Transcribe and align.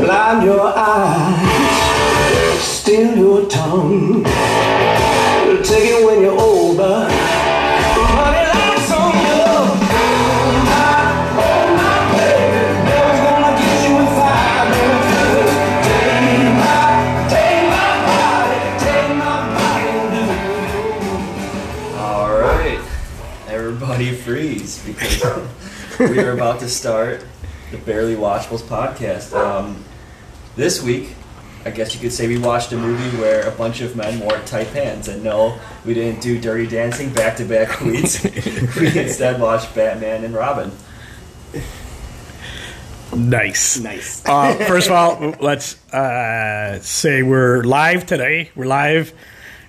blind 0.00 0.44
your 0.44 0.72
eyes, 0.76 2.60
steal 2.60 3.16
your 3.16 3.46
tongue. 3.48 4.24
Take 5.62 5.90
it 5.90 6.04
when 6.06 6.22
you're 6.22 6.38
older. 6.40 7.06
Honey, 7.10 8.46
like 8.48 8.80
some 8.88 9.12
love. 9.12 9.78
Oh, 9.82 10.64
my, 10.64 10.98
oh, 11.36 11.64
my 11.76 11.96
baby. 12.16 12.62
Never 12.88 13.14
gonna 13.24 13.52
get 13.60 13.78
you 13.86 13.94
if 14.00 14.16
I 14.16 14.28
refuse. 14.72 15.54
Take 15.86 16.48
my, 16.60 16.84
take 17.28 17.64
my 17.68 17.90
body, 18.08 18.60
take 18.84 19.12
my 19.20 19.36
body 19.54 19.88
and 20.00 20.08
do. 20.16 21.98
All 21.98 22.32
right, 22.40 22.80
everybody 23.48 24.08
freeze 24.14 24.74
because 24.84 25.44
we 26.00 26.18
are 26.20 26.32
about 26.32 26.58
to 26.60 26.68
start 26.68 27.24
the 27.70 27.78
Barely 27.78 28.16
Watchables 28.16 28.62
podcast. 28.62 29.32
Um, 29.34 29.84
this 30.56 30.82
week, 30.82 31.14
I 31.64 31.70
guess 31.70 31.94
you 31.94 32.00
could 32.00 32.12
say 32.12 32.26
we 32.26 32.38
watched 32.38 32.72
a 32.72 32.76
movie 32.76 33.16
where 33.18 33.46
a 33.46 33.50
bunch 33.50 33.80
of 33.82 33.94
men 33.94 34.20
wore 34.20 34.38
tight 34.40 34.72
pants, 34.72 35.08
and 35.08 35.22
no, 35.22 35.58
we 35.84 35.94
didn't 35.94 36.20
do 36.20 36.40
Dirty 36.40 36.66
Dancing 36.66 37.12
back 37.12 37.36
to 37.36 37.44
back 37.44 37.80
weeks. 37.80 38.24
we 38.76 38.98
instead 38.98 39.40
watched 39.40 39.74
Batman 39.74 40.24
and 40.24 40.34
Robin. 40.34 40.72
Nice. 43.14 43.78
Nice. 43.80 44.24
Uh, 44.24 44.54
first 44.66 44.86
of 44.86 44.92
all, 44.92 45.34
let's 45.40 45.74
uh, 45.92 46.80
say 46.80 47.22
we're 47.22 47.62
live 47.64 48.06
today. 48.06 48.50
We're 48.54 48.66
live 48.66 49.12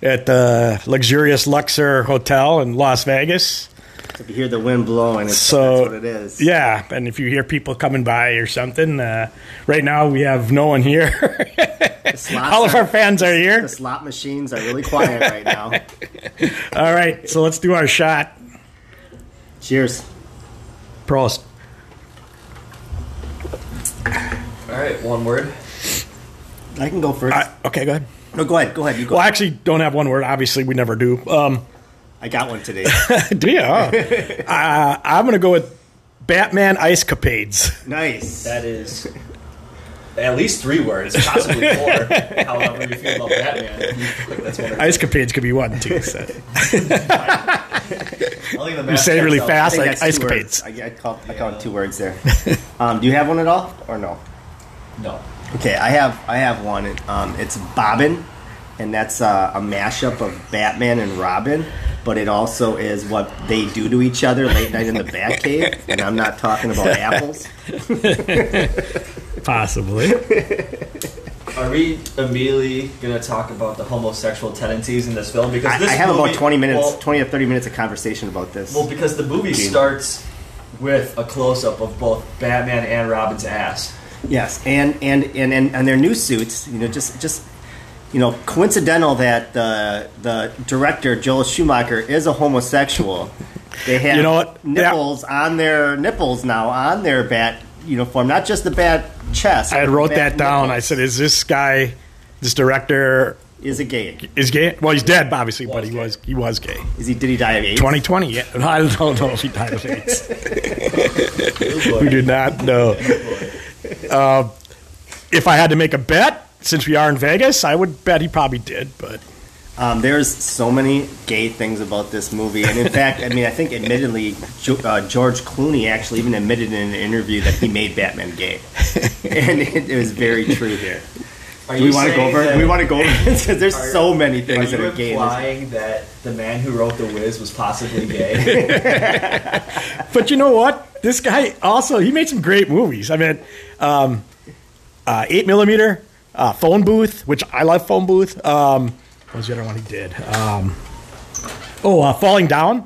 at 0.04 0.26
the 0.26 0.82
luxurious 0.86 1.48
Luxor 1.48 2.04
Hotel 2.04 2.62
in 2.62 2.74
Las 2.76 3.04
Vegas. 3.04 3.70
If 4.20 4.30
you 4.30 4.36
hear 4.36 4.48
the 4.48 4.60
wind 4.60 4.86
blowing, 4.86 5.28
it's, 5.28 5.38
So 5.38 5.78
that's 5.78 5.90
what 5.90 5.96
it 5.96 6.06
is. 6.06 6.42
Yeah, 6.42 6.86
and 6.92 7.08
if 7.08 7.20
you 7.20 7.28
hear 7.28 7.44
people 7.44 7.74
coming 7.76 8.04
by 8.04 8.32
or 8.34 8.46
something, 8.46 9.00
uh, 9.00 9.30
right 9.68 9.84
now 9.84 10.08
we 10.10 10.22
have 10.22 10.52
no 10.52 10.68
one 10.68 10.82
here. 10.82 11.12
All 12.36 12.66
of 12.66 12.76
are- 12.76 12.80
our 12.82 12.88
fans 12.88 13.24
are 13.24 13.34
here. 13.34 13.62
The 13.62 13.70
slot 13.70 14.04
machines 14.04 14.54
are 14.54 14.60
really 14.60 14.84
quiet 14.84 15.22
right 15.22 15.46
now. 15.46 15.72
All 16.76 16.94
right, 16.94 17.28
so 17.30 17.42
let's 17.42 17.58
do 17.60 17.74
our 17.74 17.88
shot. 17.88 18.38
Cheers. 19.62 20.04
Prost. 21.08 21.44
All 24.06 24.78
right, 24.78 25.02
one 25.04 25.26
word. 25.26 25.52
I 26.80 26.90
can 26.90 27.02
go 27.02 27.12
first. 27.14 27.36
Uh, 27.36 27.50
okay, 27.66 27.86
go 27.86 27.92
ahead. 27.92 28.08
no, 28.36 28.46
go 28.46 28.58
ahead. 28.58 28.74
Go 28.74 28.88
ahead. 28.88 29.00
You 29.00 29.06
go. 29.06 29.16
Well, 29.16 29.24
I 29.24 29.28
actually 29.28 29.50
don't 29.52 29.82
have 29.82 29.94
one 29.94 30.10
word. 30.10 30.24
Obviously, 30.24 30.64
we 30.64 30.74
never 30.74 30.96
do. 30.96 31.24
Um, 31.28 31.66
I 32.22 32.28
got 32.30 32.50
one 32.50 32.62
today. 32.64 32.86
do 33.38 33.50
you? 33.52 33.60
Oh. 33.62 34.44
uh, 34.48 35.00
I'm 35.04 35.26
going 35.26 35.34
to 35.34 35.40
go 35.40 35.52
with 35.52 35.78
Batman 36.28 36.78
Ice 36.78 37.04
Capades. 37.04 37.86
nice. 37.88 38.44
That 38.44 38.64
is 38.64 39.08
at 40.18 40.36
least 40.36 40.62
three 40.62 40.82
words, 40.82 41.16
possibly 41.26 41.68
four. 41.76 42.44
however 42.44 42.84
you 42.84 42.96
feel 42.96 43.16
about 43.26 43.30
Batman. 43.30 44.08
That's 44.44 44.60
one. 44.60 44.80
Ice 44.80 44.98
Capades 44.98 45.34
could 45.34 45.44
be 45.44 45.54
one, 45.54 45.80
too. 45.80 46.02
So. 46.02 46.20
You 48.54 48.92
You 48.92 48.98
say 48.98 49.18
it 49.20 49.24
really 49.24 49.42
I 49.42 49.48
fast, 49.48 49.76
think 49.76 49.88
like 49.88 50.02
Ice 50.04 50.18
two 50.18 50.26
Capades. 50.28 50.30
words. 50.30 50.64
I, 50.64 50.86
I, 50.86 50.90
call, 50.92 51.20
I 51.28 51.34
count 51.34 51.60
two 51.62 51.72
words 51.72 51.98
there. 51.98 52.16
Um, 52.80 53.00
do 53.00 53.08
you 53.08 53.14
have 53.14 53.28
one 53.28 53.40
at 53.40 53.48
all, 53.48 53.74
or 53.88 53.98
no? 53.98 54.20
No. 55.02 55.20
Okay, 55.56 55.76
I 55.76 55.90
have. 55.90 56.20
I 56.28 56.38
have 56.38 56.64
one. 56.64 56.96
Um, 57.08 57.36
it's 57.40 57.58
Bobbin, 57.76 58.24
and 58.82 58.94
that's 58.94 59.22
uh, 59.22 59.52
a 59.56 59.60
mashup 59.60 60.20
of 60.22 60.40
Batman 60.52 61.00
and 61.00 61.12
Robin. 61.14 61.64
But 62.04 62.18
it 62.18 62.28
also 62.28 62.78
is 62.78 63.06
what 63.06 63.32
they 63.48 63.68
do 63.74 63.88
to 63.88 64.02
each 64.02 64.24
other 64.24 64.48
late 64.48 64.72
night 64.74 64.88
in 64.88 64.96
the 64.96 65.04
Batcave, 65.04 65.80
and 65.88 66.02
I'm 66.02 66.16
not 66.16 66.40
talking 66.40 66.72
about 66.72 66.88
apples. 66.98 67.48
Possibly. 69.44 70.12
Are 71.58 71.70
we 71.70 72.00
immediately 72.18 72.88
going 73.02 73.20
to 73.20 73.26
talk 73.26 73.52
about 73.52 73.78
the 73.78 73.84
homosexual 73.84 74.54
tendencies 74.54 75.08
in 75.08 75.14
this 75.16 75.32
film? 75.32 75.52
Because 75.52 75.74
I, 75.74 75.78
this 75.78 75.90
I 75.90 75.94
have 75.94 76.10
movie- 76.10 76.22
about 76.30 76.36
20 76.36 76.58
minutes, 76.58 76.80
Well, 76.80 76.98
20 77.00 77.20
to 77.20 77.26
30 77.26 77.46
minutes 77.46 77.68
of 77.68 77.74
conversation 77.74 78.30
about 78.30 78.54
this. 78.54 78.74
well, 78.74 78.88
because 78.88 79.18
the 79.18 79.24
movie 79.24 79.52
Gene. 79.54 79.70
starts 79.70 80.26
with 80.80 81.16
a 81.18 81.24
close 81.24 81.64
up 81.66 81.82
of 81.82 82.00
both 82.00 82.26
Batman 82.40 82.86
and 82.86 83.10
Robin's 83.10 83.46
ass. 83.46 83.96
Yes, 84.28 84.66
and 84.66 84.96
and 85.02 85.24
and 85.36 85.52
and, 85.54 85.76
and 85.76 85.88
their 85.88 85.98
new 85.98 86.14
suits. 86.14 86.68
You 86.68 86.78
know, 86.80 86.88
just 86.88 87.20
just 87.20 87.42
you 88.14 88.20
know, 88.20 88.34
coincidental 88.46 89.16
that 89.16 89.54
the 89.54 90.10
the 90.22 90.52
director 90.68 91.16
Joel 91.20 91.44
Schumacher 91.44 92.00
is 92.00 92.28
a 92.28 92.34
homosexual. 92.34 93.30
They 93.86 93.98
have 94.00 94.18
You 94.18 94.24
know 94.24 94.34
what? 94.34 94.64
nipples 94.66 95.24
on 95.24 95.58
their 95.58 95.96
nipples 95.98 96.44
now 96.44 96.70
on 96.70 97.04
their 97.04 97.24
bat 97.24 97.62
uniform, 97.86 98.28
not 98.28 98.46
just 98.46 98.64
the 98.64 98.72
bat 98.72 99.06
chest. 99.34 99.74
I 99.74 99.86
wrote 99.86 100.10
that 100.12 100.38
down. 100.38 100.70
I 100.70 100.80
said, 100.80 101.00
"Is 101.00 101.18
this 101.18 101.44
guy, 101.44 101.94
this 102.42 102.54
director, 102.54 103.38
is 103.62 103.80
a 103.80 103.86
gay. 103.86 104.18
is 104.36 104.52
gay? 104.52 104.76
Well, 104.82 104.92
he's 104.94 105.04
dead, 105.04 105.32
obviously, 105.32 105.68
but 105.68 105.84
he 105.84 105.92
gay. 105.92 105.98
was 105.98 106.18
he 106.24 106.34
was 106.34 106.60
gay. 106.60 106.78
Is 107.00 107.08
he? 107.08 107.14
Did 107.14 107.30
he 107.30 107.38
die 107.38 107.54
of 107.54 107.64
AIDS? 107.64 107.80
2020. 107.80 108.32
Yeah, 108.32 108.44
I 108.56 108.80
don't 108.88 109.20
know 109.20 109.30
if 109.30 109.42
he 109.42 109.48
died 109.48 109.74
of 109.74 109.86
AIDS. 109.86 110.28
we 112.02 112.10
do 112.10 112.22
not 112.22 112.64
know. 112.64 112.92
Uh, 114.10 114.50
if 115.32 115.48
I 115.48 115.56
had 115.56 115.70
to 115.70 115.76
make 115.76 115.94
a 115.94 115.98
bet, 115.98 116.48
since 116.62 116.88
we 116.88 116.96
are 116.96 117.10
in 117.10 117.18
Vegas, 117.18 117.64
I 117.64 117.76
would 117.76 118.04
bet 118.06 118.22
he 118.22 118.28
probably 118.28 118.60
did. 118.60 118.90
But 118.98 119.20
Um, 119.78 120.02
there's 120.02 120.28
so 120.34 120.70
many 120.72 121.08
gay 121.26 121.50
things 121.50 121.80
about 121.82 122.12
this 122.12 122.32
movie, 122.32 122.64
and 122.64 122.78
in 122.78 122.90
fact, 123.00 123.22
I 123.24 123.30
mean, 123.30 123.46
I 123.46 123.50
think 123.52 123.72
admittedly, 123.74 124.36
jo- 124.62 124.78
uh, 124.84 125.08
George 125.08 125.42
Clooney 125.42 125.90
actually 125.90 126.20
even 126.20 126.34
admitted 126.36 126.72
in 126.74 126.90
an 126.90 126.94
interview 126.94 127.42
that 127.42 127.54
he 127.56 127.68
made 127.68 127.96
Batman 127.96 128.36
gay, 128.36 128.60
and 129.24 129.60
it, 129.62 129.90
it 129.90 129.98
was 129.98 130.12
very 130.12 130.46
true 130.46 130.76
here. 130.76 131.02
Are 131.70 131.78
Do 131.78 131.84
we 131.86 131.92
want 131.92 132.10
to 132.10 132.16
go 132.16 132.26
over? 132.28 132.44
that- 132.44 132.58
we 132.58 132.66
want 132.66 132.82
to 132.82 132.88
go 132.88 133.00
over 133.00 133.24
this? 133.24 133.46
'Cause 133.46 133.60
there's 133.60 133.76
Are- 133.76 133.92
so 133.92 134.14
many 134.14 134.42
Are 134.42 134.46
things 134.46 134.72
that 134.72 134.80
you 134.82 134.88
are 134.88 134.92
gay. 134.92 135.14
in 135.14 135.20
this. 135.20 135.24
implying 135.24 135.70
that 135.72 136.04
the 136.24 136.32
man 136.34 136.60
who 136.60 136.72
wrote 136.72 136.98
The 136.98 137.06
Wiz 137.06 137.40
was 137.40 137.50
possibly 137.50 138.06
gay? 138.08 139.62
but 140.14 140.30
you 140.30 140.38
know 140.38 140.52
what? 140.52 141.02
This 141.02 141.22
guy 141.22 141.56
also 141.64 141.98
he 142.00 142.12
made 142.12 142.28
some 142.30 142.42
great 142.42 142.70
movies. 142.70 143.10
I 143.10 143.16
mean, 143.16 143.40
um, 143.80 144.24
uh, 145.08 145.26
eight 145.30 145.48
millimeter, 145.48 146.04
uh, 146.36 146.54
phone 146.54 146.84
booth, 146.84 147.28
which 147.28 147.44
I 147.54 147.64
love 147.64 147.86
phone 147.88 148.06
booth. 148.06 148.44
Um, 148.46 148.88
what 149.28 149.36
was 149.36 149.48
the 149.48 149.54
other 149.54 149.64
one 149.64 149.76
he 149.76 149.82
did? 149.82 150.14
Um, 150.22 150.76
oh, 151.84 152.02
uh, 152.02 152.14
falling 152.14 152.48
down. 152.48 152.80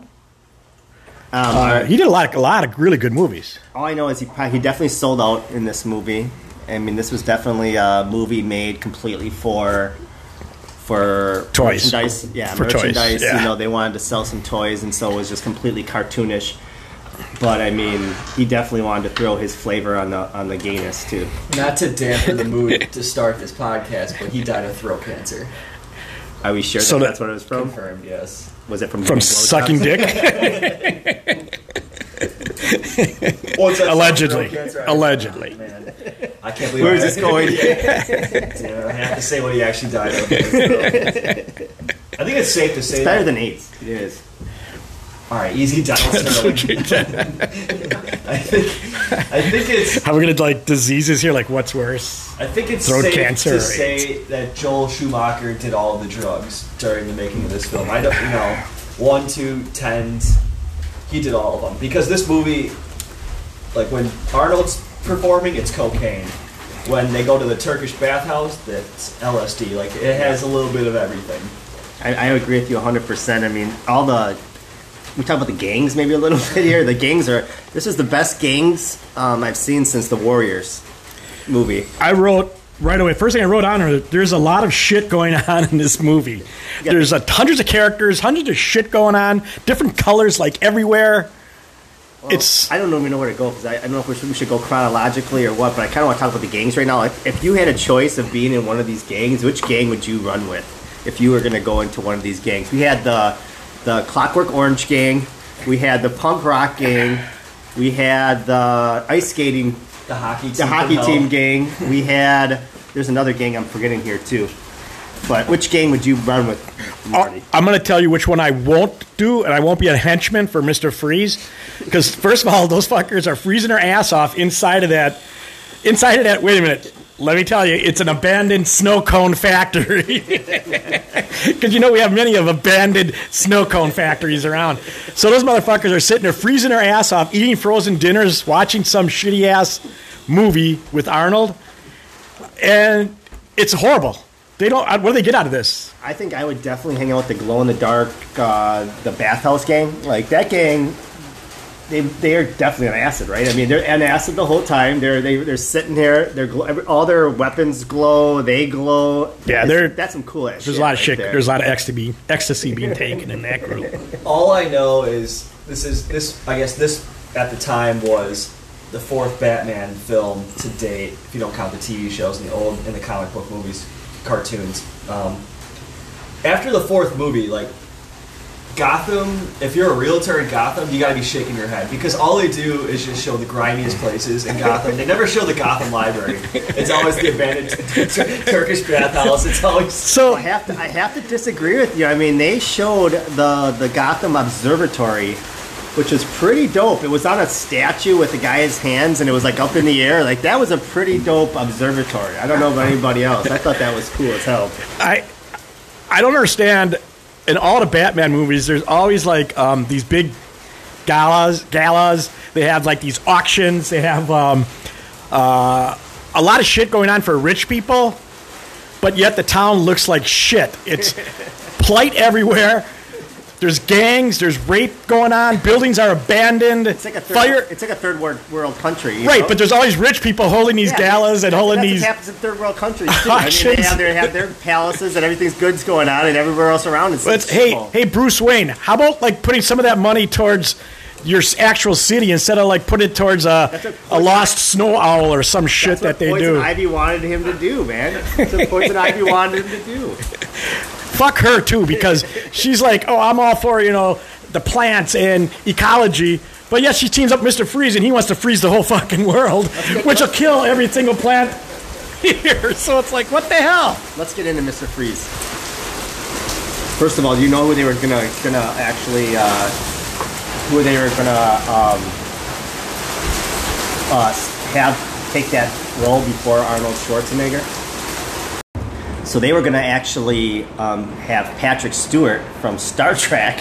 Um, 1.34 1.56
Uh, 1.58 1.84
he 1.86 1.98
did 1.98 2.08
a 2.08 2.10
lot, 2.10 2.30
of, 2.30 2.36
a 2.36 2.40
lot 2.40 2.64
of 2.64 2.78
really 2.80 2.98
good 2.98 3.12
movies. 3.14 3.60
all 3.74 3.86
I 3.86 3.94
know 3.94 4.08
is 4.10 4.20
he 4.20 4.26
he 4.50 4.60
definitely 4.60 4.90
sold 4.90 5.20
out 5.20 5.50
in 5.52 5.66
this 5.66 5.86
movie. 5.86 6.30
I 6.68 6.78
mean, 6.80 6.96
this 6.96 7.12
was 7.12 7.22
definitely 7.24 7.76
a 7.76 8.08
movie 8.10 8.42
made 8.42 8.80
completely 8.82 9.30
for 9.30 9.94
for 10.86 11.48
Toys. 11.52 11.84
merchandise. 11.92 12.28
Yeah, 12.36 12.54
For 12.54 12.66
toys, 12.66 12.74
merchandise. 12.84 13.22
yeah. 13.24 13.38
You 13.40 13.44
know, 13.44 13.56
they 13.56 13.68
wanted 13.68 13.94
to 13.94 14.00
sell 14.00 14.24
some 14.24 14.42
toys, 14.44 14.84
and 14.84 14.94
so 14.94 15.12
it 15.12 15.16
was 15.16 15.30
just 15.30 15.44
completely 15.44 15.84
cartoonish. 15.84 16.58
But 17.40 17.62
I 17.62 17.70
mean, 17.70 18.14
he 18.36 18.46
definitely 18.46 18.82
wanted 18.84 19.10
to 19.10 19.16
throw 19.16 19.36
his 19.36 19.56
flavor 19.56 19.96
on 19.98 20.10
the 20.12 20.32
on 20.38 20.48
the 20.48 20.58
gayness 20.58 21.10
too. 21.10 21.28
Not 21.56 21.78
to 21.78 21.92
dampen 21.94 22.38
the 22.38 22.46
mood 22.46 22.92
to 22.94 23.04
start 23.04 23.40
this 23.40 23.52
podcast, 23.52 24.20
but 24.20 24.30
he 24.30 24.44
died 24.44 24.66
of 24.66 24.76
throat 24.78 25.02
cancer. 25.04 25.48
Are 26.44 26.54
we 26.54 26.62
sure 26.62 26.80
So 26.82 27.00
that 27.00 27.00
that- 27.00 27.08
that's 27.10 27.20
what 27.20 27.30
it 27.30 27.34
was 27.34 27.44
from? 27.44 27.62
Confirmed, 27.64 28.06
yes. 28.06 28.52
Was 28.70 28.82
it 28.82 28.90
from 28.90 29.04
From 29.04 29.22
sucking 29.22 29.80
dick. 29.80 30.00
Allegedly. 33.60 34.56
Allegedly. 34.88 35.54
Oh, 35.54 35.58
man, 35.58 35.94
I 36.44 36.52
can't 36.52 36.72
believe 36.72 36.86
Where's 36.86 37.02
this 37.02 37.16
going? 37.18 37.48
Damn, 37.56 38.88
I 38.88 38.92
have 38.92 39.16
to 39.18 39.22
say 39.22 39.42
what 39.42 39.54
he 39.54 39.62
actually 39.62 39.92
died 39.92 40.14
of. 40.14 40.24
I 42.18 42.24
think 42.24 42.38
it's 42.38 42.52
safe 42.54 42.74
to 42.76 42.82
say 42.82 43.04
Better 43.04 43.20
that. 43.24 43.26
than 43.26 43.38
AIDS. 43.38 43.72
It 43.82 43.88
is. 43.90 44.22
All 45.32 45.38
right, 45.38 45.56
easy 45.56 45.82
down. 45.90 45.98
I 48.28 48.38
think 48.38 48.66
I 49.32 49.42
think 49.42 49.70
it's 49.70 50.04
How 50.04 50.14
we're 50.14 50.22
gonna 50.22 50.36
like 50.42 50.66
diseases 50.66 51.22
here? 51.22 51.32
Like 51.34 51.50
what's 51.50 51.74
worse? 51.74 52.34
I 52.40 52.46
think 52.46 52.70
it's 52.70 52.88
Throat 52.88 53.04
safe 53.04 53.14
cancer 53.14 53.52
to 53.52 53.62
say 53.62 54.24
that 54.26 54.56
Joel 54.56 54.88
Schumacher 54.88 55.54
did 55.54 55.74
all 55.74 55.98
the 55.98 56.08
drugs 56.08 56.70
during 56.78 57.08
the 57.08 57.14
making 57.14 57.44
of 57.46 57.50
this 57.50 57.66
film. 57.66 57.90
I 57.90 58.02
don't, 58.02 58.16
you 58.16 58.30
know, 58.30 58.56
one, 58.98 59.28
two, 59.28 59.64
tens. 59.74 60.38
He 61.10 61.22
did 61.22 61.34
all 61.34 61.56
of 61.56 61.62
them 61.62 61.78
because 61.80 62.08
this 62.10 62.28
movie, 62.28 62.72
like 63.76 63.92
when 63.92 64.12
Arnold's 64.34 64.82
performing, 65.04 65.56
it's 65.56 65.72
cocaine. 65.76 66.28
When 66.88 67.12
they 67.14 67.26
go 67.26 67.40
to 67.40 67.46
the 67.46 67.56
Turkish 67.56 67.94
bathhouse, 67.94 68.58
that's 68.66 69.20
LSD. 69.22 69.76
Like 69.76 69.96
it 69.96 70.20
has 70.20 70.44
a 70.44 70.48
little 70.48 70.72
bit 70.72 70.86
of 70.88 70.96
everything. 70.96 71.42
I, 72.04 72.14
I 72.14 72.26
agree 72.34 72.60
with 72.60 72.70
you 72.70 72.78
100%. 72.78 73.44
I 73.44 73.48
mean, 73.48 73.74
all 73.88 74.06
the. 74.06 74.38
We 75.18 75.24
talk 75.24 75.38
about 75.38 75.48
the 75.48 75.58
gangs 75.58 75.96
maybe 75.96 76.14
a 76.14 76.18
little 76.18 76.38
bit 76.54 76.66
here. 76.66 76.84
The 76.84 76.94
gangs 76.94 77.30
are. 77.30 77.48
This 77.74 77.88
is 77.88 77.98
the 77.98 78.04
best 78.04 78.42
gangs 78.42 79.04
um, 79.16 79.44
I've 79.44 79.58
seen 79.58 79.86
since 79.86 80.10
the 80.10 80.18
Warriors 80.18 80.84
movie. 81.48 81.86
I 82.00 82.14
wrote 82.14 82.54
right 82.80 83.00
away. 83.00 83.14
First 83.14 83.34
thing 83.34 83.44
I 83.44 83.48
wrote 83.48 83.64
on 83.64 83.80
her, 83.80 84.00
there's 84.00 84.32
a 84.32 84.38
lot 84.38 84.64
of 84.64 84.74
shit 84.74 85.10
going 85.10 85.34
on 85.48 85.70
in 85.70 85.78
this 85.78 86.02
movie. 86.02 86.44
There's 86.84 87.14
a, 87.14 87.24
hundreds 87.28 87.60
of 87.60 87.66
characters, 87.66 88.20
hundreds 88.20 88.50
of 88.50 88.58
shit 88.58 88.92
going 88.92 89.16
on, 89.16 89.44
different 89.66 89.98
colors 89.98 90.40
like 90.40 90.62
everywhere. 90.62 91.30
it's 92.30 92.72
I 92.72 92.78
don't 92.78 92.94
even 92.94 93.12
know 93.12 93.18
where 93.20 93.32
to 93.32 93.38
go 93.38 93.50
because 93.50 93.66
I, 93.66 93.76
I 93.76 93.82
don't 93.82 93.92
know 93.92 94.00
if 94.00 94.08
we 94.08 94.16
should, 94.16 94.30
we 94.30 94.36
should 94.36 94.50
go 94.50 94.60
chronologically 94.60 95.46
or 95.46 95.54
what, 95.54 95.76
but 95.76 95.84
I 95.84 95.88
kind 95.88 96.00
of 96.00 96.08
want 96.08 96.18
to 96.18 96.24
talk 96.24 96.32
about 96.32 96.42
the 96.42 96.52
gangs 96.52 96.76
right 96.76 96.88
now. 96.88 96.98
Like, 96.98 97.14
if 97.26 97.44
you 97.44 97.54
had 97.54 97.68
a 97.68 97.74
choice 97.74 98.18
of 98.18 98.32
being 98.32 98.54
in 98.54 98.66
one 98.66 98.80
of 98.80 98.88
these 98.88 99.04
gangs, 99.04 99.44
which 99.44 99.62
gang 99.64 99.90
would 99.90 100.06
you 100.06 100.20
run 100.20 100.48
with 100.50 100.66
if 101.06 101.22
you 101.22 101.32
were 101.32 101.40
going 101.40 101.54
to 101.54 101.62
go 101.62 101.82
into 101.82 102.02
one 102.02 102.16
of 102.16 102.24
these 102.24 102.40
gangs? 102.40 102.72
We 102.72 102.82
had 102.82 103.04
the 103.04 103.38
the 103.86 104.02
Clockwork 104.08 104.54
Orange 104.54 104.88
gang, 104.88 105.26
we 105.66 105.78
had 105.78 106.02
the 106.02 106.10
punk 106.10 106.44
rock 106.44 106.78
gang, 106.78 107.18
we 107.78 107.92
had 107.92 108.46
the 108.46 109.06
ice 109.08 109.30
skating, 109.30 109.76
The 110.08 110.16
hockey 110.16 110.48
team. 110.48 110.52
the 110.52 110.58
from 110.58 110.68
hockey 110.68 110.96
hell. 110.96 111.06
team 111.06 111.30
gang. 111.30 111.72
We 111.90 112.02
had 112.04 112.62
there's 112.94 113.10
another 113.10 113.34
gang 113.34 113.56
I'm 113.58 113.66
forgetting 113.66 114.02
here 114.02 114.18
too. 114.18 114.48
But 115.28 115.48
which 115.50 115.72
gang 115.72 115.90
would 115.92 116.06
you 116.06 116.16
run 116.18 116.46
with, 116.46 116.62
uh, 117.08 117.10
Marty? 117.10 117.44
I'm 117.52 117.66
going 117.66 117.78
to 117.78 117.84
tell 117.84 118.00
you 118.00 118.10
which 118.12 118.28
one 118.28 118.40
I 118.40 118.52
won't 118.52 118.94
do, 119.18 119.44
and 119.44 119.52
I 119.54 119.60
won't 119.60 119.80
be 119.80 119.88
a 119.88 119.98
henchman 119.98 120.46
for 120.48 120.62
Mister 120.62 120.92
Freeze, 120.92 121.50
because 121.84 122.14
first 122.14 122.46
of 122.46 122.54
all, 122.54 122.68
those 122.68 122.88
fuckers 122.88 123.26
are 123.26 123.36
freezing 123.36 123.70
their 123.70 123.80
ass 123.80 124.14
off 124.14 124.38
inside 124.38 124.84
of 124.84 124.90
that. 124.92 125.20
Inside 125.84 126.20
of 126.20 126.24
that, 126.26 126.44
wait 126.44 126.60
a 126.60 126.62
minute. 126.62 126.94
Let 127.18 127.38
me 127.38 127.46
tell 127.46 127.66
you, 127.66 127.76
it's 127.76 128.02
an 128.02 128.10
abandoned 128.10 128.68
snow 128.68 129.02
cone 129.02 129.36
factory. 129.36 130.24
Because 131.46 131.74
you 131.74 131.80
know 131.80 131.92
we 131.92 132.00
have 132.00 132.12
many 132.12 132.36
of 132.36 132.48
abandoned 132.48 133.14
snow 133.30 133.66
cone 133.66 133.92
factories 133.92 134.46
around. 134.46 134.80
So 135.14 135.30
those 135.30 135.44
motherfuckers 135.44 135.92
are 135.92 136.00
sitting 136.00 136.24
there 136.24 136.34
freezing 136.34 136.70
their 136.72 136.82
ass 136.82 137.12
off, 137.12 137.36
eating 137.36 137.56
frozen 137.56 137.98
dinners, 137.98 138.48
watching 138.48 138.84
some 138.84 139.08
shitty 139.08 139.44
ass 139.44 139.86
movie 140.28 140.80
with 140.92 141.08
Arnold, 141.08 141.54
and 142.62 143.16
it's 143.58 143.74
horrible. 143.74 144.18
They 144.58 144.70
don't. 144.70 144.88
What 145.04 145.12
do 145.12 145.14
they 145.14 145.22
get 145.22 145.36
out 145.36 145.46
of 145.46 145.52
this? 145.52 145.94
I 146.04 146.14
think 146.14 146.34
I 146.34 146.46
would 146.46 146.62
definitely 146.62 146.96
hang 146.96 147.12
out 147.12 147.18
with 147.18 147.38
the 147.38 147.44
glow 147.44 147.62
in 147.62 147.68
the 147.68 147.74
dark, 147.74 148.10
uh, 148.38 148.86
the 149.04 149.12
bathhouse 149.12 149.66
gang. 149.66 150.02
Like 150.04 150.30
that 150.30 150.50
gang, 150.50 150.96
they 151.90 152.02
they 152.02 152.36
are 152.36 152.44
definitely 152.44 152.90
on 152.90 152.94
acid, 152.96 153.30
right? 153.30 153.48
I 153.48 153.54
mean, 153.54 153.70
they're 153.70 153.90
on 153.90 154.02
acid 154.02 154.36
the 154.36 154.46
whole 154.46 154.64
time. 154.64 155.00
They're 155.00 155.22
they, 155.22 155.38
they're 155.38 155.58
sitting 155.58 155.96
here. 155.96 156.26
They're 156.26 156.48
gl- 156.48 156.68
every, 156.68 156.84
all 156.86 157.06
their 157.06 157.30
weapons 157.30 157.84
glow. 157.84 158.42
They 158.42 158.68
glow. 158.68 159.34
Yeah, 159.46 159.66
they're- 159.66 159.90
that's 159.90 160.14
some 160.14 160.24
cool 160.24 160.50
ass. 160.50 160.66
There's 160.66 160.78
a 160.78 160.82
lot 160.82 160.94
of 160.94 161.00
right 161.00 161.06
shit. 161.06 161.18
there. 161.20 161.32
There's 161.32 161.48
a 161.48 161.52
lot 161.52 161.62
of 161.62 161.68
ecstasy, 161.68 162.16
ecstasy 162.30 162.74
being 162.74 162.94
taken 162.96 163.30
in 163.32 163.42
that 163.44 163.64
group. 163.64 163.94
All 164.26 164.52
I 164.52 164.66
know 164.66 165.04
is 165.04 165.50
this 165.68 165.86
is 165.86 166.08
this. 166.08 166.48
I 166.48 166.58
guess 166.60 166.76
this 166.76 167.06
at 167.36 167.52
the 167.52 167.58
time 167.58 168.02
was 168.02 168.48
the 168.92 169.00
fourth 169.00 169.40
Batman 169.40 169.94
film 169.94 170.46
to 170.60 170.70
date, 170.70 171.14
if 171.14 171.32
you 171.34 171.40
don't 171.40 171.54
count 171.54 171.72
the 171.72 171.78
TV 171.78 172.10
shows 172.10 172.40
and 172.40 172.50
the 172.50 172.54
old 172.54 172.78
and 172.86 172.96
the 172.96 173.00
comic 173.00 173.32
book 173.34 173.50
movies, 173.52 173.86
cartoons. 174.24 174.86
Um, 175.10 175.34
after 176.46 176.72
the 176.72 176.80
fourth 176.82 177.18
movie, 177.18 177.48
like 177.48 177.68
Gotham, 178.76 179.30
if 179.62 179.74
you're 179.76 179.92
a 179.92 179.96
realtor 179.96 180.40
in 180.42 180.50
Gotham, 180.50 180.90
you 180.94 181.00
got 181.00 181.10
to 181.10 181.16
be 181.16 181.24
shaking 181.24 181.56
your 181.56 181.68
head 181.68 181.90
because 181.90 182.14
all 182.14 182.36
they 182.38 182.50
do 182.52 182.82
is 182.88 183.06
just 183.06 183.24
show 183.24 183.38
the 183.38 183.46
grimiest 183.46 183.98
places 184.00 184.46
in 184.46 184.58
Gotham. 184.58 184.98
They 184.98 185.06
never 185.06 185.26
show 185.28 185.46
the 185.46 185.54
Gotham 185.54 185.94
Library. 185.94 186.40
It's 186.54 186.90
always 186.92 187.16
the 187.16 187.34
abandoned 187.34 187.70
Turkish 188.48 188.86
bathhouse. 188.86 189.46
It's 189.46 189.64
always 189.64 189.88
I 189.88 189.90
So 189.90 190.36
have 190.36 190.66
to 190.68 190.74
I 190.78 190.88
have 190.90 191.14
to 191.14 191.22
disagree 191.22 191.78
with 191.80 191.98
you. 191.98 192.06
I 192.06 192.16
mean, 192.16 192.38
they 192.38 192.60
showed 192.60 193.12
the 193.12 193.74
the 193.80 193.88
Gotham 193.90 194.36
Observatory, 194.36 195.36
which 195.96 196.12
was 196.12 196.26
pretty 196.38 196.68
dope. 196.68 197.04
It 197.04 197.10
was 197.10 197.26
on 197.26 197.40
a 197.40 197.48
statue 197.48 198.18
with 198.18 198.34
the 198.34 198.38
guy's 198.40 198.78
hands, 198.78 199.22
and 199.22 199.30
it 199.30 199.34
was 199.34 199.46
like 199.46 199.60
up 199.62 199.78
in 199.78 199.86
the 199.86 200.04
air. 200.04 200.24
Like 200.26 200.42
that 200.42 200.60
was 200.60 200.72
a 200.72 200.78
pretty 200.78 201.18
dope 201.18 201.56
observatory. 201.56 202.36
I 202.38 202.46
don't 202.48 202.60
know 202.60 202.74
about 202.74 202.88
anybody 202.88 203.24
else. 203.24 203.48
I 203.50 203.58
thought 203.58 203.78
that 203.80 203.96
was 203.96 204.10
cool 204.10 204.32
as 204.32 204.44
hell. 204.44 204.70
I, 205.00 205.24
I 206.12 206.20
don't 206.20 206.36
understand. 206.36 206.98
In 207.48 207.58
all 207.58 207.80
the 207.80 207.86
Batman 207.86 208.32
movies, 208.32 208.68
there's 208.68 208.84
always 208.84 209.26
like 209.26 209.58
um, 209.58 209.86
these 209.86 210.04
big 210.04 210.32
galas. 211.06 211.64
Galas. 211.66 212.34
They 212.54 212.64
have 212.64 212.86
like 212.86 213.02
these 213.02 213.26
auctions. 213.28 213.90
They 213.90 214.02
have 214.02 214.32
um, 214.32 214.66
uh, 215.32 215.98
a 216.34 216.42
lot 216.42 216.60
of 216.60 216.66
shit 216.66 216.92
going 216.92 217.10
on 217.10 217.22
for 217.22 217.38
rich 217.38 217.70
people, 217.70 218.18
but 219.02 219.18
yet 219.18 219.36
the 219.36 219.44
town 219.44 219.78
looks 219.80 220.08
like 220.08 220.26
shit. 220.26 220.76
It's 220.86 221.14
plight 221.78 222.16
everywhere. 222.16 222.86
There's 223.60 223.80
gangs. 223.80 224.38
There's 224.38 224.60
rape 224.68 224.92
going 225.08 225.32
on. 225.32 225.58
Buildings 225.58 225.98
are 225.98 226.12
abandoned. 226.12 226.88
It's 226.88 227.06
like 227.06 227.16
a 227.16 227.22
third, 227.22 227.34
fire. 227.36 227.68
It's 227.72 227.82
like 227.82 227.92
a 227.92 227.96
third 227.96 228.20
world 228.20 228.40
world 228.52 228.76
country, 228.76 229.26
Right, 229.26 229.42
know? 229.42 229.48
but 229.48 229.58
there's 229.58 229.72
always 229.72 229.96
rich 229.96 230.22
people 230.22 230.50
holding 230.50 230.76
these 230.76 230.92
Yeah, 230.92 230.98
galas 230.98 231.44
and 231.44 231.54
holding 231.54 231.78
that's 231.80 231.88
these. 231.90 232.02
What 232.02 232.08
happens 232.08 232.30
in 232.30 232.36
third 232.36 232.60
world 232.60 232.76
countries 232.76 233.10
too. 233.24 233.30
I 233.32 233.50
mean, 233.50 233.76
they 233.76 233.82
have 233.84 233.98
their 233.98 234.14
have 234.14 234.34
their 234.34 234.48
palaces 234.56 235.16
and 235.16 235.24
everything's 235.24 235.58
good's 235.58 235.84
going 235.84 236.10
on, 236.10 236.28
and 236.28 236.36
everywhere 236.36 236.70
else 236.70 236.86
around 236.86 237.14
is. 237.14 237.24
But 237.24 237.44
hey, 237.50 237.74
hey, 237.94 238.06
Bruce 238.06 238.42
Wayne, 238.42 238.68
how 238.70 238.96
about 238.96 239.22
like 239.22 239.42
putting 239.42 239.62
some 239.62 239.80
of 239.80 239.84
that 239.84 239.98
money 239.98 240.28
towards 240.28 240.76
your 241.24 241.42
actual 241.58 241.96
city 241.96 242.32
instead 242.32 242.58
of 242.60 242.68
like 242.68 242.86
putting 242.86 243.10
it 243.10 243.16
towards 243.16 243.46
a, 243.46 243.68
what 243.70 243.96
a 244.12 244.20
lost 244.20 244.60
snow 244.60 244.96
owl 244.96 245.34
or 245.34 245.42
some 245.42 245.66
shit 245.66 246.00
that 246.02 246.20
they 246.20 246.30
Poison 246.30 246.54
do? 246.56 246.62
Ivy 246.62 246.86
wanted 246.86 247.22
him 247.22 247.44
to 247.46 247.54
do, 247.54 247.84
man. 247.86 248.24
That's 248.38 248.54
what 248.54 248.70
Poison 248.70 248.96
Ivy 248.98 249.24
wanted 249.24 249.66
him 249.66 249.80
to 249.80 249.86
do. 249.86 250.16
Fuck 251.16 251.40
her 251.40 251.62
too 251.62 251.86
because 251.86 252.26
she's 252.52 252.82
like, 252.82 253.06
oh, 253.08 253.20
I'm 253.20 253.40
all 253.40 253.56
for 253.56 253.82
you 253.82 253.92
know 253.92 254.20
the 254.52 254.60
plants 254.60 255.16
and 255.16 255.52
ecology. 255.66 256.40
But 256.70 256.82
yet 256.82 256.96
she 256.96 257.10
teams 257.10 257.32
up 257.32 257.42
with 257.42 257.56
Mr. 257.56 257.66
Freeze 257.68 257.96
and 257.96 258.04
he 258.04 258.12
wants 258.12 258.28
to 258.30 258.36
freeze 258.36 258.62
the 258.62 258.70
whole 258.70 258.84
fucking 258.84 259.26
world, 259.26 259.68
which 260.04 260.20
will 260.20 260.28
kill 260.28 260.64
every 260.64 260.88
single 260.88 261.14
plant 261.14 261.52
here. 262.22 262.74
So 262.74 262.98
it's 263.00 263.14
like, 263.14 263.32
what 263.32 263.48
the 263.50 263.56
hell? 263.56 264.00
Let's 264.18 264.34
get 264.34 264.48
into 264.48 264.62
Mr. 264.62 264.88
Freeze. 264.88 265.28
First 266.98 267.20
of 267.20 267.26
all, 267.26 267.36
do 267.36 267.42
you 267.42 267.50
know 267.50 267.68
who 267.68 267.76
they 267.76 267.84
were 267.84 267.94
gonna 267.96 268.30
gonna 268.44 268.66
actually 268.80 269.36
uh, 269.38 269.70
who 270.70 270.82
they 270.82 270.98
were 270.98 271.10
gonna 271.10 271.60
um, 271.70 272.00
uh, 274.12 274.34
have 274.74 274.96
take 275.32 275.52
that 275.52 275.70
role 276.00 276.24
before 276.24 276.60
Arnold 276.60 276.96
Schwarzenegger? 276.96 277.85
So 279.26 279.40
they 279.40 279.54
were 279.54 279.62
going 279.62 279.74
to 279.74 279.84
actually 279.84 280.66
um, 280.78 281.12
have 281.14 281.46
Patrick 281.58 281.94
Stewart 281.94 282.42
from 282.62 282.78
Star 282.78 283.16
Trek, 283.16 283.60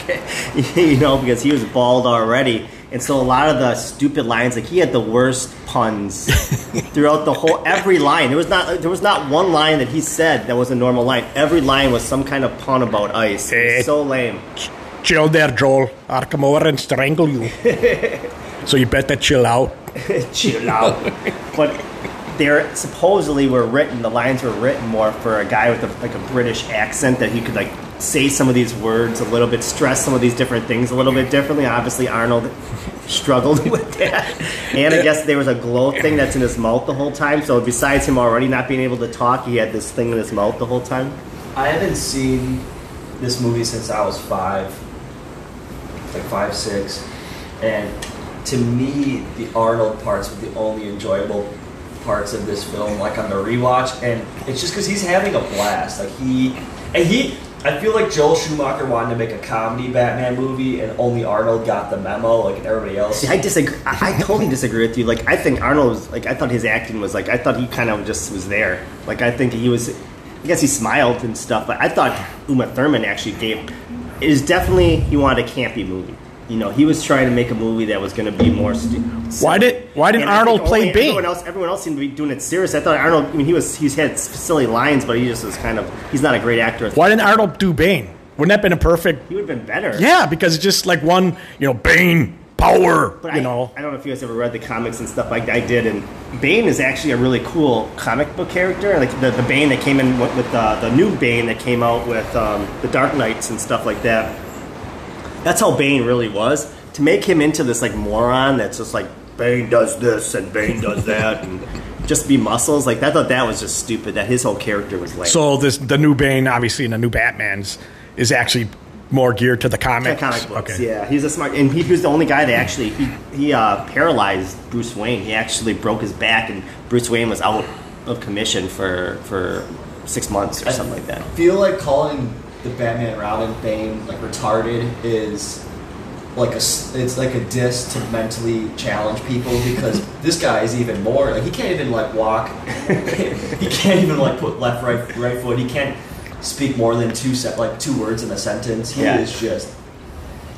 you 0.77 0.99
know, 0.99 1.19
because 1.19 1.43
he 1.43 1.53
was 1.53 1.65
bald 1.65 2.07
already, 2.07 2.69
and 2.93 3.03
so 3.03 3.21
a 3.21 3.23
lot 3.23 3.49
of 3.49 3.59
the 3.59 3.75
stupid 3.75 4.25
lines, 4.25 4.55
like 4.55 4.67
he 4.67 4.79
had 4.79 4.93
the 4.93 5.01
worst 5.01 5.53
puns 5.67 6.27
throughout 6.93 7.25
the 7.25 7.33
whole 7.33 7.61
every 7.67 7.99
line. 7.99 8.29
There 8.29 8.37
was 8.37 8.49
not 8.49 8.83
there 8.83 8.91
was 8.91 9.03
not 9.03 9.29
one 9.29 9.53
line 9.53 9.79
that 9.79 9.89
he 9.89 10.01
said 10.01 10.47
that 10.47 10.55
was 10.55 10.71
a 10.71 10.77
normal 10.77 11.05
line. 11.05 11.25
Every 11.35 11.61
line 11.61 11.91
was 11.91 12.03
some 12.05 12.23
kind 12.23 12.45
of 12.45 12.57
pun 12.59 12.83
about 12.83 13.13
ice. 13.15 13.51
Eh. 13.53 13.83
so 13.83 14.03
lame. 14.03 14.39
Chill 15.03 15.29
there, 15.29 15.51
Joel. 15.51 15.91
I'll 16.09 16.25
come 16.25 16.45
over 16.45 16.69
and 16.69 16.79
strangle 16.79 17.29
you. 17.29 17.49
so 18.65 18.77
you 18.77 18.87
better 18.87 19.17
chill 19.17 19.45
out. 19.45 19.75
Chill 20.33 20.71
out. 20.71 21.03
but 21.57 21.75
they're 22.39 22.75
supposedly 22.75 23.49
were 23.49 23.67
written. 23.67 24.03
The 24.03 24.11
lines 24.11 24.43
were 24.43 24.53
written 24.53 24.87
more 24.89 25.13
for 25.13 25.41
a 25.41 25.45
guy 25.45 25.71
with 25.71 25.83
a, 25.83 26.03
like 26.03 26.15
a 26.15 26.33
British 26.33 26.69
accent 26.71 27.19
that 27.21 27.31
he 27.31 27.41
could 27.41 27.55
like 27.55 27.71
say 27.99 28.29
some 28.29 28.49
of 28.49 28.55
these 28.55 28.75
words 28.75 29.21
a 29.21 29.25
little 29.27 29.49
bit, 29.49 29.63
stress 29.63 30.05
some 30.05 30.15
of 30.15 30.21
these 30.21 30.35
different 30.35 30.67
things 30.67 30.91
a 30.91 30.95
little 30.95 31.13
bit 31.13 31.31
differently. 31.31 31.67
Obviously, 31.67 32.09
Arnold 32.09 32.51
struggled 33.07 33.69
with 33.71 33.95
that, 33.99 34.41
and 34.75 34.95
I 34.95 35.03
guess 35.03 35.25
there 35.25 35.39
was 35.39 35.49
a 35.49 35.55
glow 35.55 35.93
thing 35.93 36.17
that's 36.17 36.35
in 36.35 36.43
his 36.43 36.59
mouth 36.59 36.87
the 36.87 36.95
whole 36.95 37.13
time. 37.13 37.43
So 37.43 37.61
besides 37.61 38.07
him 38.07 38.19
already 38.19 38.49
not 38.49 38.69
being 38.69 38.81
able 38.81 38.99
to 38.99 39.11
talk, 39.11 39.47
he 39.47 39.57
had 39.57 39.73
this 39.73 39.91
thing 39.91 40.11
in 40.11 40.19
his 40.19 40.33
mouth 40.33 40.59
the 40.59 40.67
whole 40.67 40.83
time. 40.83 41.13
I 41.57 41.69
haven't 41.69 41.97
seen 41.97 42.65
this 43.21 43.41
movie 43.41 43.65
since 43.65 43.91
I 43.91 44.05
was 44.05 44.21
five, 44.21 44.67
like 46.13 46.25
five, 46.25 46.55
six, 46.55 47.07
and 47.63 47.91
to 48.47 48.59
me, 48.59 49.25
the 49.39 49.53
Arnold 49.55 50.03
parts 50.03 50.31
were 50.31 50.49
the 50.49 50.59
only 50.59 50.89
enjoyable 50.89 51.49
parts 52.05 52.33
of 52.33 52.47
this 52.47 52.63
film, 52.65 52.99
like 52.99 53.19
on 53.19 53.31
the 53.31 53.37
rewatch, 53.37 54.03
and 54.03 54.27
it's 54.49 54.61
just 54.61 54.73
because 54.73 54.87
he's 54.87 55.03
having 55.03 55.35
a 55.35 55.41
blast. 55.41 56.01
Like 56.01 56.11
he, 56.19 56.57
and 56.95 57.07
he, 57.07 57.37
I 57.65 57.81
feel 57.81 57.95
like 57.95 58.13
Joel 58.13 58.37
Schumacher 58.37 58.87
wanted 58.87 59.11
to 59.11 59.17
make 59.17 59.31
a 59.31 59.39
comedy 59.39 59.91
Batman 59.91 60.37
movie, 60.37 60.81
and 60.81 60.99
only 60.99 61.25
Arnold 61.25 61.67
got 61.67 61.91
the 61.91 61.97
memo, 61.97 62.43
like 62.43 62.59
and 62.59 62.67
everybody 62.67 62.99
else. 62.99 63.21
See, 63.21 63.29
I 63.29 63.39
disagree. 63.39 63.77
I, 63.87 64.15
I 64.15 64.21
totally 64.21 64.49
disagree 64.49 64.87
with 64.87 64.99
you. 64.99 65.05
Like, 65.05 65.27
I 65.27 65.37
think 65.37 65.63
Arnold 65.63 65.89
was 65.89 66.11
like, 66.11 66.27
I 66.27 66.35
thought 66.35 66.51
his 66.51 66.65
acting 66.65 67.01
was 67.01 67.15
like, 67.15 67.29
I 67.29 67.39
thought 67.39 67.59
he 67.59 67.67
kind 67.67 67.91
of 67.91 68.05
just 68.07 68.31
was 68.33 68.49
there. 68.49 68.87
Like, 69.07 69.23
I 69.23 69.31
think 69.31 69.53
he 69.53 69.69
was. 69.69 69.89
I 69.91 70.47
guess 70.47 70.61
he 70.61 70.67
smiled 70.67 71.25
and 71.25 71.37
stuff, 71.39 71.67
but 71.67 71.81
I 71.81 71.89
thought 71.89 72.15
Uma 72.49 72.67
Thurman 72.67 73.07
actually 73.07 73.37
gave. 73.37 73.59
It 74.21 74.29
is 74.29 74.45
definitely 74.45 74.97
he 74.97 75.17
wanted 75.17 75.47
a 75.47 75.49
campy 75.49 75.89
movie. 75.89 76.15
You 76.49 76.57
know, 76.59 76.71
he 76.71 76.85
was 76.85 77.03
trying 77.03 77.29
to 77.29 77.35
make 77.35 77.51
a 77.51 77.55
movie 77.55 77.87
that 77.87 78.01
was 78.01 78.13
going 78.13 78.31
to 78.31 78.45
be 78.45 78.51
more. 78.51 78.75
Stu- 78.75 79.01
Why 79.45 79.57
did- 79.59 79.89
why 79.95 80.13
didn't 80.13 80.29
Arnold 80.29 80.65
play 80.67 80.81
only 80.81 80.93
Bane? 80.93 81.03
Everyone 81.09 81.25
else, 81.25 81.43
everyone 81.47 81.69
else 81.71 81.83
seemed 81.83 81.97
to 81.97 82.01
be 82.01 82.09
doing 82.09 82.31
it 82.31 82.43
serious. 82.43 82.75
I 82.75 82.81
thought 82.81 82.99
Arnold. 82.99 83.27
I 83.27 83.33
mean, 83.33 83.47
he 83.47 83.53
was. 83.55 83.77
He's 83.77 83.95
had 83.95 84.19
silly 84.19 84.67
lines, 84.67 85.05
but 85.05 85.17
he 85.19 85.25
just 85.27 85.45
was 85.45 85.57
kind 85.57 85.79
of. 85.79 85.91
He's 86.11 86.21
not 86.23 86.35
a 86.35 86.39
great 86.41 86.59
actor. 86.61 86.91
Why 86.91 87.09
didn't 87.09 87.23
Arnold 87.23 87.59
do 87.59 87.73
Bane? 87.73 88.11
Wouldn't 88.37 88.49
that 88.51 88.57
have 88.57 88.63
been 88.63 88.73
a 88.73 88.77
perfect? 88.77 89.29
He 89.29 89.37
would 89.37 89.49
have 89.49 89.59
been 89.59 89.65
better. 89.67 89.97
Yeah, 89.99 90.27
because 90.27 90.55
it's 90.57 90.63
just 90.65 90.87
like 90.87 91.03
one, 91.03 91.37
you 91.61 91.67
know, 91.69 91.75
Bane 91.75 92.37
power. 92.57 93.11
But 93.11 93.35
you 93.35 93.41
I, 93.41 93.43
know, 93.43 93.71
I 93.77 93.81
don't 93.83 93.93
know 93.93 93.99
if 93.99 94.05
you 94.05 94.13
guys 94.13 94.23
ever 94.23 94.33
read 94.35 94.53
the 94.53 94.59
comics 94.59 94.99
and 95.01 95.09
stuff 95.09 95.31
like 95.31 95.49
I 95.49 95.61
did. 95.61 95.87
And 95.87 96.03
Bane 96.41 96.65
is 96.65 96.81
actually 96.81 97.13
a 97.13 97.17
really 97.17 97.41
cool 97.45 97.91
comic 97.97 98.35
book 98.37 98.49
character. 98.51 98.99
Like 98.99 99.11
the, 99.21 99.31
the 99.31 99.43
Bane 99.45 99.69
that 99.71 99.81
came 99.81 100.01
in 100.01 100.19
with, 100.19 100.35
with 100.37 100.51
the, 100.53 100.77
the 100.81 100.91
new 100.95 101.15
Bane 101.17 101.47
that 101.47 101.59
came 101.61 101.83
out 101.83 102.07
with 102.09 102.35
um, 102.35 102.67
the 102.83 102.89
Dark 102.89 103.15
Knights 103.15 103.51
and 103.51 103.61
stuff 103.61 103.87
like 103.87 104.03
that. 104.03 104.37
That's 105.45 105.61
how 105.61 105.77
Bane 105.77 106.05
really 106.05 106.29
was. 106.29 106.73
to 106.95 107.03
make 107.03 107.25
him 107.25 107.41
into 107.41 107.63
this 107.65 107.83
like 107.83 107.95
moron 107.95 108.57
that's 108.57 108.79
just 108.79 108.95
like 108.95 109.07
Bane 109.37 109.69
does 109.69 109.99
this 109.99 110.35
and 110.35 110.53
Bane 110.53 110.81
does 110.81 111.05
that 111.07 111.45
and 111.45 111.61
just 112.07 112.27
be 112.29 112.37
muscles. 112.37 112.87
Like 112.87 113.03
I 113.03 113.11
thought 113.11 113.29
that 113.29 113.47
was 113.47 113.61
just 113.61 113.79
stupid. 113.79 114.15
That 114.15 114.27
his 114.27 114.43
whole 114.43 114.57
character 114.57 114.99
was 114.99 115.15
like. 115.17 115.29
So 115.29 115.57
this 115.57 115.79
the 115.79 115.99
new 115.99 116.15
Bane, 116.15 116.47
obviously, 116.49 116.85
and 116.85 116.93
the 116.95 116.99
new 116.99 117.11
Batman's 117.11 117.79
is 118.17 118.31
actually 118.33 118.69
more 119.11 119.33
geared 119.35 119.61
to 119.61 119.69
the 119.69 119.77
Yeah, 119.77 119.83
comics. 119.83 120.21
comic 120.21 120.49
books. 120.49 120.73
Okay. 120.75 120.87
Yeah, 120.87 121.05
he's 121.09 121.25
a 121.25 121.31
smart, 121.31 121.53
and 121.55 121.71
he 121.71 121.83
was 121.89 122.03
the 122.03 122.09
only 122.09 122.27
guy 122.27 122.45
that 122.47 122.55
actually 122.55 122.91
he 122.91 123.05
he 123.35 123.53
uh, 123.53 123.85
paralyzed 123.87 124.57
Bruce 124.71 124.95
Wayne. 124.97 125.23
He 125.23 125.35
actually 125.35 125.75
broke 125.75 126.01
his 126.01 126.13
back, 126.13 126.49
and 126.51 126.63
Bruce 126.89 127.11
Wayne 127.11 127.29
was 127.29 127.41
out 127.41 127.65
of 128.07 128.21
commission 128.21 128.69
for 128.69 129.17
for 129.25 129.67
six 130.07 130.31
months 130.31 130.63
or 130.67 130.71
something 130.71 130.95
like 130.95 131.07
that. 131.07 131.23
feel 131.35 131.59
like 131.59 131.79
calling 131.79 132.33
the 132.65 132.71
Batman 132.71 133.19
Robin 133.19 133.55
Bane 133.63 134.07
like 134.07 134.19
retarded 134.19 134.91
is 135.05 135.65
like 136.37 136.51
a 136.51 136.57
it's 136.57 137.17
like 137.17 137.35
a 137.35 137.45
diss 137.51 137.93
to 137.93 138.01
mentally 138.11 138.69
challenge 138.77 139.23
people 139.27 139.53
because 139.65 140.05
this 140.23 140.41
guy 140.41 140.63
is 140.63 140.79
even 140.81 141.01
more 141.03 141.31
like 141.31 141.43
he 141.45 141.51
can't 141.51 141.71
even 141.73 141.93
like 141.93 142.13
walk 142.15 142.49
he 143.61 143.69
can't 143.69 144.03
even 144.03 144.19
like 144.19 144.39
put 144.41 144.59
left 144.59 144.83
right 144.83 145.17
right 145.17 145.41
foot 145.41 145.59
he 145.59 145.69
can't 145.69 145.97
speak 146.41 146.77
more 146.77 146.95
than 146.97 147.15
two 147.15 147.35
set 147.35 147.59
like 147.59 147.79
two 147.79 147.99
words 148.01 148.23
in 148.23 148.31
a 148.33 148.37
sentence 148.37 148.91
he 148.91 149.03
Yeah. 149.03 149.19
is 149.21 149.39
just 149.41 149.73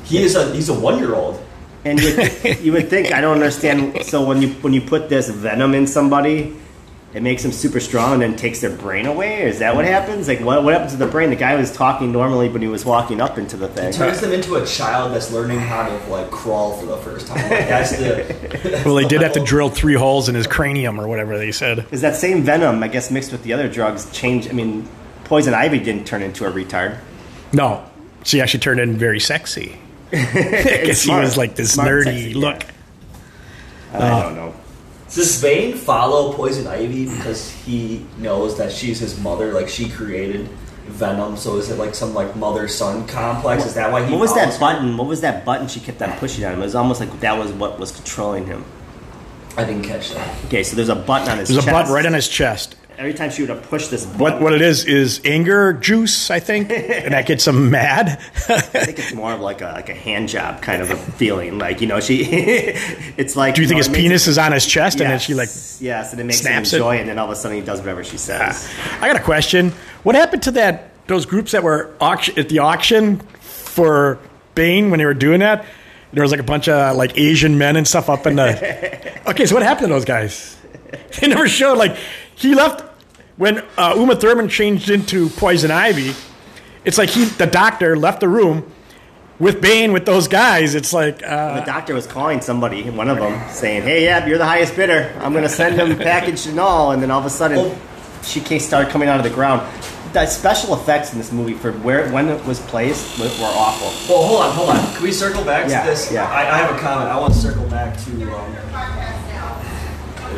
he 0.03 0.23
is 0.23 0.35
a 0.35 0.51
he's 0.55 0.69
a 0.69 0.73
one 0.73 0.97
year 0.97 1.13
old 1.13 1.39
And 1.85 1.99
you 2.01 2.15
would, 2.17 2.59
you 2.65 2.71
would 2.73 2.89
think 2.89 3.13
I 3.13 3.21
don't 3.21 3.35
understand. 3.35 4.03
So 4.03 4.25
when 4.25 4.41
you 4.41 4.49
when 4.65 4.73
you 4.73 4.81
put 4.81 5.07
this 5.07 5.29
venom 5.29 5.73
in 5.75 5.85
somebody, 5.87 6.55
it 7.17 7.23
makes 7.23 7.41
them 7.41 7.51
super 7.51 7.79
strong 7.79 8.13
and 8.13 8.21
then 8.21 8.35
takes 8.35 8.61
their 8.61 8.69
brain 8.69 9.07
away. 9.07 9.41
Is 9.41 9.57
that 9.57 9.75
what 9.75 9.85
happens? 9.85 10.27
Like 10.27 10.39
what 10.39 10.63
what 10.63 10.73
happens 10.73 10.91
to 10.91 10.99
the 10.99 11.07
brain? 11.07 11.31
The 11.31 11.35
guy 11.35 11.55
was 11.55 11.71
talking 11.71 12.11
normally, 12.11 12.47
but 12.47 12.61
he 12.61 12.67
was 12.67 12.85
walking 12.85 13.19
up 13.21 13.39
into 13.39 13.57
the 13.57 13.67
thing. 13.67 13.91
turns 13.91 14.21
them 14.21 14.31
into 14.31 14.53
a 14.53 14.63
child 14.67 15.15
that's 15.15 15.31
learning 15.31 15.57
how 15.57 15.89
to 15.89 16.11
like 16.11 16.29
crawl 16.29 16.77
for 16.77 16.85
the 16.85 16.97
first 16.97 17.25
time 17.25 17.37
like, 17.49 17.67
that's 17.67 17.97
the 17.97 18.83
Well, 18.85 18.93
they 18.93 19.07
did 19.07 19.23
have 19.23 19.33
to 19.33 19.43
drill 19.43 19.69
three 19.69 19.95
holes 19.95 20.29
in 20.29 20.35
his 20.35 20.45
cranium 20.45 21.01
or 21.01 21.07
whatever 21.07 21.39
they 21.39 21.51
said. 21.51 21.87
Is 21.89 22.01
that 22.01 22.15
same 22.15 22.43
venom? 22.43 22.83
I 22.83 22.87
guess 22.87 23.09
mixed 23.09 23.31
with 23.31 23.41
the 23.41 23.51
other 23.51 23.67
drugs 23.67 24.07
change. 24.11 24.47
I 24.47 24.51
mean, 24.51 24.87
poison 25.23 25.55
ivy 25.55 25.79
didn't 25.79 26.05
turn 26.05 26.21
into 26.21 26.45
a 26.45 26.51
retard. 26.51 26.99
No, 27.51 27.83
she 28.25 28.41
actually 28.41 28.59
turned 28.59 28.79
in 28.79 28.95
very 28.95 29.19
sexy. 29.19 29.75
Because 30.11 31.01
he 31.01 31.09
was 31.11 31.35
like 31.35 31.55
this 31.55 31.73
Smart, 31.73 31.89
nerdy 31.89 32.03
sexy, 32.03 32.29
yeah. 32.29 32.37
look. 32.37 32.65
I 33.91 34.21
don't 34.21 34.35
know. 34.35 34.53
Does 35.13 35.41
Bane 35.41 35.75
follow 35.75 36.33
Poison 36.33 36.67
Ivy 36.67 37.05
because 37.05 37.49
he 37.49 38.05
knows 38.17 38.57
that 38.57 38.71
she's 38.71 38.99
his 38.99 39.19
mother? 39.19 39.53
Like 39.53 39.69
she 39.69 39.89
created 39.89 40.47
Venom, 40.87 41.37
so 41.37 41.57
is 41.57 41.69
it 41.69 41.77
like 41.77 41.95
some 41.95 42.13
like 42.13 42.35
mother 42.35 42.67
son 42.67 43.07
complex? 43.07 43.65
Is 43.65 43.73
that 43.75 43.91
why 43.91 44.05
he? 44.05 44.11
What 44.11 44.21
was 44.21 44.31
follows 44.33 44.57
that 44.57 44.59
button? 44.59 44.97
What 44.97 45.07
was 45.07 45.21
that 45.21 45.45
button 45.45 45.67
she 45.67 45.79
kept 45.79 46.01
on 46.01 46.11
pushing 46.17 46.45
on 46.45 46.53
him? 46.53 46.61
It 46.61 46.65
was 46.65 46.75
almost 46.75 46.99
like 46.99 47.19
that 47.21 47.37
was 47.37 47.51
what 47.51 47.79
was 47.79 47.91
controlling 47.91 48.45
him. 48.45 48.63
I 49.57 49.63
didn't 49.63 49.83
catch 49.83 50.13
that. 50.13 50.45
Okay, 50.45 50.63
so 50.63 50.75
there's 50.75 50.89
a 50.89 50.95
button 50.95 51.29
on 51.29 51.37
his 51.39 51.49
There's 51.49 51.65
a 51.65 51.71
button 51.71 51.91
right 51.91 52.05
on 52.05 52.13
his 52.13 52.27
chest. 52.27 52.75
Every 52.97 53.13
time 53.13 53.29
she 53.29 53.43
would 53.43 53.49
have 53.49 53.61
pushed 53.61 53.91
this 53.91 54.05
button, 54.05 54.19
What 54.19 54.41
what 54.41 54.53
it 54.53 54.61
is 54.63 54.83
is 54.85 55.21
anger 55.23 55.71
juice, 55.73 56.31
I 56.31 56.39
think, 56.39 56.71
and 56.71 57.13
that 57.13 57.27
gets 57.27 57.45
him 57.47 57.69
mad. 57.69 58.19
I 58.49 58.59
think 58.59 58.97
it's 58.97 59.13
more 59.13 59.31
of 59.33 59.39
like 59.39 59.61
a 59.61 59.65
like 59.65 59.89
a 59.89 59.93
hand 59.93 60.29
job 60.29 60.63
kind 60.63 60.81
of 60.81 60.89
a 60.89 60.95
feeling. 60.95 61.59
Like 61.59 61.79
you 61.79 61.85
know, 61.85 61.99
she. 61.99 62.23
it's 62.25 63.35
like. 63.35 63.53
Do 63.53 63.61
you 63.61 63.67
think 63.67 63.79
know, 63.79 63.87
his 63.87 63.95
penis 63.95 64.25
is 64.27 64.39
on 64.39 64.51
his 64.51 64.65
chest 64.65 64.95
and 64.99 65.05
then 65.11 65.11
Yes, 65.11 65.21
she 65.21 65.33
like? 65.35 65.49
yes, 65.79 66.11
and 66.11 66.19
it 66.19 66.23
makes 66.23 66.39
snaps 66.39 66.73
him 66.73 66.77
it? 66.77 66.81
enjoy, 66.81 66.97
and 66.97 67.07
then 67.07 67.19
all 67.19 67.25
of 67.25 67.31
a 67.31 67.35
sudden 67.35 67.59
he 67.59 67.63
does 67.63 67.79
whatever 67.81 68.03
she 68.03 68.17
says. 68.17 68.67
Ah. 68.79 68.99
I 69.03 69.07
got 69.07 69.15
a 69.15 69.23
question. 69.23 69.73
What 70.01 70.15
happened 70.15 70.41
to 70.43 70.51
that? 70.51 70.89
Those 71.05 71.27
groups 71.27 71.51
that 71.51 71.61
were 71.61 71.93
auction 72.01 72.39
at 72.39 72.49
the 72.49 72.59
auction 72.59 73.19
for 73.41 74.17
Bane 74.55 74.89
when 74.89 74.97
they 74.97 75.05
were 75.05 75.13
doing 75.13 75.41
that. 75.41 75.65
There 76.13 76.23
was 76.23 76.31
like 76.31 76.39
a 76.39 76.43
bunch 76.43 76.67
of 76.67 76.95
like 76.97 77.15
Asian 77.15 77.59
men 77.59 77.75
and 77.75 77.87
stuff 77.87 78.09
up 78.09 78.25
in 78.25 78.37
the. 78.37 79.17
Okay, 79.27 79.45
so 79.45 79.53
what 79.55 79.61
happened 79.61 79.89
to 79.89 79.93
those 79.93 80.05
guys? 80.05 80.57
They 81.19 81.27
never 81.27 81.47
showed. 81.49 81.77
Like 81.77 81.97
he 82.35 82.55
left 82.55 82.86
when 83.37 83.63
uh, 83.77 83.93
Uma 83.97 84.15
Thurman 84.15 84.49
changed 84.49 84.89
into 84.89 85.29
Poison 85.29 85.71
Ivy. 85.71 86.13
It's 86.85 86.97
like 86.97 87.09
he, 87.09 87.25
the 87.25 87.45
doctor, 87.47 87.95
left 87.97 88.19
the 88.21 88.29
room 88.29 88.71
with 89.39 89.61
Bane 89.61 89.91
with 89.91 90.05
those 90.05 90.27
guys. 90.27 90.73
It's 90.73 90.93
like 90.93 91.21
uh, 91.23 91.59
the 91.59 91.65
doctor 91.65 91.93
was 91.93 92.07
calling 92.07 92.41
somebody, 92.41 92.89
one 92.89 93.09
of 93.09 93.17
them, 93.17 93.49
saying, 93.49 93.83
"Hey, 93.83 94.05
yeah, 94.05 94.25
you're 94.25 94.37
the 94.37 94.45
highest 94.45 94.75
bidder. 94.75 95.13
I'm 95.19 95.31
going 95.33 95.43
to 95.43 95.49
send 95.49 95.75
him 95.75 95.97
package 96.11 96.47
and 96.47 96.59
all." 96.59 96.91
And 96.91 97.01
then 97.03 97.11
all 97.11 97.19
of 97.19 97.25
a 97.25 97.29
sudden, 97.29 97.57
Oh. 97.59 97.77
she 98.23 98.39
came 98.39 98.59
started 98.59 98.89
coming 98.91 99.09
out 99.09 99.17
of 99.17 99.23
the 99.23 99.29
ground. 99.29 99.61
The 100.13 100.25
special 100.25 100.73
effects 100.73 101.11
in 101.11 101.17
this 101.19 101.33
movie 101.33 101.53
for 101.53 101.73
where 101.73 102.09
when 102.11 102.29
it 102.29 102.43
was 102.45 102.61
placed 102.61 103.19
were 103.19 103.25
were 103.25 103.51
awful. 103.53 103.89
Well, 104.15 104.25
hold 104.25 104.41
on, 104.43 104.51
hold 104.53 104.69
on. 104.69 104.93
Can 104.95 105.03
we 105.03 105.11
circle 105.11 105.43
back 105.43 105.69
Yeah, 105.69 105.83
to 105.83 105.89
this? 105.89 106.09
yeah. 106.11 106.25
I, 106.31 106.49
I 106.55 106.57
have 106.59 106.73
a 106.75 106.79
comment. 106.79 107.09
I 107.11 107.19
want 107.19 107.33
to 107.33 107.39
circle 107.39 107.65
back 107.69 107.97
to 108.05 108.11
um, 108.33 108.55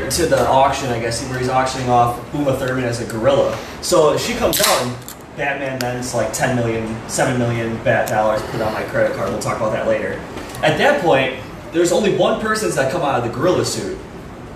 to 0.09 0.25
the 0.25 0.47
auction. 0.47 0.89
I 0.89 0.99
guess 0.99 1.27
where 1.29 1.39
he's 1.39 1.49
auctioning 1.49 1.89
off 1.89 2.19
Uma 2.33 2.55
Thurman 2.57 2.83
as 2.83 3.01
a 3.01 3.05
gorilla. 3.05 3.57
So 3.81 4.17
she 4.17 4.33
comes 4.33 4.59
out 4.61 4.81
and 4.83 4.95
Batman 5.35 5.79
then's 5.79 6.13
like 6.13 6.33
10 6.33 6.55
million, 6.55 7.09
7 7.09 7.39
million 7.39 7.81
bat 7.83 8.09
dollars 8.09 8.41
put 8.51 8.61
on 8.61 8.73
my 8.73 8.83
credit 8.83 9.15
card. 9.15 9.29
We'll 9.29 9.39
talk 9.39 9.57
about 9.57 9.71
that 9.71 9.87
later. 9.87 10.13
At 10.61 10.77
that 10.77 11.01
point, 11.01 11.39
there's 11.71 11.91
only 11.91 12.15
one 12.15 12.41
person 12.41 12.69
that 12.75 12.91
come 12.91 13.01
out 13.01 13.19
of 13.19 13.23
the 13.23 13.37
gorilla 13.37 13.63
suit. 13.65 13.97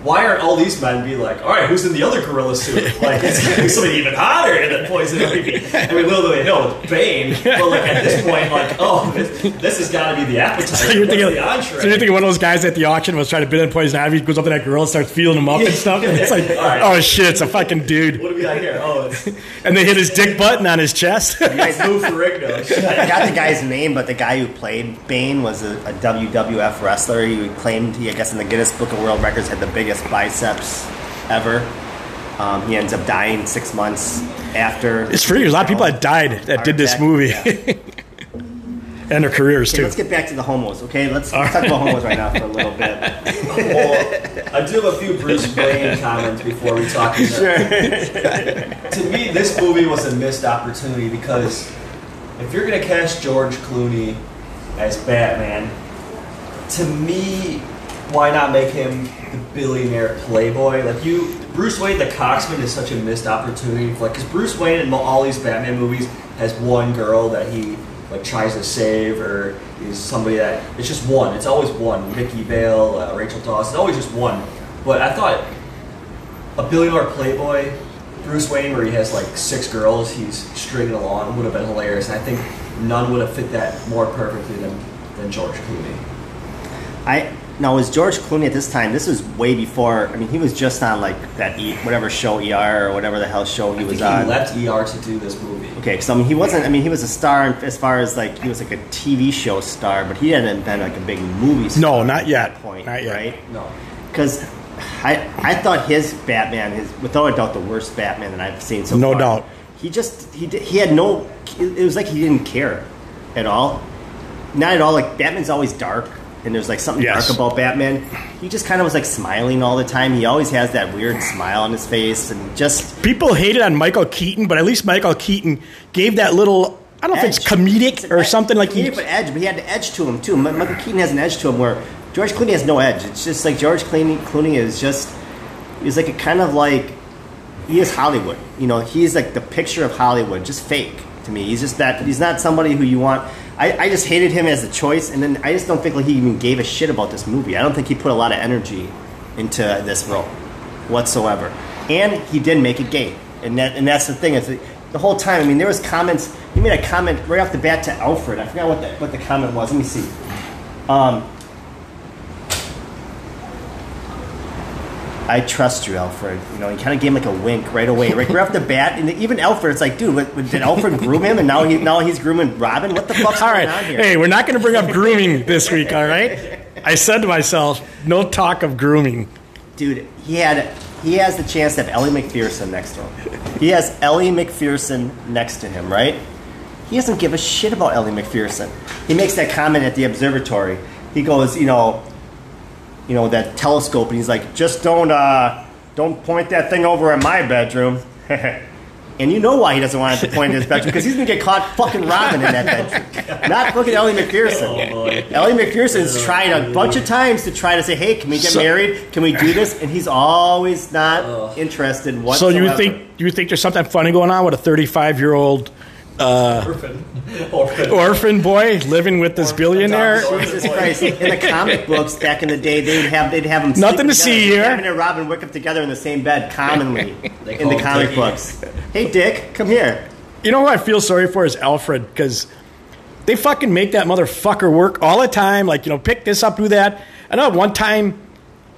Why 0.04 0.26
aren't 0.26 0.42
all 0.42 0.54
these 0.56 0.80
men 0.80 1.02
be 1.04 1.16
like, 1.16 1.42
all 1.42 1.48
right, 1.48 1.68
who's 1.68 1.84
in 1.86 1.92
the 1.94 2.02
other 2.02 2.20
gorilla 2.24 2.54
suit? 2.54 2.74
Like, 3.04 3.22
it's 3.24 3.42
gonna 3.42 3.62
be 3.62 3.68
somebody 3.68 3.96
even 3.98 4.14
hotter 4.14 4.68
than 4.68 4.86
Poison 4.86 5.20
Ivy. 5.22 5.56
I 5.76 5.92
mean, 5.92 6.04
Little 6.06 6.22
do 6.22 6.28
they 6.28 6.44
know, 6.44 6.78
it's 6.82 6.90
Bane. 6.90 7.34
But 7.42 7.68
like 7.70 7.82
at 7.82 8.04
this 8.04 8.22
point, 8.22 8.52
like, 8.52 8.76
oh, 8.78 9.10
this, 9.12 9.42
this 9.60 9.78
has 9.78 9.90
got 9.90 10.12
to 10.12 10.16
be 10.18 10.24
the 10.32 10.38
appetizer. 10.40 10.76
So 10.76 10.92
you're 10.92 11.06
What's 11.06 11.10
thinking, 11.16 11.34
the 11.34 11.42
entree? 11.42 11.80
so 11.80 11.86
you're 11.88 11.98
thinking 11.98 12.12
one 12.12 12.22
of 12.22 12.28
those 12.28 12.38
guys 12.38 12.64
at 12.64 12.74
the 12.74 12.84
auction 12.84 13.16
was 13.16 13.28
trying 13.28 13.42
to 13.44 13.48
bid 13.48 13.60
on 13.62 13.70
Poison 13.72 13.98
Ivy, 14.00 14.20
goes 14.20 14.38
up 14.38 14.44
to 14.44 14.50
that 14.50 14.64
girl 14.64 14.82
and 14.82 14.88
starts 14.88 15.10
feeling 15.10 15.38
him 15.38 15.48
up 15.48 15.60
and 15.60 15.72
stuff. 15.74 16.02
And 16.04 16.16
it's 16.18 16.30
like, 16.30 16.48
All 16.50 16.56
right. 16.56 16.82
oh 16.82 17.00
shit, 17.00 17.26
it's 17.26 17.40
a 17.40 17.46
fucking 17.46 17.86
dude. 17.86 18.20
what 18.22 18.30
do 18.30 18.34
we 18.36 18.42
got 18.42 18.58
here? 18.58 18.78
Oh, 18.82 19.06
it's 19.06 19.26
And 19.64 19.76
they 19.76 19.84
hit 19.84 19.96
his 19.96 20.10
dick 20.10 20.36
button 20.38 20.66
on 20.66 20.78
his 20.78 20.92
chest. 20.92 21.40
you 21.40 21.48
guys 21.48 21.78
Lou 21.80 22.00
Ferrigno. 22.00 22.54
I 22.98 23.06
got 23.08 23.28
the 23.28 23.34
guy's 23.34 23.62
name, 23.62 23.94
but 23.94 24.06
the 24.06 24.14
guy 24.14 24.38
who 24.38 24.46
played 24.54 25.06
Bane 25.06 25.42
was 25.42 25.62
a, 25.62 25.76
a 25.86 25.92
WWF 25.94 26.82
wrestler. 26.82 27.24
He 27.26 27.48
claimed 27.56 27.96
he, 27.96 28.10
I 28.10 28.14
guess, 28.14 28.32
in 28.32 28.38
the 28.38 28.44
Guinness 28.44 28.76
Book 28.78 28.92
of 28.92 28.98
World 29.00 29.22
Records, 29.22 29.48
had 29.48 29.60
the 29.60 29.66
biggest 29.68 29.93
biceps 30.02 30.86
ever. 31.30 31.58
Um, 32.38 32.66
he 32.68 32.76
ends 32.76 32.92
up 32.92 33.06
dying 33.06 33.46
six 33.46 33.72
months 33.74 34.20
after. 34.54 35.04
it's 35.10 35.22
free. 35.24 35.38
There's 35.40 35.52
a 35.52 35.54
lot 35.54 35.62
of 35.62 35.68
people 35.68 35.84
that 35.84 36.00
died 36.00 36.42
that 36.44 36.64
did 36.64 36.76
this 36.76 36.98
movie. 36.98 37.28
yeah. 37.28 37.74
and 39.10 39.22
their 39.22 39.30
careers 39.30 39.68
Okay, 39.70 39.78
too. 39.78 39.82
let's 39.84 39.96
get 39.96 40.08
back 40.10 40.26
to 40.28 40.34
the 40.34 40.42
homos. 40.42 40.82
Okay, 40.84 41.10
let's, 41.12 41.30
let's 41.32 41.52
talk 41.52 41.64
about 41.66 41.80
homos 41.80 42.02
right 42.04 42.16
now 42.16 42.30
for 42.30 42.44
a 42.44 42.46
little 42.46 42.72
bit. 42.72 42.98
Well, 43.54 44.52
I 44.52 44.66
do 44.66 44.80
have 44.80 44.94
a 44.94 44.96
few 44.98 45.14
Bruce 45.16 45.54
Wayne 45.56 45.96
comments 46.00 46.42
before 46.42 46.74
we 46.74 46.88
talk. 46.88 47.14
to 47.16 49.08
me, 49.12 49.30
this 49.30 49.60
movie 49.60 49.86
was 49.86 50.12
a 50.12 50.16
missed 50.16 50.44
opportunity 50.44 51.08
because 51.08 51.70
if 52.40 52.52
you're 52.52 52.66
going 52.66 52.80
to 52.80 52.86
cast 52.86 53.22
George 53.22 53.54
Clooney 53.56 54.16
as 54.78 54.96
Batman, 55.04 55.70
to 56.70 56.84
me, 56.84 57.58
why 58.10 58.30
not 58.32 58.50
make 58.52 58.72
him 58.72 59.06
the 59.34 59.54
billionaire 59.54 60.16
playboy? 60.20 60.84
Like 60.84 61.04
you, 61.04 61.38
Bruce 61.54 61.78
Wayne, 61.78 61.98
the 61.98 62.06
coxman, 62.06 62.60
is 62.60 62.72
such 62.72 62.90
a 62.92 62.96
missed 62.96 63.26
opportunity. 63.26 63.92
Like, 63.94 64.12
because 64.12 64.28
Bruce 64.30 64.58
Wayne 64.58 64.80
in 64.80 64.92
all 64.92 65.22
these 65.22 65.38
Batman 65.38 65.78
movies 65.78 66.06
has 66.38 66.52
one 66.54 66.92
girl 66.94 67.28
that 67.30 67.52
he 67.52 67.76
like 68.10 68.24
tries 68.24 68.54
to 68.54 68.62
save, 68.62 69.20
or 69.20 69.58
is 69.82 69.98
somebody 69.98 70.36
that 70.36 70.62
it's 70.78 70.88
just 70.88 71.08
one. 71.08 71.34
It's 71.36 71.46
always 71.46 71.70
one. 71.70 72.10
Vicki 72.12 72.42
Vale, 72.42 72.98
uh, 72.98 73.16
Rachel 73.16 73.40
Dawes. 73.40 73.68
It's 73.68 73.76
always 73.76 73.96
just 73.96 74.12
one. 74.12 74.42
But 74.84 75.00
I 75.00 75.12
thought 75.12 75.44
a 76.58 76.68
billionaire 76.68 77.06
playboy, 77.06 77.72
Bruce 78.24 78.50
Wayne, 78.50 78.76
where 78.76 78.84
he 78.84 78.92
has 78.92 79.12
like 79.12 79.26
six 79.36 79.72
girls 79.72 80.12
he's 80.12 80.50
stringing 80.58 80.94
along, 80.94 81.36
would 81.36 81.44
have 81.44 81.54
been 81.54 81.66
hilarious. 81.66 82.08
And 82.08 82.20
I 82.20 82.24
think 82.24 82.40
none 82.82 83.10
would 83.12 83.20
have 83.20 83.34
fit 83.34 83.50
that 83.52 83.88
more 83.88 84.06
perfectly 84.06 84.56
than, 84.56 84.78
than 85.16 85.30
George 85.30 85.54
Clooney. 85.54 85.96
I 87.06 87.32
now 87.60 87.74
was 87.76 87.88
George 87.90 88.18
Clooney 88.18 88.46
at 88.46 88.52
this 88.52 88.70
time. 88.70 88.92
This 88.92 89.06
was 89.06 89.22
way 89.38 89.54
before. 89.54 90.08
I 90.08 90.16
mean, 90.16 90.28
he 90.28 90.38
was 90.38 90.52
just 90.52 90.82
on 90.82 91.00
like 91.00 91.16
that 91.36 91.58
e, 91.58 91.74
whatever 91.78 92.10
show 92.10 92.38
ER 92.40 92.88
or 92.88 92.92
whatever 92.92 93.18
the 93.18 93.26
hell 93.28 93.44
show 93.44 93.72
he 93.72 93.80
I 93.80 93.84
was 93.84 93.98
think 93.98 94.00
he 94.00 94.04
on. 94.06 94.26
left 94.28 94.56
ER 94.56 94.84
to 94.98 95.04
do 95.04 95.18
this 95.20 95.40
movie. 95.40 95.70
Okay, 95.80 96.00
so 96.00 96.14
I 96.14 96.16
mean, 96.16 96.26
he 96.26 96.34
wasn't. 96.34 96.64
I 96.64 96.68
mean, 96.68 96.82
he 96.82 96.88
was 96.88 97.02
a 97.02 97.08
star 97.08 97.44
as 97.62 97.76
far 97.78 97.98
as 98.00 98.16
like 98.16 98.38
he 98.40 98.48
was 98.48 98.60
like 98.60 98.72
a 98.72 98.82
TV 98.88 99.32
show 99.32 99.60
star, 99.60 100.04
but 100.04 100.16
he 100.16 100.30
hadn't 100.30 100.64
been 100.64 100.80
like 100.80 100.96
a 100.96 101.00
big 101.00 101.20
movie 101.20 101.68
star. 101.68 101.80
No, 101.82 102.02
not 102.02 102.26
yet. 102.26 102.50
At 102.50 102.54
that 102.54 102.62
point, 102.62 102.86
Not 102.86 103.02
yet. 103.02 103.14
right? 103.14 103.52
No. 103.52 103.70
Because 104.10 104.42
I 105.04 105.30
I 105.38 105.54
thought 105.54 105.86
his 105.86 106.12
Batman 106.26 106.72
is 106.72 106.92
without 107.02 107.26
a 107.32 107.36
doubt 107.36 107.52
the 107.52 107.60
worst 107.60 107.96
Batman 107.96 108.32
that 108.36 108.40
I've 108.40 108.62
seen 108.62 108.84
so 108.86 108.96
No 108.96 109.10
far. 109.12 109.20
doubt. 109.20 109.44
He 109.78 109.90
just 109.90 110.32
he 110.34 110.46
did, 110.46 110.62
he 110.62 110.78
had 110.78 110.92
no. 110.92 111.28
It 111.58 111.84
was 111.84 111.94
like 111.94 112.06
he 112.06 112.20
didn't 112.20 112.44
care 112.46 112.84
at 113.36 113.46
all. 113.46 113.80
Not 114.54 114.72
at 114.74 114.80
all. 114.80 114.92
Like 114.92 115.18
Batman's 115.18 115.50
always 115.50 115.72
dark, 115.72 116.08
and 116.44 116.54
there's 116.54 116.68
like 116.68 116.80
something 116.80 117.02
Yes. 117.02 117.26
dark 117.28 117.36
about 117.38 117.56
Batman. 117.56 118.04
He 118.40 118.48
just 118.48 118.66
kind 118.66 118.80
of 118.80 118.84
was 118.84 118.94
like 118.94 119.04
smiling 119.04 119.62
all 119.62 119.76
the 119.76 119.84
time. 119.84 120.14
He 120.14 120.24
always 120.26 120.50
has 120.50 120.72
that 120.72 120.94
weird 120.94 121.22
smile 121.22 121.62
on 121.62 121.72
his 121.72 121.86
face, 121.86 122.30
and 122.30 122.56
just 122.56 123.02
People 123.02 123.34
hated 123.34 123.62
on 123.62 123.74
Michael 123.76 124.04
Keaton, 124.06 124.46
but 124.46 124.58
at 124.58 124.64
least 124.64 124.84
Michael 124.84 125.14
Keaton 125.14 125.60
gave 125.92 126.16
that 126.16 126.34
little 126.34 126.78
I 127.02 127.06
don't 127.06 127.16
know 127.16 127.22
if 127.22 127.28
it's 127.28 127.44
comedic 127.44 128.04
It's 128.04 128.04
or 128.06 128.18
edge- 128.20 128.28
something 128.28 128.56
like 128.56 128.70
comedic, 128.70 128.74
he- 128.84 128.90
but 128.90 129.04
edge. 129.06 129.26
But 129.32 129.36
he 129.36 129.44
had 129.46 129.56
the 129.56 129.70
edge 129.70 129.92
to 129.92 130.04
him 130.08 130.20
too. 130.20 130.36
Michael 130.36 130.76
Keaton 130.76 130.98
has 131.00 131.10
an 131.12 131.18
edge 131.18 131.36
to 131.38 131.48
him 131.50 131.58
where 131.58 131.82
George 132.14 132.32
Clooney 132.32 132.52
has 132.52 132.64
no 132.64 132.78
edge. 132.78 133.04
It's 133.04 133.24
just 133.24 133.44
like 133.44 133.58
George 133.58 133.82
Clooney. 133.84 134.16
Clooney 134.18 134.54
is 134.54 134.80
just 134.80 135.10
he's 135.82 135.96
like 135.96 136.08
a 136.08 136.12
kind 136.14 136.40
of 136.40 136.54
like 136.54 136.86
he 137.68 137.80
is 137.80 137.94
Hollywood. 137.94 138.36
You 138.58 138.66
know, 138.66 138.80
he's 138.80 139.14
like 139.14 139.34
the 139.34 139.40
picture 139.40 139.84
of 139.84 139.96
Hollywood, 139.96 140.44
just 140.44 140.62
fake 140.62 140.94
to 141.24 141.30
me. 141.30 141.44
He's 141.44 141.60
just 141.60 141.78
that. 141.78 142.02
He's 142.04 142.20
not 142.20 142.40
somebody 142.40 142.72
who 142.74 142.84
you 142.84 142.98
want. 143.00 143.30
I, 143.56 143.76
I 143.78 143.88
just 143.88 144.06
hated 144.06 144.32
him 144.32 144.46
as 144.46 144.64
a 144.64 144.70
choice, 144.70 145.10
and 145.10 145.22
then 145.22 145.40
I 145.44 145.52
just 145.52 145.68
don't 145.68 145.80
think 145.80 145.94
like 145.94 146.06
he 146.06 146.14
even 146.14 146.38
gave 146.38 146.58
a 146.58 146.64
shit 146.64 146.90
about 146.90 147.10
this 147.10 147.26
movie. 147.26 147.56
I 147.56 147.62
don't 147.62 147.74
think 147.74 147.86
he 147.86 147.94
put 147.94 148.10
a 148.10 148.14
lot 148.14 148.32
of 148.32 148.38
energy 148.38 148.88
into 149.36 149.62
this 149.84 150.06
role 150.08 150.24
whatsoever, 150.88 151.46
and 151.88 152.20
he 152.28 152.40
did 152.40 152.60
make 152.62 152.80
it 152.80 152.90
gay, 152.90 153.16
and 153.42 153.56
that 153.58 153.76
and 153.76 153.86
that's 153.86 154.06
the 154.06 154.14
thing 154.14 154.34
is 154.34 154.46
the 154.92 154.98
whole 154.98 155.16
time. 155.16 155.42
I 155.42 155.44
mean, 155.44 155.58
there 155.58 155.68
was 155.68 155.80
comments. 155.80 156.36
He 156.54 156.60
made 156.60 156.78
a 156.78 156.82
comment 156.82 157.20
right 157.28 157.40
off 157.40 157.52
the 157.52 157.58
bat 157.58 157.84
to 157.84 157.92
Alfred. 157.92 158.38
I 158.38 158.46
forgot 158.46 158.68
what 158.68 158.80
the 158.80 158.88
what 158.96 159.12
the 159.12 159.18
comment 159.18 159.54
was. 159.54 159.70
Let 159.72 159.78
me 159.78 159.84
see. 159.84 160.08
Um, 160.88 161.28
I 165.26 165.40
trust 165.40 165.86
you, 165.86 165.96
Alfred. 165.96 166.38
You 166.52 166.58
know, 166.58 166.68
he 166.68 166.76
kind 166.76 166.94
of 166.94 167.00
gave 167.00 167.08
him 167.08 167.14
like 167.14 167.24
a 167.24 167.32
wink 167.44 167.72
right 167.72 167.88
away, 167.88 168.12
right, 168.12 168.28
right 168.28 168.46
off 168.46 168.52
the 168.52 168.60
bat. 168.60 168.98
And 168.98 169.08
even 169.10 169.40
Alfred, 169.40 169.72
it's 169.72 169.80
like, 169.80 169.96
dude, 169.96 170.14
what, 170.14 170.34
did 170.50 170.60
Alfred 170.60 170.98
groom 170.98 171.22
him, 171.24 171.38
and 171.38 171.46
now 171.46 171.64
he 171.64 171.78
now 171.78 172.00
he's 172.00 172.18
grooming 172.18 172.58
Robin? 172.58 172.94
What 172.94 173.08
the 173.08 173.14
fuck's 173.14 173.40
All 173.40 173.52
going 173.52 173.66
right. 173.66 173.78
on 173.78 173.84
here? 173.84 173.98
Hey, 174.02 174.16
we're 174.18 174.26
not 174.26 174.46
going 174.46 174.58
to 174.58 174.62
bring 174.62 174.76
up 174.76 174.90
grooming 174.92 175.46
this 175.46 175.70
week, 175.70 175.92
all 175.92 176.06
right? 176.06 176.60
I 176.84 176.96
said 176.96 177.22
to 177.22 177.26
myself, 177.26 177.80
no 178.06 178.28
talk 178.28 178.62
of 178.62 178.76
grooming. 178.76 179.28
dude, 179.76 180.06
he 180.24 180.34
had 180.36 180.76
he 181.02 181.14
has 181.14 181.36
the 181.38 181.42
chance 181.44 181.76
to 181.76 181.82
have 181.84 181.92
Ellie 181.92 182.10
Macpherson 182.10 182.70
next 182.70 182.94
to 182.94 183.02
him. 183.02 183.58
He 183.58 183.68
has 183.68 183.96
Ellie 184.02 184.30
Macpherson 184.30 185.10
next 185.32 185.58
to 185.62 185.68
him, 185.68 185.90
right? 185.90 186.16
He 186.90 186.96
doesn't 186.96 187.18
give 187.18 187.32
a 187.32 187.38
shit 187.38 187.72
about 187.72 187.94
Ellie 187.94 188.12
Macpherson. 188.12 188.70
He 189.06 189.14
makes 189.14 189.34
that 189.36 189.50
comment 189.50 189.84
at 189.84 189.94
the 189.94 190.04
observatory. 190.04 190.78
He 191.14 191.22
goes, 191.22 191.56
you 191.56 191.64
know, 191.66 192.02
you 193.08 193.14
know 193.14 193.28
that 193.28 193.56
telescope, 193.56 194.08
and 194.08 194.16
he's 194.16 194.28
like, 194.28 194.54
just 194.54 194.82
don't 194.82 195.10
uh, 195.10 195.64
don't 195.94 196.22
point 196.24 196.50
that 196.50 196.70
thing 196.70 196.84
over 196.84 197.12
in 197.12 197.20
my 197.20 197.42
bedroom. 197.46 198.00
And 199.16 199.30
you 199.30 199.38
know 199.38 199.56
why 199.58 199.74
he 199.74 199.80
doesn't 199.80 200.00
want 200.00 200.20
it 200.20 200.26
to 200.28 200.34
point 200.34 200.50
in 200.50 200.56
his 200.56 200.66
bedroom 200.66 200.86
because 200.88 201.04
he's 201.04 201.14
gonna 201.14 201.24
get 201.24 201.40
caught 201.40 201.76
fucking 201.76 202.04
Robin 202.04 202.42
in 202.42 202.50
that 202.50 202.66
bedroom. 202.90 203.48
Not 203.48 203.72
fucking 203.72 203.94
Ellie 203.94 204.12
Macpherson. 204.12 204.66
Oh. 204.92 205.04
Ellie 205.06 205.52
Macpherson's 205.54 206.20
tried 206.24 206.48
a 206.50 206.72
bunch 206.72 206.96
of 206.96 207.06
times 207.06 207.44
to 207.44 207.52
try 207.52 207.76
to 207.76 207.84
say, 207.84 207.94
"Hey, 207.94 208.16
can 208.16 208.28
we 208.28 208.40
get 208.40 208.50
So- 208.50 208.58
married? 208.60 209.12
Can 209.12 209.22
we 209.22 209.30
do 209.30 209.52
this?" 209.52 209.80
And 209.80 209.88
he's 209.88 210.08
always 210.08 210.90
not 210.90 211.22
Ugh. 211.24 211.56
interested 211.56 212.16
So 212.16 212.20
whatsoever. 212.22 212.58
you 212.64 212.76
think 212.76 213.02
you 213.18 213.30
think 213.30 213.50
there's 213.50 213.60
something 213.62 213.84
funny 213.84 214.10
going 214.10 214.32
on 214.32 214.44
with 214.44 214.54
a 214.54 214.56
35 214.56 215.20
year 215.20 215.34
old 215.34 215.70
Orphan. 216.20 217.04
Orphan. 217.52 217.90
orphan 217.90 218.42
boy 218.42 218.78
living 218.86 219.18
with 219.18 219.34
this 219.34 219.52
billionaire? 219.52 220.20
Jesus 220.20 220.66
Christ! 220.66 221.02
In 221.02 221.30
the 221.30 221.48
comic 221.48 221.86
books 221.86 222.14
back 222.14 222.42
in 222.42 222.48
the 222.48 222.56
day, 222.56 222.80
they'd 222.80 223.08
have 223.08 223.30
they'd 223.32 223.46
have 223.46 223.62
them 223.62 223.70
Nothing 223.80 223.96
sleeping 223.96 224.08
to 224.08 224.14
see 224.14 224.40
here. 224.42 224.62
Batman 224.62 224.86
and 224.90 224.98
Robin 224.98 225.28
wake 225.28 225.42
up 225.42 225.50
together 225.50 225.82
in 225.82 225.88
the 225.88 225.96
same 225.96 226.22
bed 226.22 226.52
commonly 226.52 227.10
in 227.46 227.68
the 227.68 227.78
comic 227.80 228.08
Dickie. 228.08 228.14
books. 228.14 228.62
Hey, 228.92 229.10
Dick, 229.10 229.54
come 229.54 229.66
here. 229.66 230.08
You 230.44 230.52
know 230.52 230.60
who 230.60 230.66
I 230.66 230.76
feel 230.76 231.00
sorry 231.00 231.26
for 231.26 231.44
is 231.44 231.56
Alfred 231.56 232.06
because 232.06 232.46
they 233.26 233.34
fucking 233.34 233.72
make 233.72 233.92
that 233.92 234.06
motherfucker 234.06 234.70
work 234.72 235.02
all 235.02 235.20
the 235.20 235.28
time. 235.28 235.66
Like 235.66 235.86
you 235.86 235.90
know, 235.90 235.98
pick 235.98 236.24
this 236.24 236.42
up, 236.42 236.56
do 236.58 236.68
that. 236.68 237.02
I 237.30 237.36
know 237.36 237.48
one 237.50 237.72
time, 237.72 238.20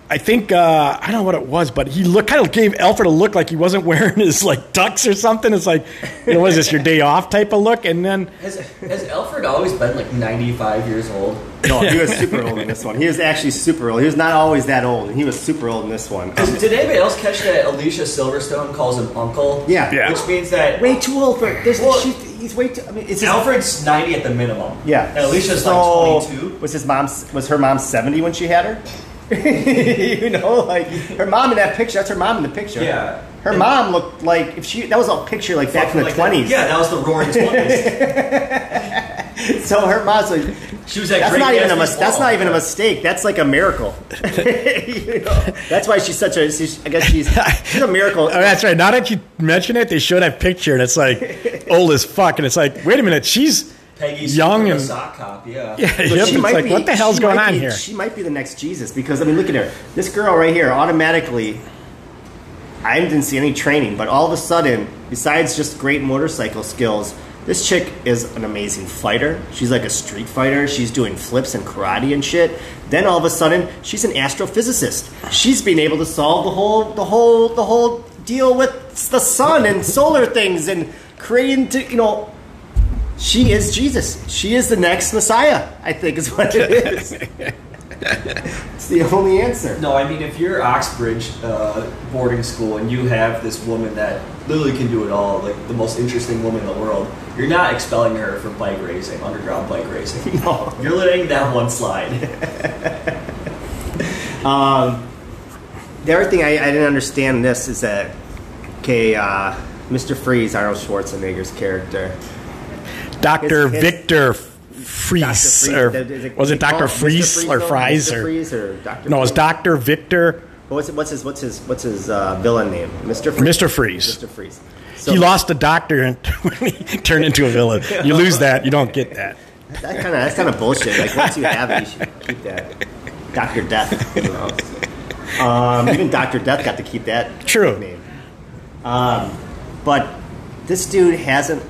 I 0.09 0.19
think 0.19 0.53
uh, 0.53 0.99
I 1.01 1.07
don't 1.11 1.17
know 1.17 1.23
what 1.25 1.35
it 1.35 1.47
was, 1.47 1.71
but 1.73 1.89
he 1.89 2.05
look 2.05 2.29
kind 2.29 2.45
of 2.47 2.53
gave 2.53 2.75
Alfred 2.77 3.07
a 3.07 3.11
look 3.11 3.35
like 3.35 3.51
he 3.51 3.57
wasn't 3.57 3.85
wearing 3.91 4.15
his 4.17 4.45
like 4.45 4.73
tux 4.73 5.09
or 5.11 5.15
something. 5.15 5.53
It's 5.53 5.67
like, 5.67 5.85
you 6.27 6.35
know, 6.35 6.41
was 6.41 6.55
this 6.55 6.71
your 6.71 6.83
day 6.83 7.01
off 7.01 7.29
type 7.31 7.53
of 7.53 7.61
look? 7.63 7.85
And 7.85 8.05
then 8.05 8.27
Has, 8.41 8.59
has 8.81 9.05
Alfred 9.09 9.45
always 9.45 9.73
been 9.73 9.97
like 9.97 10.13
95 10.13 10.87
years 10.87 11.11
old? 11.11 11.37
No, 11.67 11.81
he 11.81 11.99
was 12.01 12.17
super 12.17 12.41
old 12.43 12.59
in 12.61 12.69
this 12.69 12.85
one. 12.85 12.97
He 12.97 13.07
was 13.07 13.19
actually 13.19 13.51
super 13.51 13.91
old. 13.91 14.01
He 14.01 14.07
was 14.07 14.17
not 14.17 14.33
always 14.33 14.67
that 14.67 14.85
old. 14.85 15.13
He 15.13 15.25
was 15.25 15.39
super 15.39 15.69
old 15.69 15.85
in 15.85 15.91
this 15.91 16.09
one. 16.09 16.31
Um, 16.39 16.55
Did 16.55 16.73
anybody 16.73 16.99
else 16.99 17.21
catch 17.21 17.41
that 17.43 17.65
Alicia 17.67 18.03
Silverstone 18.03 18.75
calls 18.75 18.99
him 18.99 19.17
uncle? 19.17 19.65
Yeah. 19.67 19.93
Yeah. 19.93 20.11
Which 20.13 20.25
means 20.29 20.51
that 20.51 20.81
way 20.81 21.01
too 21.01 21.19
old 21.19 21.41
for 21.41 21.47
this. 21.65 21.81
Well- 21.81 21.99
she, 21.99 22.13
he's 22.13 22.55
way 22.55 22.69
too. 22.69 22.83
I 22.87 22.93
mean, 22.93 23.05
it's 23.09 23.23
his, 23.23 23.25
Alfred's 23.25 23.85
90 23.85 24.15
at 24.15 24.23
the 24.23 24.31
minimum. 24.31 24.79
Yeah. 24.85 25.09
And 25.09 25.19
Alicia's 25.19 25.65
So, 25.65 26.19
like 26.19 26.29
22. 26.29 26.59
Was 26.59 26.73
his 26.73 26.87
mom? 26.87 27.07
Was 27.33 27.49
her 27.49 27.59
mom 27.59 27.81
seventy 27.81 28.21
when 28.21 28.33
she 28.33 28.47
had 28.47 28.65
her? 28.67 28.83
you 30.23 30.31
know, 30.31 30.61
like 30.65 30.87
her 30.87 31.27
mom 31.27 31.51
in 31.51 31.57
that 31.57 31.77
picture. 31.77 31.99
That's 31.99 32.11
her 32.11 32.17
mom 32.17 32.37
in 32.39 32.43
the 32.45 32.49
picture. 32.55 32.83
Yeah. 32.83 33.23
Her 33.43 33.57
mom 33.57 33.93
looked 33.93 34.23
like 34.23 34.57
if 34.59 34.65
she. 34.65 34.87
That 34.87 34.99
was 34.99 35.09
a 35.09 35.25
picture 35.25 35.57
like 35.57 35.73
back 35.73 35.93
in 35.93 35.99
the 35.99 36.05
Like 36.05 36.15
that- 36.15 36.29
twenties. 36.31 36.51
Yeah, 36.51 36.67
that 36.67 36.79
was 36.79 36.91
the 36.91 36.97
roaring 36.99 37.31
20s. 37.31 39.13
So 39.63 39.87
her 39.87 40.03
mom's 40.05 40.31
like. 40.31 40.43
She 40.87 41.01
was 41.01 41.11
at 41.13 41.21
That's 41.21 41.37
not 41.39 41.55
even 41.55 41.71
a 41.71 41.77
mis- 41.77 41.97
That's 41.97 42.19
not 42.19 42.33
even 42.33 42.49
a 42.49 42.53
mistake. 42.53 43.03
That's 43.03 43.23
like 43.25 43.39
a 43.39 43.45
miracle. 43.45 43.95
You 44.37 45.21
know? 45.21 45.45
That's 45.69 45.87
why 45.89 45.99
she's 45.99 46.17
such 46.19 46.37
a. 46.37 46.51
She's, 46.51 46.85
I 46.87 46.89
guess 46.89 47.05
she's 47.05 47.29
she's 47.67 47.83
a 47.83 47.87
miracle. 47.87 48.25
oh, 48.29 48.31
that's 48.31 48.65
right. 48.65 48.77
Now 48.77 48.91
that 48.93 49.11
you 49.11 49.21
mention 49.39 49.77
it, 49.77 49.89
they 49.89 49.99
show 49.99 50.19
that 50.21 50.41
picture 50.41 50.73
and 50.73 50.83
it's 50.83 50.97
like 50.97 51.67
old 51.71 51.91
as 51.93 52.05
fuck. 52.05 52.39
And 52.39 52.47
it's 52.47 52.57
like, 52.57 52.85
wait 52.85 52.99
a 52.99 53.03
minute, 53.03 53.25
she's 53.27 53.76
Peggy's 53.97 54.37
young 54.37 54.61
from 54.61 54.69
the 54.69 54.75
and 54.75 54.81
sock 54.83 55.15
cop, 55.17 55.47
yeah. 55.47 55.75
yeah, 55.79 55.97
But 55.97 56.09
yep, 56.11 56.29
she 56.29 56.37
might 56.37 56.55
like, 56.55 56.65
be- 56.65 56.71
what 56.71 56.85
the 56.87 56.95
hell's 56.95 57.19
going 57.19 57.39
on 57.39 57.53
be- 57.55 57.61
here? 57.61 57.71
She 57.71 57.95
might 57.95 58.15
be 58.15 58.23
the 58.23 58.31
next 58.31 58.59
Jesus 58.59 58.93
because 58.93 59.23
I 59.23 59.25
mean, 59.25 59.37
look 59.37 59.49
at 59.49 59.55
her. 59.55 59.73
This 59.95 60.15
girl 60.15 60.37
right 60.37 60.55
here, 60.55 60.71
automatically. 60.71 61.61
I 62.85 63.01
didn't 63.01 63.23
see 63.23 63.37
any 63.39 63.53
training, 63.53 63.97
but 63.97 64.07
all 64.09 64.27
of 64.27 64.33
a 64.33 64.37
sudden, 64.37 64.87
besides 65.11 65.57
just 65.57 65.79
great 65.79 66.03
motorcycle 66.03 66.63
skills, 66.63 67.15
this 67.47 67.67
chick 67.67 67.91
is 68.05 68.35
an 68.37 68.45
amazing 68.45 68.87
fighter. 68.87 69.41
She's 69.53 69.71
like 69.71 69.83
a 69.83 69.91
street 69.91 70.29
fighter. 70.29 70.69
She's 70.69 70.91
doing 70.91 71.17
flips 71.17 71.55
and 71.55 71.65
karate 71.65 72.13
and 72.13 72.25
shit. 72.25 72.61
Then 72.91 73.07
all 73.07 73.17
of 73.19 73.25
a 73.25 73.31
sudden, 73.31 73.69
she's 73.83 74.05
an 74.05 74.13
astrophysicist. 74.13 75.31
She's 75.33 75.63
been 75.63 75.79
able 75.79 75.97
to 75.99 76.07
solve 76.07 76.45
the 76.45 76.51
whole, 76.51 76.93
the 76.93 77.05
whole, 77.05 77.49
the 77.49 77.65
whole 77.65 78.01
deal 78.25 78.55
with 78.57 78.73
the 79.11 79.21
sun 79.21 79.65
and 79.65 79.85
solar 79.85 80.27
things 80.27 80.69
and 80.69 80.93
creating, 81.19 81.69
to, 81.71 81.83
you 81.83 81.97
know, 81.97 82.31
she 83.19 83.53
is 83.53 83.75
Jesus. 83.75 84.23
She 84.29 84.55
is 84.55 84.69
the 84.69 84.77
next 84.77 85.13
Messiah, 85.13 85.69
I 85.83 85.93
think 85.93 86.19
is 86.19 86.29
what 86.29 86.55
it 86.55 86.71
is. 86.71 87.13
it's 88.01 88.89
the 88.89 89.03
only 89.13 89.41
answer. 89.41 89.79
No, 89.81 89.97
I 89.97 90.09
mean, 90.09 90.23
if 90.23 90.39
you're 90.39 90.63
Oxbridge 90.63 91.31
uh, 91.43 91.91
boarding 92.13 92.43
school 92.43 92.79
and 92.79 92.91
you 92.91 93.09
have 93.09 93.43
this 93.43 93.65
woman 93.67 93.95
that 93.95 94.23
literally 94.49 94.77
can 94.77 94.89
do 94.89 95.05
it 95.05 95.11
all, 95.11 95.41
like 95.41 95.69
the 95.69 95.75
most 95.75 95.99
interesting 95.99 96.43
woman 96.45 96.61
in 96.61 96.67
the 96.67 96.81
world, 96.81 97.11
you're 97.37 97.49
not 97.49 97.73
expelling 97.73 98.17
her 98.17 98.39
from 98.41 98.57
bike 98.59 98.81
racing, 98.83 99.23
underground 99.23 99.69
bike 99.69 99.89
racing. 99.91 100.41
No. 100.43 100.75
You're 100.81 100.97
letting 100.97 101.29
that 101.29 101.55
one 101.55 101.71
slide. 101.71 102.11
The 106.07 106.15
other 106.15 106.31
thing 106.31 106.45
I, 106.45 106.51
I 106.51 106.67
didn't 106.67 106.87
understand 106.87 107.39
in 107.39 107.43
this 107.43 107.67
is 107.67 107.81
that, 107.81 108.15
okay, 108.79 109.17
uh, 109.17 109.57
Mr. 109.91 110.17
Freeze, 110.17 110.55
Arnold 110.55 110.77
Schwarzenegger's 110.77 111.51
character. 111.51 112.17
Dr. 113.21 113.69
His- 113.69 113.73
his- 113.73 113.83
Victor. 113.83 114.35
Fries. 114.35 115.65
Freeze, 115.67 115.69
Or, 115.75 115.89
it- 115.97 116.37
was 116.37 116.51
it 116.51 116.61
Dr. 116.61 116.87
Fries 116.89 117.45
or? 117.45 117.61
Fries? 117.61 118.13
Or, 118.13 118.23
Freeze 118.23 118.53
or 118.53 118.77
Dr. 118.77 119.09
no, 119.09 119.17
it 119.17 119.21
was 119.21 119.33
Dr. 119.33 119.77
Victor 119.77 120.43
What's, 120.69 120.91
what's 120.91 121.11
his 121.11 121.25
what's 121.25 121.41
his 121.41 121.61
what's 121.61 121.83
his 121.85 122.11
uh, 122.11 122.37
villain 122.41 122.71
name? 122.73 122.89
Mr. 123.03 123.33
Freeze. 123.33 123.57
Mr. 123.57 123.71
Freeze. 123.71 124.17
Mr. 124.19 124.29
Freeze. 124.29 124.61
So 124.97 125.13
he 125.13 125.19
lost 125.19 125.49
a 125.51 125.55
doctor 125.55 126.03
and 126.03 126.17
when 126.43 126.73
he 126.73 126.99
turned 126.99 127.25
into 127.25 127.47
a 127.47 127.49
villain. 127.49 127.83
You 128.05 128.15
lose 128.15 128.39
that, 128.41 128.65
you 128.65 128.71
don't 128.73 128.93
get 128.93 129.15
that. 129.15 129.37
That 129.71 129.83
kind 129.97 130.07
of 130.07 130.13
that's 130.13 130.35
kind 130.35 130.49
of 130.49 130.59
bullshit. 130.59 130.99
Like 130.99 131.17
once 131.17 131.37
you 131.37 131.45
have 131.45 131.71
it, 131.71 131.81
you 131.83 131.87
should 131.87 132.21
keep 132.21 132.43
that. 132.43 132.87
Doctor 133.33 133.63
Death, 133.63 134.17
you 134.17 134.23
know. 134.23 135.45
Um, 135.45 135.89
even 135.89 136.11
Doctor 136.11 136.39
Death 136.39 136.65
got 136.65 136.77
to 136.79 136.83
keep 136.83 137.05
that 137.05 137.47
True. 137.47 137.79
name. 137.79 138.01
Um, 138.85 139.37
but 139.85 140.09
this 140.67 140.87
dude 140.87 141.19
hasn't 141.21 141.63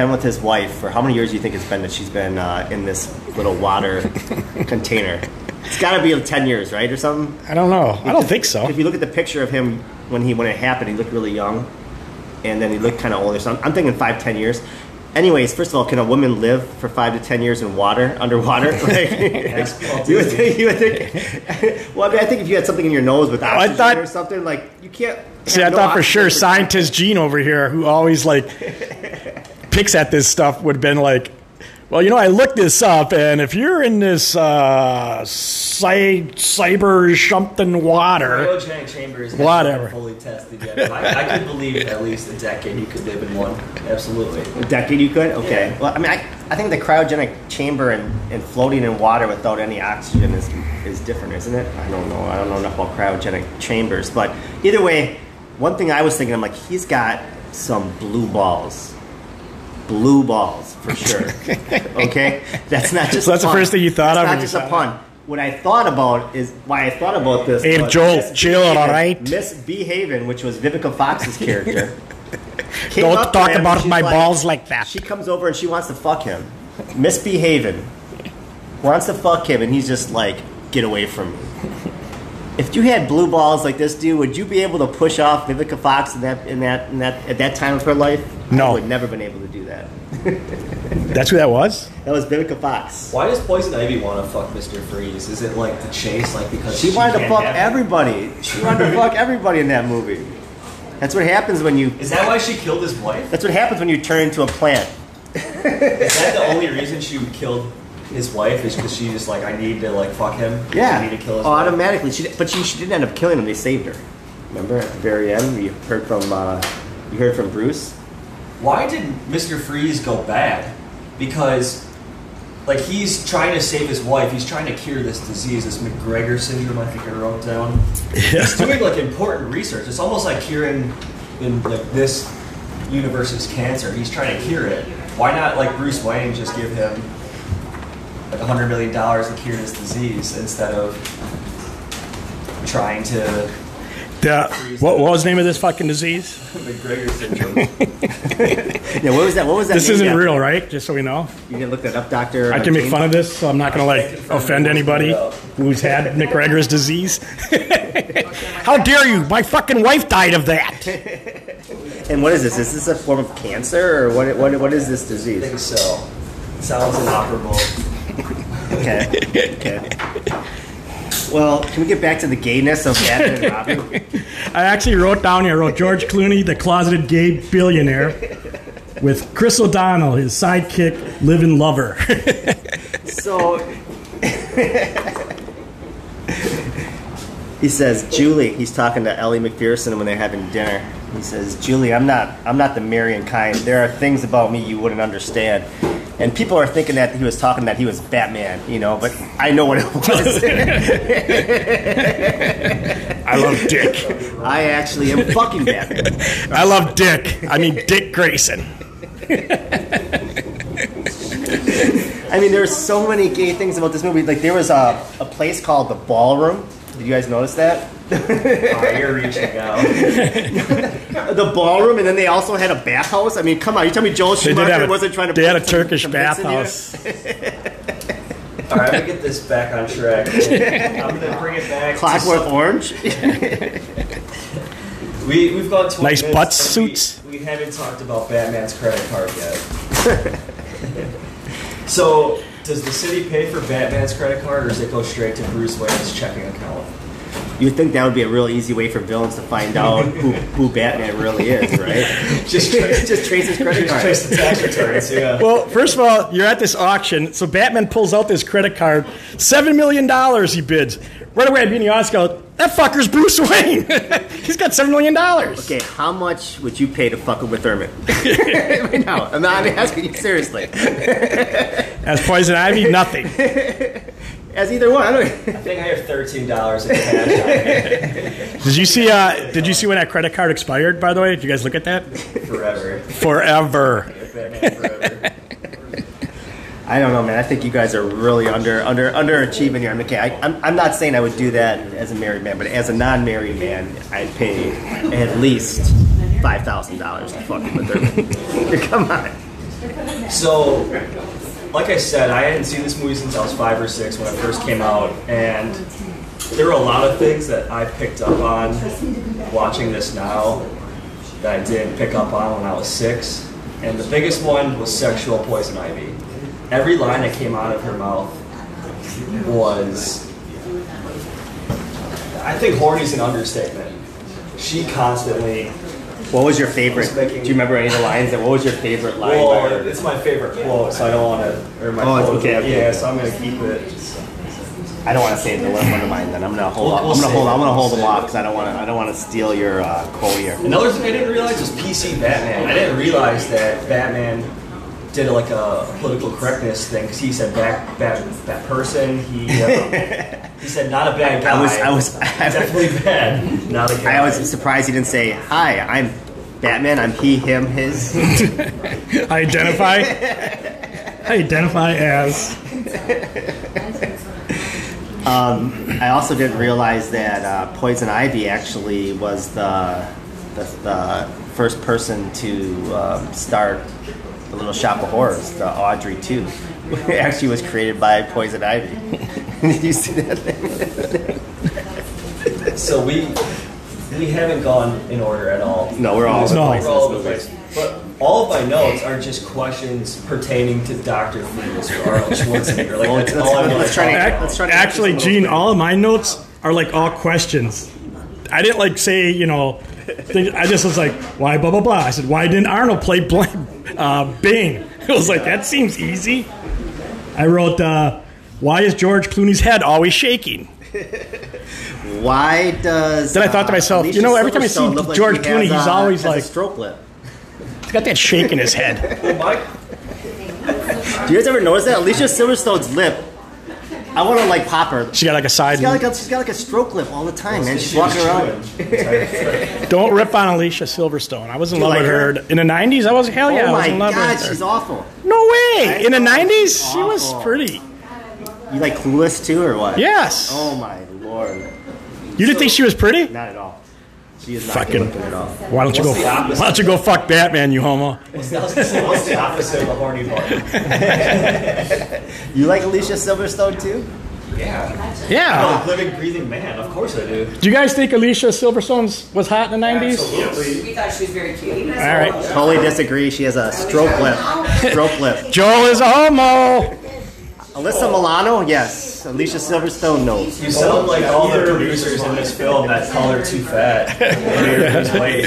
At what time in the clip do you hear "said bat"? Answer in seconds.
347.32-347.98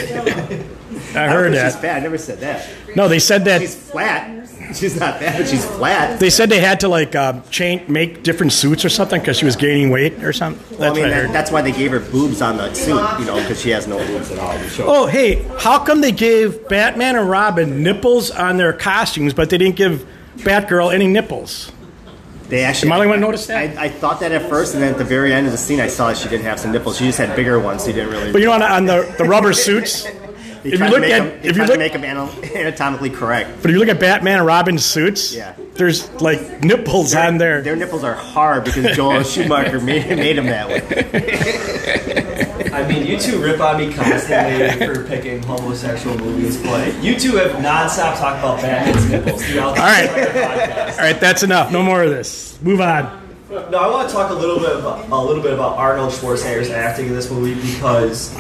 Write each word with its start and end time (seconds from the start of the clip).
I 1.16 1.26
I 1.26 1.28
heard 1.28 1.52
don't 1.52 1.54
think 1.54 1.66
She's 1.66 1.74
that. 1.74 1.82
fat. 1.82 1.98
I 1.98 2.00
never 2.00 2.18
said 2.18 2.40
that. 2.40 2.70
No, 2.96 3.08
they 3.08 3.20
said 3.20 3.46
that. 3.46 3.62
She's 3.62 3.76
flat. 3.76 4.48
She's 4.74 5.00
not 5.00 5.20
fat, 5.20 5.38
but 5.38 5.48
she's 5.48 5.66
flat. 5.66 6.20
They 6.20 6.30
said 6.32 6.50
they 6.50 6.60
had 6.62 6.80
to 6.80 6.88
like 6.88 7.14
uh, 7.16 7.42
change, 7.52 7.88
make 7.90 8.24
different 8.24 8.54
suits 8.54 8.84
or 8.86 8.90
something 8.90 9.20
because 9.20 9.38
she 9.38 9.46
was 9.46 9.56
gaining 9.56 9.90
weight 9.92 10.24
or 10.24 10.34
something. 10.34 10.64
That's 10.70 10.80
Well, 10.80 10.92
I 10.92 10.96
mean, 10.96 11.04
what 11.04 11.12
I 11.12 11.16
that, 11.16 11.26
heard. 11.28 11.36
that's 11.36 11.52
why 11.52 11.62
they 11.62 11.72
gave 11.74 11.92
her 11.92 12.00
boobs 12.00 12.42
on 12.42 12.58
the 12.58 12.74
suit, 12.74 13.20
you 13.20 13.26
know, 13.26 13.36
because 13.42 13.62
she 13.62 13.70
has 13.72 13.86
no 13.88 13.98
boobs 14.08 14.32
at 14.32 14.40
all. 14.40 14.56
Oh, 14.80 15.06
hey, 15.06 15.44
how 15.60 15.78
come 15.84 16.02
they 16.02 16.12
gave 16.14 16.68
Batman 16.70 17.16
and 17.18 17.30
Robin 17.30 17.84
nipples 17.84 18.32
on 18.32 18.58
their 18.58 18.74
costumes, 18.74 19.34
but 19.34 19.50
they 19.52 19.58
didn't 19.60 19.76
give 19.76 20.08
Batgirl 20.38 20.92
any 20.94 21.06
nipples? 21.08 21.72
They 22.50 22.64
actually. 22.64 22.90
Am 22.90 22.94
I 22.94 22.96
the 22.98 23.02
only 23.04 23.08
one 23.08 23.20
who 23.20 23.26
noticed 23.26 23.48
that? 23.48 23.78
I, 23.78 23.86
I 23.86 23.90
thought 23.90 24.20
that 24.20 24.32
at 24.32 24.48
first, 24.50 24.74
and 24.74 24.84
then 24.84 24.92
at 24.92 24.98
the 24.98 25.04
very 25.06 25.34
end 25.34 25.46
of 25.48 25.52
the 25.52 25.58
scene, 25.58 25.80
I 25.80 25.88
saw 25.88 26.10
that 26.10 26.18
she 26.18 26.30
didn't 26.30 26.46
have 26.46 26.60
some 26.60 26.72
nipples. 26.72 26.98
She 26.98 27.06
just 27.06 27.18
had 27.18 27.36
bigger 27.36 27.60
ones, 27.60 27.82
so 27.84 27.88
you 27.88 27.94
didn't 27.94 28.12
really. 28.12 28.32
But 28.32 28.42
you 28.42 28.48
know, 28.48 28.54
on, 28.54 28.62
on 28.62 28.86
the, 28.86 29.14
the 29.18 29.24
rubber 29.24 29.54
suits, 29.54 30.06
They 30.64 30.72
if 30.72 30.80
you 30.80 30.86
look 30.88 31.04
at- 31.04 31.10
them, 31.24 31.40
if 31.44 31.58
you 31.58 31.64
look- 31.64 31.74
to 31.74 31.78
make 31.78 31.92
them 31.92 32.04
anatomically 32.56 33.10
correct. 33.10 33.50
but 33.62 33.70
if 33.70 33.74
you 33.74 33.80
look 33.80 33.90
at 33.90 34.00
Batman 34.00 34.38
and 34.38 34.46
Robin's 34.48 34.86
suits, 34.86 35.34
Yeah. 35.36 35.54
there's 35.74 36.10
like 36.22 36.64
nipples 36.64 37.14
on 37.16 37.38
there. 37.38 37.62
Their 37.62 37.76
nipples 37.76 38.04
are 38.06 38.14
hard 38.14 38.64
because 38.64 38.96
Joel 38.96 39.24
Schumacher 39.26 39.82
made, 39.82 40.08
made 40.16 40.38
them 40.38 40.46
that 40.46 40.70
way. 40.70 40.80
I 42.74 42.88
mean, 42.88 43.06
you 43.06 43.20
two 43.20 43.42
rip 43.42 43.60
on 43.62 43.78
me 43.78 43.94
constantly 43.94 44.86
for 44.88 45.06
picking 45.06 45.44
homosexual 45.44 46.18
movies, 46.18 46.62
but 46.62 47.04
you 47.04 47.20
two 47.20 47.36
have 47.36 47.52
nonstop 47.64 48.18
talked 48.18 48.40
about 48.40 48.62
Batman's 48.62 49.10
nipples 49.10 49.46
throughout 49.46 49.76
the 49.76 49.82
All 49.82 49.88
right. 49.88 50.10
podcast. 50.10 50.92
All 50.94 50.98
right, 50.98 51.20
that's 51.20 51.44
enough. 51.44 51.72
No 51.72 51.84
more 51.84 52.04
of 52.04 52.10
this. 52.10 52.60
Move 52.62 52.82
on. 52.82 53.22
No, 53.50 53.78
I 53.78 53.88
want 53.92 54.10
to 54.10 54.14
talk 54.16 54.32
a 54.32 54.34
little 54.34 54.58
bit 54.60 54.76
about 54.78 55.08
a 55.10 55.22
little 55.22 55.44
bit 55.44 55.54
about 55.54 55.78
Arnold 55.78 56.12
Schwarzenegger's 56.12 56.72
acting 56.72 57.08
in 57.08 57.14
this 57.14 57.30
movie 57.30 57.54
because 57.54 58.36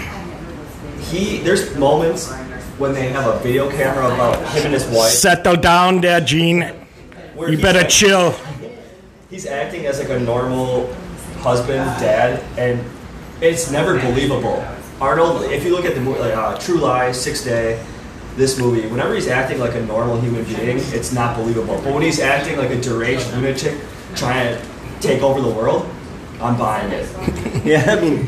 he 1.12 1.38
there's 1.40 1.76
moments 1.76 2.32
when 2.80 2.94
they 2.94 3.10
have 3.10 3.28
a 3.28 3.38
video 3.40 3.70
camera 3.70 4.08
about 4.08 4.38
him 4.54 4.66
and 4.66 4.74
his 4.74 4.86
wife. 4.88 5.12
Settle 5.12 5.56
down 5.56 6.02
there, 6.02 6.20
Gene. 6.20 6.72
You 7.38 7.58
better 7.60 7.80
act- 7.82 7.92
chill. 7.92 8.32
He's 9.30 9.46
acting 9.46 9.86
as 9.86 10.00
like 10.00 10.10
a 10.10 10.20
normal 10.20 10.92
husband, 11.40 11.86
dad, 12.00 12.44
and 12.58 12.84
it's 13.44 13.70
never 13.70 14.00
believable. 14.00 14.66
Arnold, 15.02 15.44
if 15.52 15.64
you 15.66 15.72
look 15.76 15.86
at 15.86 15.96
the 15.96 16.02
movie, 16.02 16.20
like 16.20 16.36
uh, 16.36 16.58
True 16.58 16.78
Lies, 16.78 17.22
Six 17.22 17.44
Day, 17.44 17.84
this 18.38 18.58
movie, 18.58 18.88
whenever 18.88 19.14
he's 19.14 19.28
acting 19.28 19.60
like 19.60 19.76
a 19.76 19.82
normal 19.86 20.20
human 20.20 20.44
being, 20.46 20.78
it's 20.80 21.12
not 21.12 21.36
believable. 21.36 21.80
But 21.84 21.94
when 21.94 22.02
he's 22.04 22.20
acting 22.20 22.58
like 22.58 22.70
a 22.72 22.80
deranged 22.82 23.32
lunatic 23.34 23.78
trying 24.16 24.56
to 24.58 24.62
take 25.02 25.22
over 25.22 25.42
the 25.42 25.50
world, 25.50 25.86
I'm 26.40 26.58
buying 26.58 26.92
it. 26.92 27.08
Yeah, 27.64 27.96
I 27.96 28.02
mean, 28.02 28.28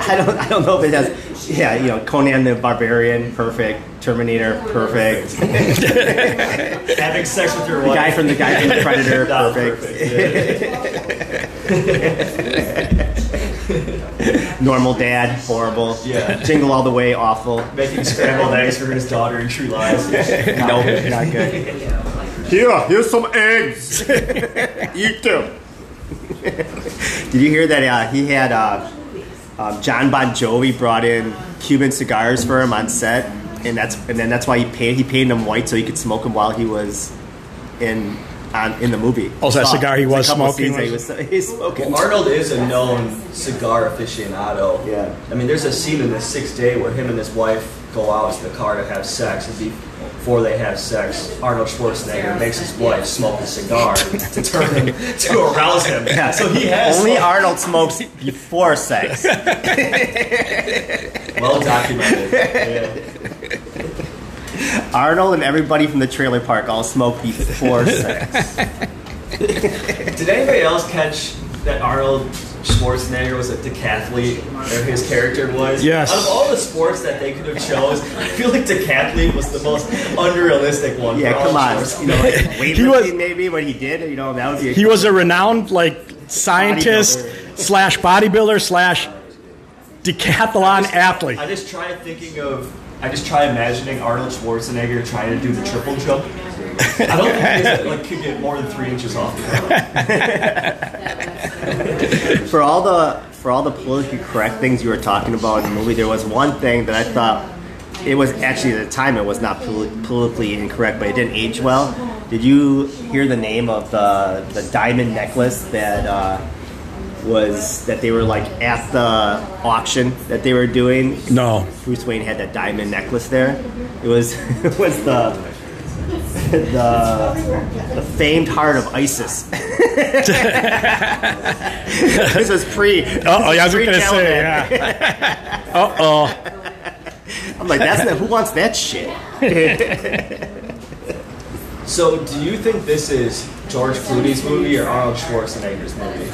I 0.00 0.16
don't, 0.16 0.38
I 0.38 0.48
don't 0.48 0.64
know 0.64 0.80
if 0.82 0.84
it 0.90 0.94
has. 0.94 1.50
Yeah, 1.50 1.74
you 1.74 1.88
know, 1.88 2.00
Conan 2.06 2.44
the 2.44 2.54
Barbarian, 2.54 3.34
perfect. 3.34 3.82
Terminator, 4.00 4.58
perfect. 4.68 5.34
Having 6.98 7.26
sex 7.26 7.54
with 7.54 7.68
your 7.68 7.82
wife. 7.82 7.90
The 7.90 7.94
guy 7.94 8.10
from 8.10 8.26
the 8.28 8.34
guy 8.36 8.60
from 8.60 8.68
the 8.70 8.80
Predator, 8.82 9.28
Not 9.28 9.52
perfect. 9.52 10.00
yeah. 11.70 13.30
Normal 14.60 14.94
dad, 14.94 15.38
horrible. 15.40 15.96
Yeah. 16.04 16.42
Jingle 16.42 16.72
all 16.72 16.82
the 16.82 16.90
way, 16.90 17.14
awful. 17.14 17.64
Making 17.74 18.04
scrambled 18.04 18.54
eggs 18.54 18.78
for 18.78 18.86
his 18.86 19.08
daughter 19.08 19.38
in 19.38 19.48
True 19.48 19.68
Lies. 19.68 20.10
Nope, 20.64 21.10
not 21.10 21.30
good. 21.32 22.46
Here, 22.46 22.88
here's 22.88 23.10
some 23.10 23.26
eggs. 23.34 24.02
Eat 24.94 25.22
them. 25.22 25.58
Did 26.42 27.34
you 27.34 27.48
hear 27.48 27.66
that? 27.66 27.82
Uh, 27.82 28.10
he 28.12 28.26
had 28.26 28.52
uh, 28.52 28.90
um, 29.58 29.80
John 29.80 30.10
Bon 30.10 30.26
Jovi 30.28 30.76
brought 30.76 31.04
in 31.04 31.34
Cuban 31.60 31.90
cigars 31.90 32.44
for 32.44 32.60
him 32.60 32.72
on 32.72 32.88
set, 32.88 33.26
and 33.64 33.76
that's 33.76 33.96
and 34.08 34.18
then 34.18 34.28
that's 34.28 34.46
why 34.46 34.58
he 34.58 34.64
paid 34.76 34.96
he 34.96 35.04
painted 35.04 35.30
them 35.30 35.46
white 35.46 35.68
so 35.68 35.76
he 35.76 35.82
could 35.82 35.98
smoke 35.98 36.22
them 36.22 36.34
while 36.34 36.50
he 36.50 36.66
was 36.66 37.12
in 37.80 38.16
on 38.54 38.80
in 38.82 38.90
the 38.90 38.96
movie. 38.96 39.30
Oh, 39.42 39.50
so 39.50 39.58
that 39.58 39.66
cigar 39.66 39.96
he 39.96 40.06
was 40.06 40.26
smoking 40.28 40.72
scenes 40.72 40.76
He 40.86 40.90
was- 40.92 41.08
was, 41.08 41.28
he's 41.28 41.48
smoking. 41.48 41.92
Arnold 41.94 42.28
is 42.28 42.52
a 42.52 42.66
known 42.66 43.20
cigar 43.32 43.90
aficionado. 43.90 44.84
Yeah. 44.86 45.14
I 45.30 45.34
mean, 45.34 45.46
there's 45.46 45.64
a 45.64 45.72
scene 45.72 46.00
in 46.00 46.10
the 46.10 46.20
sixth 46.20 46.56
day 46.56 46.80
where 46.80 46.92
him 46.92 47.08
and 47.08 47.18
his 47.18 47.30
wife 47.30 47.80
go 47.94 48.10
out 48.10 48.34
to 48.34 48.42
the 48.48 48.54
car 48.56 48.76
to 48.76 48.84
have 48.86 49.04
sex, 49.06 49.46
and 49.48 49.56
before 49.58 50.40
they 50.42 50.56
have 50.58 50.78
sex, 50.78 51.38
Arnold 51.42 51.68
Schwarzenegger 51.68 52.36
makes 52.40 52.58
his 52.58 52.72
wife 52.78 53.04
smoke 53.06 53.40
a 53.40 53.46
cigar 53.46 53.94
to 53.96 54.42
turn 54.42 54.74
him 54.74 54.86
to 55.18 55.38
arouse 55.44 55.86
him. 55.86 56.06
Yeah. 56.06 56.30
So 56.32 56.48
he 56.48 56.66
has 56.66 56.98
Only 56.98 57.12
like, 57.12 57.22
Arnold 57.22 57.58
smokes 57.60 58.02
before 58.24 58.74
sex. 58.76 59.24
well 61.40 61.60
documented. 61.60 62.32
Yeah. 63.24 63.30
Arnold 64.94 65.34
and 65.34 65.42
everybody 65.42 65.86
from 65.86 65.98
the 66.00 66.06
trailer 66.06 66.40
park 66.40 66.68
all 66.68 66.84
smoke 66.84 67.20
before 67.22 67.84
sex. 67.86 68.56
Did 69.38 70.28
anybody 70.28 70.60
else 70.62 70.88
catch 70.90 71.34
that 71.64 71.80
Arnold 71.82 72.26
Schwarzenegger 72.64 73.36
was 73.36 73.50
a 73.50 73.56
decathlete, 73.56 74.38
or 74.54 74.84
his 74.84 75.06
character 75.08 75.52
was? 75.52 75.84
Yes. 75.84 76.12
Out 76.12 76.18
of 76.18 76.28
all 76.28 76.48
the 76.50 76.56
sports 76.56 77.02
that 77.02 77.20
they 77.20 77.32
could 77.34 77.46
have 77.46 77.56
chose, 77.68 78.00
I 78.16 78.28
feel 78.28 78.50
like 78.50 78.62
decathlete 78.62 79.34
was 79.34 79.50
the 79.52 79.62
most 79.62 79.88
unrealistic 80.18 80.98
one. 80.98 81.18
Yeah, 81.18 81.32
come 81.42 81.56
on. 81.56 81.76
Arnold 81.76 81.96
You 82.00 82.06
know, 82.06 82.16
like 82.22 82.34
He 82.34 82.74
weightlifting 82.74 82.90
was- 82.90 83.12
maybe 83.14 83.48
what 83.48 83.64
he 83.64 83.72
did. 83.72 84.08
You 84.08 84.16
know, 84.16 84.32
that 84.32 84.50
would 84.54 84.62
be. 84.62 84.70
A, 84.70 84.72
He 84.72 84.86
was 84.86 85.04
a 85.04 85.12
renowned 85.12 85.70
like 85.70 85.98
scientist 86.28 87.18
Bodybuilder. 87.18 87.58
slash 87.58 87.98
bodybuilder 87.98 88.60
slash 88.62 89.08
decathlon 90.02 90.84
athlete. 90.84 91.38
I 91.38 91.46
just 91.46 91.68
tried 91.68 91.98
thinking 92.02 92.38
of. 92.40 92.72
I 93.04 93.10
just 93.10 93.26
try 93.26 93.44
imagining 93.44 94.00
Arnold 94.00 94.32
Schwarzenegger 94.32 95.06
trying 95.06 95.38
to 95.38 95.46
do 95.46 95.52
the 95.52 95.62
triple 95.66 95.94
jump. 95.96 96.24
I 96.24 97.16
don't 97.18 97.34
think 97.34 97.80
he 97.80 97.84
like 97.86 98.02
could 98.04 98.22
get 98.22 98.40
more 98.40 98.56
than 98.56 98.70
three 98.72 98.88
inches 98.88 99.14
off 99.14 99.36
the 99.36 99.42
ground. 99.42 99.68
for 102.48 102.62
all 102.62 102.80
the 102.80 103.20
for 103.32 103.50
all 103.50 103.62
the 103.62 103.72
politically 103.72 104.16
correct 104.20 104.58
things 104.58 104.82
you 104.82 104.88
were 104.88 104.96
talking 104.96 105.34
about 105.34 105.64
in 105.64 105.68
the 105.68 105.76
movie, 105.76 105.92
there 105.92 106.08
was 106.08 106.24
one 106.24 106.58
thing 106.60 106.86
that 106.86 106.94
I 106.94 107.04
thought 107.04 107.46
it 108.06 108.14
was 108.14 108.32
actually 108.42 108.72
at 108.72 108.86
the 108.86 108.90
time 108.90 109.18
it 109.18 109.24
was 109.26 109.38
not 109.38 109.58
politically 109.58 110.54
incorrect, 110.54 110.98
but 110.98 111.08
it 111.08 111.14
didn't 111.14 111.34
age 111.34 111.60
well. 111.60 111.92
Did 112.30 112.42
you 112.42 112.86
hear 112.86 113.28
the 113.28 113.36
name 113.36 113.68
of 113.68 113.90
the 113.90 114.46
the 114.54 114.62
diamond 114.72 115.14
necklace 115.14 115.62
that 115.72 116.06
uh, 116.06 116.40
was 117.24 117.84
that 117.86 118.00
they 118.00 118.10
were 118.10 118.22
like 118.22 118.44
at 118.62 118.90
the 118.92 119.42
auction 119.66 120.12
that 120.28 120.42
they 120.42 120.52
were 120.52 120.66
doing? 120.66 121.18
No. 121.30 121.66
Bruce 121.84 122.04
Wayne 122.06 122.22
had 122.22 122.38
that 122.38 122.52
diamond 122.52 122.90
necklace 122.90 123.28
there. 123.28 123.56
It 124.02 124.08
was 124.08 124.34
it 124.64 124.78
was 124.78 124.96
the 125.04 125.30
the 126.50 127.92
the 127.94 128.02
famed 128.02 128.48
heart 128.48 128.76
of 128.76 128.86
ISIS. 128.94 129.42
this 132.34 132.50
was 132.50 132.64
pre. 132.74 133.04
Oh, 133.04 133.52
yeah, 133.52 133.62
I 133.62 133.64
was 133.64 133.74
pre 133.74 133.84
gonna 133.86 134.00
say, 134.00 134.36
yeah. 134.36 135.60
Uh 135.74 135.96
oh. 135.98 136.26
I'm 137.58 137.66
like, 137.66 137.80
that's 137.80 138.04
not, 138.04 138.16
who 138.18 138.26
wants 138.26 138.52
that 138.52 138.76
shit? 138.76 139.08
So, 141.86 142.24
do 142.24 142.42
you 142.42 142.56
think 142.56 142.84
this 142.86 143.10
is 143.10 143.48
George 143.68 143.96
Clooney's 143.96 144.42
movie 144.44 144.78
or 144.78 144.86
Arnold 144.86 145.16
Schwarzenegger's 145.16 145.96
movie? 145.96 146.30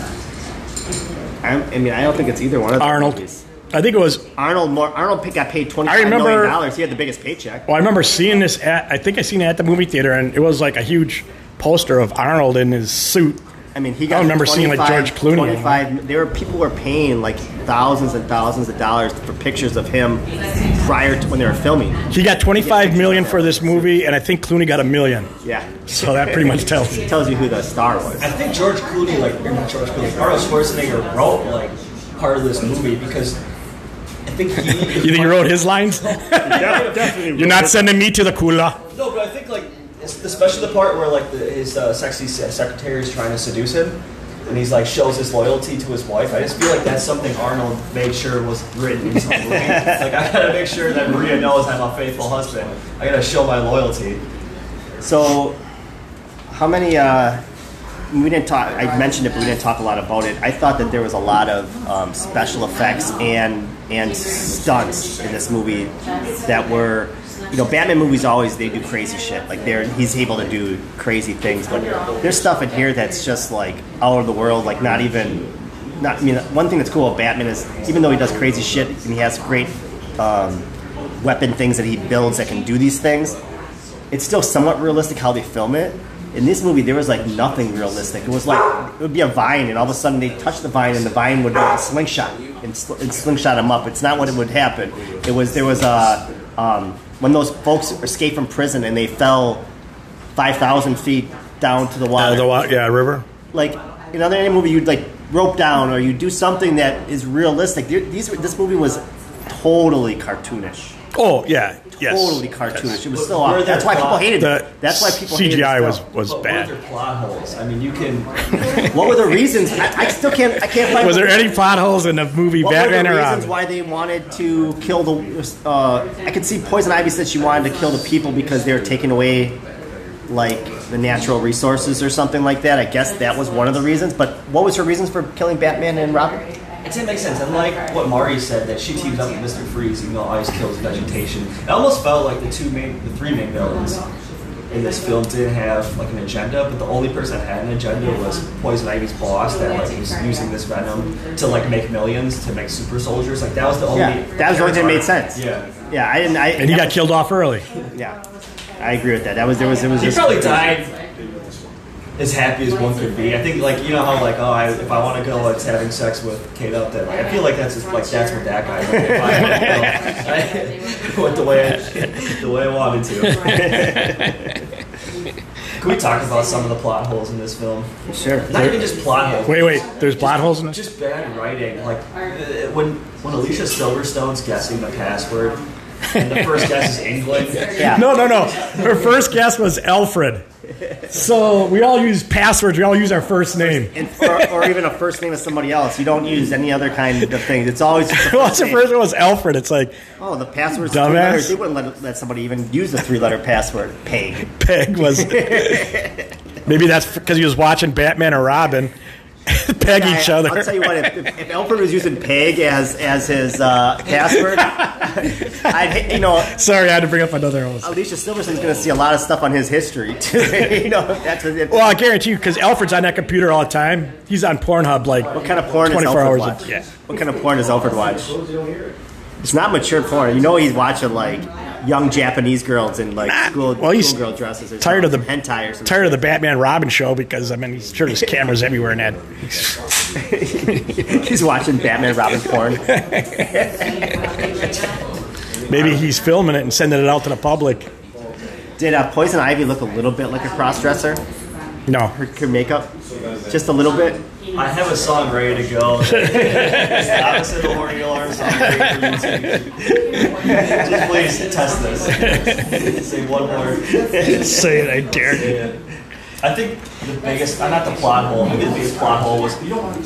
I, 1.43 1.63
I 1.63 1.79
mean, 1.79 1.93
I 1.93 2.03
don't 2.03 2.17
think 2.17 2.29
it's 2.29 2.41
either 2.41 2.61
one 2.61 2.75
of 2.75 2.81
those 2.81 2.87
Arnold. 2.89 3.15
movies. 3.15 3.45
I 3.73 3.81
think 3.83 3.95
it 3.95 3.99
was. 4.01 4.27
Arnold 4.37 4.71
more. 4.73 4.89
Arnold 4.89 5.23
got 5.33 5.49
paid 5.51 5.71
twenty 5.71 5.91
I 5.91 6.03
remember- 6.03 6.45
dollars. 6.47 6.75
He 6.77 6.83
had 6.83 6.91
the 6.91 6.97
biggest 6.97 7.21
paycheck. 7.21 7.69
Well, 7.69 7.77
I 7.77 7.79
remember 7.79 8.03
seeing 8.03 8.41
this 8.41 8.61
at. 8.63 8.91
I 8.91 8.99
think 8.99 9.17
I 9.19 9.23
seen 9.23 9.41
it 9.41 9.45
at 9.45 9.57
the 9.57 9.63
movie 9.63 9.85
theater, 9.85 10.13
and 10.13 10.35
it 10.35 10.41
was 10.41 10.61
like 10.61 10.77
a 10.77 10.83
huge 10.83 11.25
poster 11.59 11.99
of 12.01 12.13
Arnold 12.19 12.57
in 12.57 12.73
his 12.73 12.91
suit. 12.91 13.41
I 13.75 13.79
mean, 13.79 13.95
he 13.95 14.07
got. 14.09 14.19
I 14.19 14.23
remember 14.23 14.47
seeing, 14.47 14.69
like, 14.69 14.89
George 14.89 15.13
Clooney. 15.13 15.37
Twenty-five. 15.37 16.09
There 16.09 16.25
were 16.25 16.31
people 16.33 16.59
were 16.59 16.71
paying 16.71 17.21
like 17.23 17.37
thousands 17.67 18.15
and 18.15 18.29
thousands 18.29 18.69
of 18.69 18.77
dollars 18.79 19.13
for 19.13 19.33
pictures 19.35 19.77
of 19.77 19.89
him 19.89 20.19
prior 20.87 21.21
to 21.21 21.29
when 21.29 21.39
they 21.39 21.47
were 21.47 21.55
filming. 21.55 21.95
He 22.11 22.25
got 22.25 22.41
25 22.41 22.97
million 22.97 23.25
for 23.25 23.43
this 23.43 23.63
movie, 23.63 24.05
and 24.07 24.15
I 24.15 24.19
think 24.19 24.45
Clooney 24.45 24.67
got 24.67 24.81
a 24.81 24.85
million. 24.85 25.25
Yeah, 25.45 25.65
So 25.87 26.13
that 26.15 26.33
pretty 26.33 26.49
much 26.49 26.65
tells 26.73 26.99
you. 26.99 27.09
tells 27.09 27.31
you 27.31 27.37
who 27.37 27.49
the 27.49 27.63
star 27.63 27.97
was. 27.99 28.21
I 28.21 28.29
think 28.31 28.55
George 28.55 28.77
Clooney, 28.79 29.19
like 29.21 29.35
or 29.47 29.53
not 29.53 29.71
George 29.71 29.89
Clooney, 29.91 30.21
Arnold 30.21 30.41
Schwarzenegger 30.41 31.15
wrote 31.15 31.45
like 31.47 31.71
part 32.19 32.37
of 32.39 32.43
this 32.43 32.63
movie 32.65 32.97
because 32.97 33.37
I 33.37 34.31
think 34.33 34.51
he. 34.51 34.71
You 35.01 35.15
think 35.15 35.17
he 35.19 35.25
wrote 35.25 35.47
his 35.47 35.65
lines? 35.65 36.01
definitely. 36.01 37.39
You're 37.39 37.47
not 37.49 37.69
sending 37.69 37.99
me 37.99 38.11
to 38.11 38.25
the 38.25 38.33
cooler. 38.33 38.75
No, 38.97 39.11
but 39.13 39.29
I 39.29 39.31
think 39.31 39.49
like 39.49 39.63
it's- 39.63 39.80
especially 40.03 40.67
the 40.67 40.73
part 40.73 40.97
where 40.97 41.09
like 41.09 41.31
the, 41.31 41.39
his 41.39 41.77
uh, 41.77 41.93
sexy 41.93 42.27
secretary 42.27 43.01
is 43.03 43.13
trying 43.13 43.31
to 43.31 43.39
seduce 43.39 43.75
him, 43.75 43.89
and 44.49 44.57
he's 44.57 44.73
like 44.73 44.87
shows 44.87 45.17
his 45.17 45.33
loyalty 45.33 45.79
to 45.79 45.87
his 45.87 46.05
wife. 46.05 46.35
I 46.35 46.41
just 46.41 46.59
feel 46.59 46.71
like 46.71 46.85
that's 46.85 47.05
something 47.05 47.35
Arnold 47.37 47.79
made 47.95 48.15
sure 48.15 48.43
was 48.43 48.63
written 48.77 49.09
in 49.09 49.15
the 49.15 49.21
movie. 49.21 49.51
like 49.51 50.15
I 50.15 50.33
gotta 50.33 50.53
make 50.53 50.67
sure 50.67 50.93
that 50.93 51.11
Maria 51.11 51.41
knows 51.41 51.67
I'm 51.67 51.81
a 51.81 51.95
faithful 51.97 52.29
husband. 52.29 52.69
I 52.99 53.07
gotta 53.07 53.23
show 53.23 53.47
my 53.47 53.59
loyalty. 53.59 54.21
So, 55.01 55.57
how 56.51 56.67
many? 56.67 56.97
Uh, 56.97 57.43
we 58.13 58.29
didn't 58.29 58.49
talk. 58.49 58.73
I 58.73 58.99
mentioned 58.99 59.27
it, 59.27 59.31
but 59.31 59.39
we 59.39 59.45
didn't 59.45 59.61
talk 59.61 59.79
a 59.79 59.83
lot 59.83 59.99
about 59.99 60.25
it. 60.25 60.41
I 60.43 60.51
thought 60.51 60.79
that 60.79 60.91
there 60.91 61.03
was 61.03 61.13
a 61.13 61.19
lot 61.19 61.49
of 61.49 61.89
um, 61.89 62.13
special 62.13 62.65
effects 62.65 63.13
and 63.13 63.69
and 63.91 64.17
stunts 64.17 65.21
in 65.21 65.33
this 65.33 65.51
movie 65.51 65.85
that 66.47 66.69
were, 66.71 67.15
you 67.51 67.57
know, 67.57 67.65
Batman 67.65 67.99
movies 67.99 68.25
always 68.25 68.57
they 68.57 68.69
do 68.69 68.83
crazy 68.83 69.19
shit. 69.19 69.49
Like 69.49 69.65
they're 69.65 69.87
he's 69.95 70.17
able 70.17 70.37
to 70.37 70.49
do 70.49 70.79
crazy 70.99 71.33
things, 71.33 71.67
but 71.67 71.83
there's 72.23 72.39
stuff 72.39 72.63
in 72.63 72.69
here 72.71 72.93
that's 72.93 73.25
just 73.25 73.51
like 73.51 73.77
out 74.01 74.21
of 74.21 74.27
the 74.27 74.33
world. 74.33 74.65
Like 74.65 74.83
not 74.83 75.01
even. 75.01 75.57
Not, 76.01 76.17
I 76.17 76.21
mean, 76.23 76.37
one 76.55 76.71
thing 76.71 76.79
that's 76.79 76.89
cool 76.89 77.09
about 77.09 77.19
Batman 77.19 77.47
is 77.47 77.69
even 77.87 78.01
though 78.01 78.11
he 78.11 78.17
does 78.17 78.33
crazy 78.33 78.63
shit 78.63 78.89
and 78.89 79.13
he 79.13 79.17
has 79.17 79.39
great 79.39 79.69
um, 80.19 80.63
weapon 81.23 81.53
things 81.53 81.77
that 81.77 81.85
he 81.85 81.99
builds 82.09 82.39
that 82.39 82.49
can 82.49 82.63
do 82.65 82.79
these 82.79 82.99
things, 82.99 83.39
it's 84.11 84.25
still 84.25 84.41
somewhat 84.41 84.81
realistic 84.81 85.19
how 85.19 85.31
they 85.31 85.43
film 85.43 85.75
it. 85.75 85.95
In 86.35 86.47
this 86.47 86.63
movie, 86.63 86.81
there 86.81 86.95
was 86.95 87.09
like 87.09 87.27
nothing 87.27 87.75
realistic. 87.75 88.23
It 88.23 88.31
was 88.31 88.47
like 88.47 88.95
it 88.95 89.01
would 89.01 89.13
be 89.13 89.21
a 89.21 89.27
vine, 89.27 89.69
and 89.69 89.77
all 89.77 89.85
of 89.85 89.91
a 89.91 89.95
sudden 89.95 90.21
they 90.21 90.39
touch 90.39 90.61
the 90.61 90.69
vine, 90.69 90.97
and 90.97 91.05
the 91.05 91.11
vine 91.11 91.43
would 91.45 91.57
uh, 91.57 91.77
slingshot 91.77 92.31
and, 92.63 92.75
sl- 92.75 92.95
and 92.95 93.13
slingshot 93.13 93.59
him 93.59 93.71
up. 93.71 93.87
It's 93.87 94.03
not 94.03 94.19
what 94.19 94.29
it 94.29 94.37
would 94.37 94.49
happen. 94.49 94.93
It 95.27 95.33
was 95.33 95.53
there 95.53 95.65
was 95.65 95.83
a 95.83 96.35
um, 96.57 96.99
when 97.21 97.33
those 97.33 97.51
folks 97.51 97.93
escaped 98.03 98.35
from 98.35 98.47
prison 98.47 98.85
and 98.85 98.97
they 98.97 99.07
fell 99.07 99.65
five 100.35 100.57
thousand 100.57 100.97
feet 100.99 101.27
down 101.61 101.89
to 101.91 101.99
the 101.99 102.07
water 102.09 102.35
Uh, 102.35 102.63
the 102.67 102.73
yeah, 102.75 102.87
river. 102.87 103.23
like 103.53 103.75
in 104.13 104.23
other 104.23 104.37
any 104.37 104.49
movie 104.53 104.71
you'd 104.71 104.87
like 104.87 105.05
rope 105.31 105.57
down 105.57 105.91
or 105.91 105.99
you 105.99 106.13
do 106.13 106.29
something 106.31 106.77
that 106.77 107.09
is 107.09 107.25
realistic. 107.27 107.87
These 107.87 108.29
this 108.29 108.59
movie 108.59 108.75
was 108.77 108.99
totally 109.49 110.17
cartoonish. 110.17 110.93
Oh 111.23 111.45
yeah, 111.47 111.79
yes. 112.01 112.15
Totally 112.19 112.49
cartoonish. 112.49 113.05
It 113.05 113.11
was 113.11 113.27
so 113.29 113.41
Where 113.41 113.49
awful. 113.57 113.65
That's 113.67 113.85
why 113.85 113.95
people 113.95 114.17
hated 114.17 114.43
it. 114.43 114.81
That's 114.81 115.03
why 115.03 115.11
people 115.11 115.37
hated 115.37 115.59
CGI 115.61 115.79
it 115.79 115.83
was 115.83 115.97
still. 115.97 116.11
was 116.13 116.31
But 116.33 116.43
bad. 116.43 116.69
what 116.71 116.79
are 116.79 116.83
plot 116.89 117.17
holes? 117.29 117.55
I 117.57 117.69
mean, 117.69 117.83
you 117.83 117.93
can. 117.93 118.17
What 118.97 119.09
were 119.09 119.17
the 119.17 119.27
reasons? 119.27 119.71
I, 119.73 120.05
I 120.05 120.09
still 120.09 120.31
can't. 120.33 120.63
I 120.63 120.67
can't 120.67 120.93
find. 120.93 121.07
Was 121.07 121.17
there 121.17 121.29
any 121.29 121.53
plot 121.55 121.79
holes 121.79 122.07
in 122.07 122.17
the 122.17 122.25
movie 122.25 122.65
What 122.65 122.73
Batman 122.73 123.05
were 123.05 123.11
or 123.13 123.15
the 123.15 123.21
reasons 123.21 123.47
Robin? 123.47 123.49
why 123.51 123.65
they 123.67 123.83
wanted 123.83 124.33
to 124.33 124.73
kill 124.81 125.03
the? 125.03 125.61
Uh, 125.67 126.09
I 126.25 126.31
could 126.31 126.47
see 126.47 126.59
Poison 126.61 126.91
Ivy 126.93 127.11
said 127.11 127.29
she 127.29 127.39
wanted 127.39 127.71
to 127.71 127.79
kill 127.79 127.91
the 127.91 128.03
people 128.09 128.33
because 128.33 128.65
they 128.65 128.73
were 128.73 128.81
taking 128.85 129.11
away, 129.11 129.59
like 130.31 130.65
the 130.91 130.99
natural 130.99 131.39
resources 131.41 132.03
or 132.03 132.09
something 132.11 132.43
like 132.43 132.63
that. 132.63 132.79
I 132.79 132.87
guess 132.87 133.13
that 133.19 133.37
was 133.37 133.51
one 133.51 133.69
of 133.69 133.75
the 133.75 133.83
reasons. 133.83 134.15
But 134.15 134.31
what 134.51 134.65
was 134.65 134.75
her 134.77 134.83
reasons 134.85 135.11
for 135.11 135.23
killing 135.35 135.59
Batman 135.59 135.99
and 135.99 136.15
Robin? 136.15 136.41
It 136.91 136.95
didn't 136.95 137.07
make 137.07 137.19
sense. 137.19 137.39
And 137.39 137.55
like 137.55 137.95
what 137.95 138.09
Mari 138.09 138.41
said, 138.41 138.67
that 138.67 138.81
she 138.81 138.95
teams 138.95 139.21
up 139.21 139.31
with 139.31 139.39
Mr. 139.39 139.65
Freeze, 139.69 140.03
even 140.03 140.15
though 140.15 140.25
ice 140.25 140.51
kills 140.59 140.77
vegetation. 140.79 141.47
It 141.47 141.69
almost 141.69 142.03
felt 142.03 142.25
like 142.27 142.41
the 142.41 142.51
two 142.51 142.69
main, 142.71 143.01
the 143.05 143.17
three 143.17 143.33
main 143.33 143.53
villains 143.53 143.97
in 144.73 144.83
this 144.83 145.05
film 145.05 145.23
didn't 145.23 145.55
have 145.55 145.97
like 145.99 146.09
an 146.09 146.19
agenda, 146.19 146.69
but 146.69 146.81
the 146.81 146.85
only 146.85 147.09
person 147.13 147.39
that 147.39 147.47
had 147.47 147.65
an 147.65 147.77
agenda 147.77 148.11
was 148.19 148.45
Poison 148.61 148.89
Ivy's 148.89 149.13
boss 149.21 149.57
that 149.59 149.79
like 149.79 149.97
was 149.97 150.21
using 150.25 150.51
this 150.51 150.65
venom 150.65 151.17
to 151.37 151.47
like 151.47 151.71
make 151.71 151.93
millions 151.93 152.45
to 152.47 152.53
make 152.55 152.69
super 152.69 152.99
soldiers. 152.99 153.41
Like 153.41 153.55
that 153.55 153.69
was 153.69 153.79
the 153.79 153.87
only. 153.87 154.01
Yeah, 154.01 154.37
that 154.39 154.49
was 154.49 154.59
the 154.59 154.65
only 154.65 154.75
thing 154.75 154.89
that 154.89 154.93
made 154.93 155.05
sense. 155.05 155.39
Yeah. 155.39 155.73
Yeah, 155.93 156.11
I 156.11 156.19
didn't. 156.19 156.37
I, 156.39 156.49
And 156.49 156.69
he 156.69 156.75
got 156.75 156.91
killed 156.91 157.13
off 157.13 157.31
early. 157.31 157.63
Yeah, 157.95 158.21
I 158.81 158.95
agree 158.95 159.13
with 159.13 159.23
that. 159.23 159.35
That 159.35 159.47
was 159.47 159.61
there 159.61 159.69
was 159.69 159.81
there 159.81 159.91
was 159.91 160.01
He 160.01 160.09
just 160.09 160.19
probably 160.19 160.41
died 160.41 161.00
as 162.21 162.33
happy 162.33 162.65
as 162.65 162.75
one 162.75 162.97
could 162.99 163.17
be. 163.17 163.35
I 163.35 163.43
think, 163.43 163.63
like 163.63 163.83
you 163.83 163.91
know 163.91 164.05
how 164.05 164.21
like 164.21 164.39
oh, 164.39 164.53
I, 164.53 164.69
if 164.69 164.91
I 164.91 165.03
want 165.03 165.19
to 165.19 165.25
go, 165.29 165.49
it's 165.49 165.65
having 165.65 165.91
sex 165.91 166.23
with 166.23 166.55
Kate 166.55 166.75
Upton. 166.75 167.07
Like 167.07 167.21
I 167.21 167.31
feel 167.31 167.43
like 167.43 167.57
that's 167.57 167.75
just, 167.75 167.87
like 167.89 168.05
that's 168.05 168.31
what 168.33 168.45
that 168.45 168.67
guy. 168.67 168.81
Like, 168.81 169.11
if 169.11 169.21
I, 171.17 171.19
I 171.19 171.23
went 171.23 171.37
the 171.37 171.45
way 171.45 171.73
I, 171.73 171.77
the 172.41 172.51
way 172.51 172.65
I 172.65 172.75
wanted 172.75 173.05
to. 173.05 173.21
Can 175.81 175.89
we 175.89 175.97
talk 175.97 176.23
about 176.23 176.45
some 176.45 176.63
of 176.63 176.69
the 176.69 176.77
plot 176.77 177.07
holes 177.07 177.31
in 177.31 177.39
this 177.39 177.59
film? 177.59 177.83
sure. 178.13 178.47
Not 178.51 178.67
even 178.67 178.83
just 178.83 179.03
plot 179.03 179.35
holes. 179.35 179.49
Wait, 179.49 179.63
wait. 179.63 179.83
There's 179.99 180.15
plot 180.15 180.39
holes 180.39 180.61
in 180.61 180.67
this. 180.67 180.77
Just 180.77 181.01
bad 181.01 181.35
writing. 181.39 181.83
Like 181.87 181.97
uh, 182.15 182.71
when 182.73 182.97
when 183.23 183.33
Alicia 183.33 183.63
Silverstone's 183.63 184.43
guessing 184.43 184.83
the 184.83 184.89
password, 184.89 185.59
and 186.15 186.31
the 186.31 186.45
first 186.45 186.69
guess 186.69 186.99
is 186.99 187.05
England. 187.07 187.49
Yeah. 187.55 187.97
No, 187.97 188.15
no, 188.15 188.27
no. 188.27 188.45
Her 188.45 188.95
first 188.95 189.33
guess 189.33 189.59
was 189.59 189.79
Alfred. 189.79 190.45
So 191.11 191.67
we 191.67 191.83
all 191.83 191.99
use 192.01 192.23
passwords. 192.23 192.79
We 192.79 192.85
all 192.85 192.95
use 192.97 193.11
our 193.13 193.21
first 193.23 193.57
name. 193.59 193.91
And, 193.95 194.09
or, 194.23 194.51
or 194.51 194.65
even 194.71 194.85
a 194.85 194.91
first 194.91 195.21
name 195.21 195.33
of 195.33 195.39
somebody 195.41 195.73
else. 195.73 195.99
You 195.99 196.05
don't 196.05 196.25
use 196.25 196.53
any 196.53 196.71
other 196.73 196.91
kind 196.91 197.23
of 197.23 197.43
things. 197.45 197.67
It's 197.67 197.81
always 197.81 198.09
just 198.09 198.33
a 198.33 198.37
Well, 198.37 198.49
first 198.49 198.61
the 198.61 198.67
name. 198.67 198.75
first 198.75 198.91
one 198.91 198.99
was 199.01 199.15
Alfred. 199.15 199.57
It's 199.57 199.71
like 199.71 199.93
Oh, 200.21 200.37
the 200.37 200.47
password's 200.47 200.93
Dumbass. 200.95 201.07
three 201.09 201.15
letters. 201.15 201.49
They 201.49 201.55
wouldn't 201.57 201.75
let, 201.75 202.03
let 202.03 202.17
somebody 202.17 202.43
even 202.43 202.73
use 202.73 202.93
the 202.93 203.01
three-letter 203.01 203.39
password. 203.41 203.95
Peg. 204.05 204.47
Peg 204.61 204.97
was. 204.97 205.25
Maybe 206.67 206.87
that's 206.87 207.15
because 207.15 207.37
he 207.37 207.45
was 207.45 207.57
watching 207.57 207.91
Batman 207.91 208.33
or 208.35 208.43
Robin, 208.45 208.93
peg 209.81 210.03
I- 210.03 210.21
each 210.21 210.29
other. 210.29 210.51
I'll 210.51 210.65
tell 210.65 210.75
you 210.75 210.81
what. 210.81 210.97
If, 210.97 211.17
if, 211.17 211.39
if 211.39 211.51
Alfred 211.51 211.81
was 211.81 211.93
using 211.93 212.17
Peg 212.21 212.59
as 212.61 212.97
as 212.97 213.29
his 213.29 213.61
uh, 213.61 213.99
password, 214.05 214.59
I'd 215.65 216.13
you 216.13 216.21
know 216.21 216.41
Sorry, 216.59 216.89
I 216.89 216.93
had 216.95 217.01
to 217.01 217.09
bring 217.09 217.23
up 217.23 217.33
another 217.33 217.67
one. 217.69 217.81
Alicia 217.85 218.17
Silverstone's 218.17 218.59
going 218.59 218.75
to 218.75 218.75
see 218.75 218.91
a 218.91 218.95
lot 218.95 219.15
of 219.15 219.21
stuff 219.21 219.43
on 219.43 219.53
his 219.53 219.69
history. 219.69 220.15
Too. 220.21 220.39
you 220.83 220.89
know, 220.89 221.07
that's 221.07 221.45
if, 221.45 221.71
Well, 221.71 221.87
I 221.87 221.95
guarantee 221.95 222.31
you, 222.31 222.37
because 222.37 222.59
Alfred's 222.59 222.93
on 222.93 223.03
that 223.03 223.15
computer 223.15 223.51
all 223.51 223.65
the 223.65 223.71
time. 223.71 224.13
He's 224.29 224.45
on 224.45 224.59
Pornhub 224.59 225.07
like 225.07 225.25
what 225.25 225.45
kind 225.45 225.59
of 225.59 225.71
porn 225.71 225.91
24 225.93 226.21
Alfred 226.21 226.27
hours. 226.27 226.41
watch? 226.41 226.67
A, 226.67 226.69
yeah. 226.69 226.85
What 227.07 227.19
kind 227.19 227.31
of 227.31 227.41
porn 227.43 227.59
does 227.59 227.71
Alfred 227.71 227.95
watch? 227.95 228.31
It's 229.41 229.55
not 229.55 229.73
mature 229.73 230.03
porn. 230.03 230.35
You 230.37 230.43
know 230.43 230.57
he's 230.57 230.73
watching 230.73 231.15
like 231.15 231.41
young 231.87 232.11
Japanese 232.11 232.63
girls 232.63 232.99
in 232.99 233.15
like 233.15 233.31
school, 233.51 233.75
well, 233.75 233.91
he's 233.91 234.09
schoolgirl 234.11 234.37
dresses. 234.37 234.73
Or 234.73 234.79
tired 234.79 235.05
of 235.05 235.11
the 235.11 235.19
hentai 235.19 235.71
or 235.71 235.75
something. 235.75 235.87
tired 235.87 236.07
of 236.07 236.13
the 236.13 236.19
Batman 236.19 236.59
Robin 236.59 236.89
show 236.89 237.15
because 237.15 237.53
I 237.53 237.57
mean 237.57 237.75
he's 237.75 237.95
sure 237.95 238.07
there's 238.07 238.23
cameras 238.23 238.63
everywhere 238.63 238.93
in 238.93 238.99
that. 238.99 239.15
he's 241.29 241.43
watching 241.43 241.79
Batman 241.79 242.17
Robin 242.17 242.41
porn. 242.41 242.75
Maybe 245.71 245.95
he's 245.97 246.19
filming 246.19 246.57
it 246.57 246.63
and 246.63 246.73
sending 246.73 246.99
it 246.99 247.09
out 247.09 247.25
to 247.25 247.31
the 247.31 247.37
public. 247.37 247.87
Did 248.79 248.95
uh, 248.95 249.11
Poison 249.13 249.41
Ivy 249.41 249.65
look 249.65 249.83
a 249.83 249.85
little 249.85 250.11
bit 250.11 250.29
like 250.29 250.45
a 250.45 250.49
crossdresser? 250.49 251.17
No, 251.87 252.07
Her, 252.09 252.27
her 252.27 252.47
makeup, 252.47 252.89
just 253.51 253.69
a 253.69 253.73
little 253.73 253.97
bit. 253.97 254.21
I 254.57 254.69
have 254.69 254.91
a 254.91 254.97
song 254.97 255.33
ready 255.33 255.63
to 255.63 255.71
go. 255.71 256.01
it's 256.03 256.11
the 256.11 257.23
opposite 257.23 257.65
of 257.65 257.73
horny 257.73 258.01
alarm 258.01 258.33
song. 258.33 258.51
Just 260.91 261.11
please 261.11 261.55
test 261.55 261.83
this. 261.83 263.11
Say 263.11 263.27
one 263.27 263.47
more. 263.47 263.77
say 264.45 264.81
it, 264.81 264.91
I 264.91 265.01
dare 265.11 265.35
you. 265.37 265.81
I 266.43 266.55
think 266.55 266.81
the 267.01 267.21
biggest, 267.21 267.61
uh, 267.61 267.69
not 267.69 267.85
the 267.85 267.93
plot 267.97 268.33
hole, 268.33 268.49
maybe 268.49 268.65
the 268.65 268.71
biggest 268.71 268.97
plot 268.97 269.23
hole 269.23 269.43
was 269.43 269.55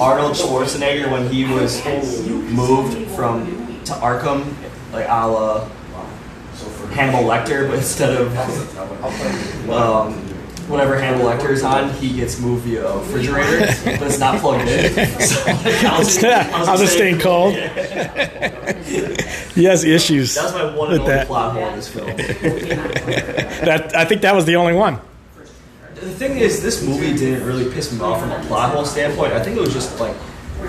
Arnold 0.01 0.35
Schwarzenegger 0.35 1.11
when 1.11 1.29
he 1.29 1.45
was 1.45 1.85
moved 2.51 3.09
from 3.13 3.47
to 3.85 3.93
Arkham, 3.93 4.53
like 4.93 5.07
a 5.09 5.29
la 5.29 5.69
Hannibal 6.93 7.25
Lecter, 7.25 7.69
but 7.69 7.79
instead 7.79 8.17
of 8.17 8.37
um, 9.71 10.24
whatever 10.69 10.99
Hannibal 10.99 11.27
Lecter 11.27 11.51
is 11.51 11.63
on, 11.63 11.91
he 11.95 12.15
gets 12.15 12.41
moved 12.41 12.65
via 12.65 12.87
a 12.87 12.99
refrigerator, 12.99 13.67
but 13.85 14.03
it's 14.03 14.19
not 14.19 14.41
plugged 14.41 14.69
in. 14.69 14.95
So, 15.21 15.45
like, 15.47 15.85
I 15.85 15.99
was, 15.99 16.17
How's 16.23 16.81
it 16.81 16.89
staying 16.89 17.19
cold? 17.21 17.55
He 19.55 19.65
has 19.65 19.85
issues. 19.85 20.35
That 20.35 20.45
was 20.45 20.55
my 20.55 20.77
one 20.77 20.91
and 20.93 21.01
only 21.03 21.13
that. 21.13 21.27
plot 21.29 21.53
hole 21.53 21.69
in 21.69 21.77
this 21.77 21.89
film. 21.89 22.09
That 23.65 23.95
I 23.97 24.05
think 24.05 24.23
that 24.23 24.35
was 24.35 24.45
the 24.47 24.57
only 24.57 24.73
one. 24.75 24.99
The 25.95 26.11
thing 26.11 26.39
is, 26.39 26.61
this 26.61 26.83
movie 26.85 27.17
didn't 27.17 27.47
really 27.47 27.73
piss 27.73 27.93
me 27.93 28.01
off 28.01 28.21
from 28.21 28.33
a 28.33 28.41
plot 28.47 28.73
hole 28.75 28.85
standpoint. 28.85 29.33
I 29.33 29.43
think 29.43 29.57
it 29.57 29.61
was 29.61 29.73
just 29.73 29.99
like, 30.01 30.15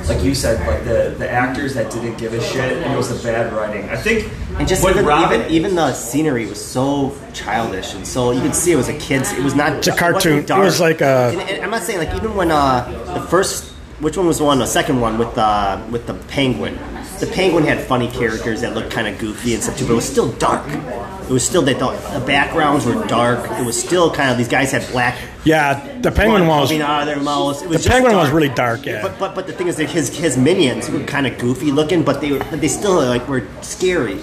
like 0.10 0.24
you 0.24 0.36
said, 0.36 0.66
like 0.68 0.84
the, 0.84 1.16
the 1.18 1.30
actors 1.30 1.74
that 1.74 1.92
didn't 1.92 2.18
give 2.18 2.34
a 2.34 2.42
shit, 2.42 2.74
and 2.84 2.94
it 2.94 2.98
was 2.98 3.10
the 3.10 3.28
bad 3.28 3.52
writing. 3.54 3.90
I 3.90 3.96
think 3.96 4.32
And 4.58 4.68
just 4.68 4.86
even, 4.88 5.06
Robin, 5.06 5.42
even 5.42 5.52
even 5.54 5.76
the 5.76 5.94
scenery 5.94 6.46
was 6.46 6.64
so 6.64 7.16
childish, 7.34 7.94
and 7.94 8.06
so 8.08 8.32
you 8.32 8.42
could 8.42 8.56
see 8.56 8.72
it 8.72 8.76
was 8.76 8.90
a 8.90 8.98
kid's. 8.98 9.32
It 9.34 9.44
was 9.44 9.56
not. 9.56 9.74
It's 9.74 9.88
a 9.88 9.96
cartoon. 9.96 10.40
It 10.40 10.50
was 10.50 10.80
like 10.80 11.02
a- 11.02 11.32
And, 11.34 11.42
and 11.42 11.64
I'm 11.64 11.72
not 11.72 11.84
saying 11.84 12.00
like 12.00 12.14
even 12.16 12.36
when 12.36 12.52
uh, 12.52 12.86
the 13.14 13.22
first, 13.28 13.72
which 14.00 14.18
one 14.18 14.28
was 14.28 14.38
the 14.38 14.44
one? 14.44 14.60
The 14.60 14.66
second 14.68 15.00
one 15.02 15.18
with 15.18 15.34
the 15.36 15.82
with 15.92 16.06
the 16.08 16.14
penguin. 16.30 16.78
The 17.20 17.28
penguin 17.28 17.64
had 17.64 17.80
funny 17.82 18.10
characters 18.12 18.60
that 18.62 18.74
looked 18.76 18.92
kind 18.92 19.08
of 19.08 19.18
goofy 19.20 19.54
and 19.54 19.64
stuff 19.64 19.78
too, 19.78 19.86
but 19.86 19.94
it 19.94 19.96
was 19.96 20.08
still 20.10 20.32
dark. 20.34 20.66
It 21.26 21.32
was 21.32 21.46
still 21.46 21.62
that 21.64 21.80
the, 21.80 22.20
the 22.20 22.26
backgrounds 22.26 22.86
were 22.86 23.06
dark. 23.08 23.50
It 23.60 23.66
was 23.66 23.80
still 23.82 24.12
kind 24.14 24.30
of 24.32 24.38
these 24.38 24.48
guys 24.48 24.72
had 24.72 24.90
black. 24.92 25.18
Yeah, 25.44 26.00
the 26.02 26.12
penguin 26.12 26.48
one 26.48 26.62
was 26.62 26.72
out 26.74 27.02
of 27.02 27.08
their 27.08 27.20
mouths. 27.20 27.62
It 27.62 27.70
was 27.70 27.84
the 27.84 27.90
penguin 27.90 28.16
was 28.16 28.32
really 28.32 28.50
dark. 28.50 28.86
Yeah, 28.86 29.02
But, 29.02 29.20
but 29.20 29.36
but 29.36 29.48
the 29.48 29.54
thing 29.54 29.68
is 29.68 29.76
that 29.78 29.90
his 29.90 30.16
his 30.16 30.38
minions 30.38 30.90
were 30.90 31.04
kind 31.04 31.28
of 31.28 31.38
goofy 31.38 31.72
looking, 31.72 32.04
but 32.04 32.22
they 32.22 32.32
were 32.32 32.40
but 32.40 32.62
they 32.62 32.68
still 32.68 32.96
like 32.96 33.28
were 33.28 33.48
scary. 33.62 34.16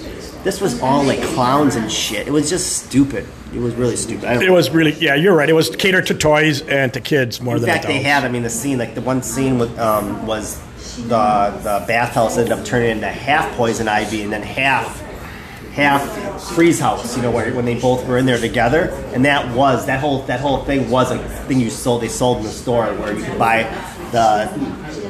This 0.45 0.61
was 0.61 0.81
all 0.83 1.05
like 1.05 1.23
clowns 1.23 1.77
and 1.77 1.91
shit. 1.91 2.27
It 2.27 2.33
was 2.33 2.51
just 2.51 2.85
stupid. 2.87 3.27
It 3.55 3.61
was 3.61 3.75
really 3.75 3.95
stupid. 3.97 4.43
It 4.43 4.51
was 4.51 4.71
really. 4.71 4.93
Yeah, 4.95 5.15
you're 5.15 5.35
right. 5.37 5.49
It 5.49 5.53
was 5.53 5.75
catered 5.77 6.07
to 6.07 6.15
toys 6.15 6.63
and 6.63 6.93
to 6.95 7.01
kids 7.01 7.41
more 7.41 7.57
in 7.57 7.61
than 7.63 7.71
fact, 7.71 7.85
adults. 7.85 7.99
they 7.99 8.03
had. 8.03 8.25
I 8.25 8.29
mean, 8.29 8.43
the 8.43 8.51
scene 8.51 8.79
like 8.79 8.95
the 8.97 9.03
one 9.03 9.23
scene 9.23 9.59
with 9.59 9.79
um, 9.79 10.27
was 10.27 10.59
the 10.97 11.53
the 11.63 11.85
bathhouse 11.87 12.37
ended 12.39 12.53
up 12.53 12.65
turning 12.65 12.91
into 12.91 13.09
half 13.09 13.55
poison 13.57 13.87
ivy 13.89 14.23
and 14.23 14.33
then 14.33 14.43
half 14.43 15.01
half 15.73 16.03
freeze 16.55 16.81
house. 16.81 17.16
You 17.16 17.23
know, 17.23 17.31
where 17.31 17.53
when 17.55 17.64
they 17.64 17.79
both 17.79 18.07
were 18.07 18.18
in 18.18 18.27
there 18.27 18.39
together, 18.39 18.91
and 19.14 19.25
that 19.25 19.55
was 19.55 19.87
that 19.87 20.01
whole 20.01 20.23
that 20.23 20.41
whole 20.41 20.64
thing 20.64 20.91
was 20.91 21.11
a 21.11 21.18
thing 21.47 21.61
you 21.61 21.70
sold. 21.70 22.03
They 22.03 22.09
sold 22.09 22.39
in 22.39 22.45
the 22.45 22.51
store 22.51 22.87
where 22.95 23.16
you 23.16 23.25
could 23.25 23.39
buy 23.39 23.62
the 24.12 24.49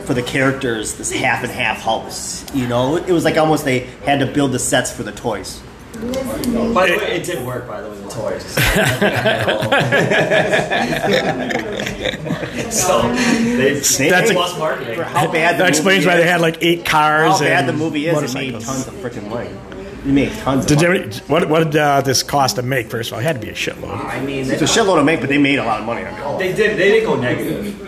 for 0.07 0.15
the 0.15 0.23
characters 0.23 0.95
this 0.95 1.13
half 1.13 1.43
and 1.43 1.53
half 1.53 1.81
house. 1.83 2.45
You 2.55 2.67
know, 2.69 2.97
it 2.97 3.11
was 3.11 3.25
like 3.25 3.37
almost 3.37 3.65
they 3.65 3.81
had 4.05 4.21
to 4.21 4.27
build 4.27 4.53
the 4.53 4.59
sets 4.59 4.93
for 4.93 5.03
the 5.03 5.13
toys. 5.13 5.61
by 5.95 6.89
the 6.89 6.97
way, 6.99 7.17
it 7.17 7.25
did 7.25 7.45
work. 7.47 7.67
By 7.69 7.81
the 7.81 7.91
way, 7.91 7.97
the 8.01 8.09
toys. 8.09 8.43
so 12.73 13.03
they, 13.13 13.75
they 13.75 14.11
That's 14.11 14.31
a- 14.31 14.35
plus 14.35 14.59
marketing. 14.59 14.97
For 14.97 15.05
how 15.05 15.31
bad 15.31 15.57
the 15.57 15.65
that 15.65 15.69
explains 15.69 16.05
movie 16.05 16.17
why 16.17 16.23
they 16.23 16.29
had 16.29 16.41
like 16.41 16.59
eight 16.63 16.85
cars. 16.85 17.33
how 17.33 17.39
bad 17.41 17.61
and 17.61 17.69
the 17.69 17.73
movie 17.73 18.07
is. 18.07 18.23
It 18.23 18.35
made 18.35 18.53
tons 18.61 18.87
of 18.87 18.95
freaking 18.95 19.29
money. 19.29 19.51
It 20.05 20.07
made 20.09 20.33
tons. 20.39 20.67
Did 20.67 20.83
of 20.83 20.89
money. 20.89 21.01
ever- 21.05 21.25
what 21.27 21.49
what 21.49 21.65
did 21.71 21.77
uh, 21.77 22.01
this 22.01 22.23
cost 22.23 22.57
to 22.57 22.63
make? 22.63 22.91
First 22.91 23.11
of 23.11 23.15
all, 23.15 23.21
it 23.21 23.25
had 23.25 23.37
to 23.41 23.47
be 23.47 23.51
a 23.51 23.55
shitload. 23.55 24.05
I 24.05 24.21
mean, 24.21 24.41
It's 24.41 24.49
they, 24.49 24.57
a 24.57 24.69
shitload 24.69 24.97
to 24.97 25.05
make, 25.05 25.21
but 25.21 25.29
they 25.29 25.39
made 25.39 25.59
a 25.59 25.65
lot 25.65 25.79
of 25.81 25.87
money 25.87 26.05
on 26.05 26.13
it. 26.15 26.39
they 26.39 26.53
did. 26.53 26.77
They 26.79 26.91
didn't 26.91 27.07
go 27.09 27.17
negative. 27.17 27.81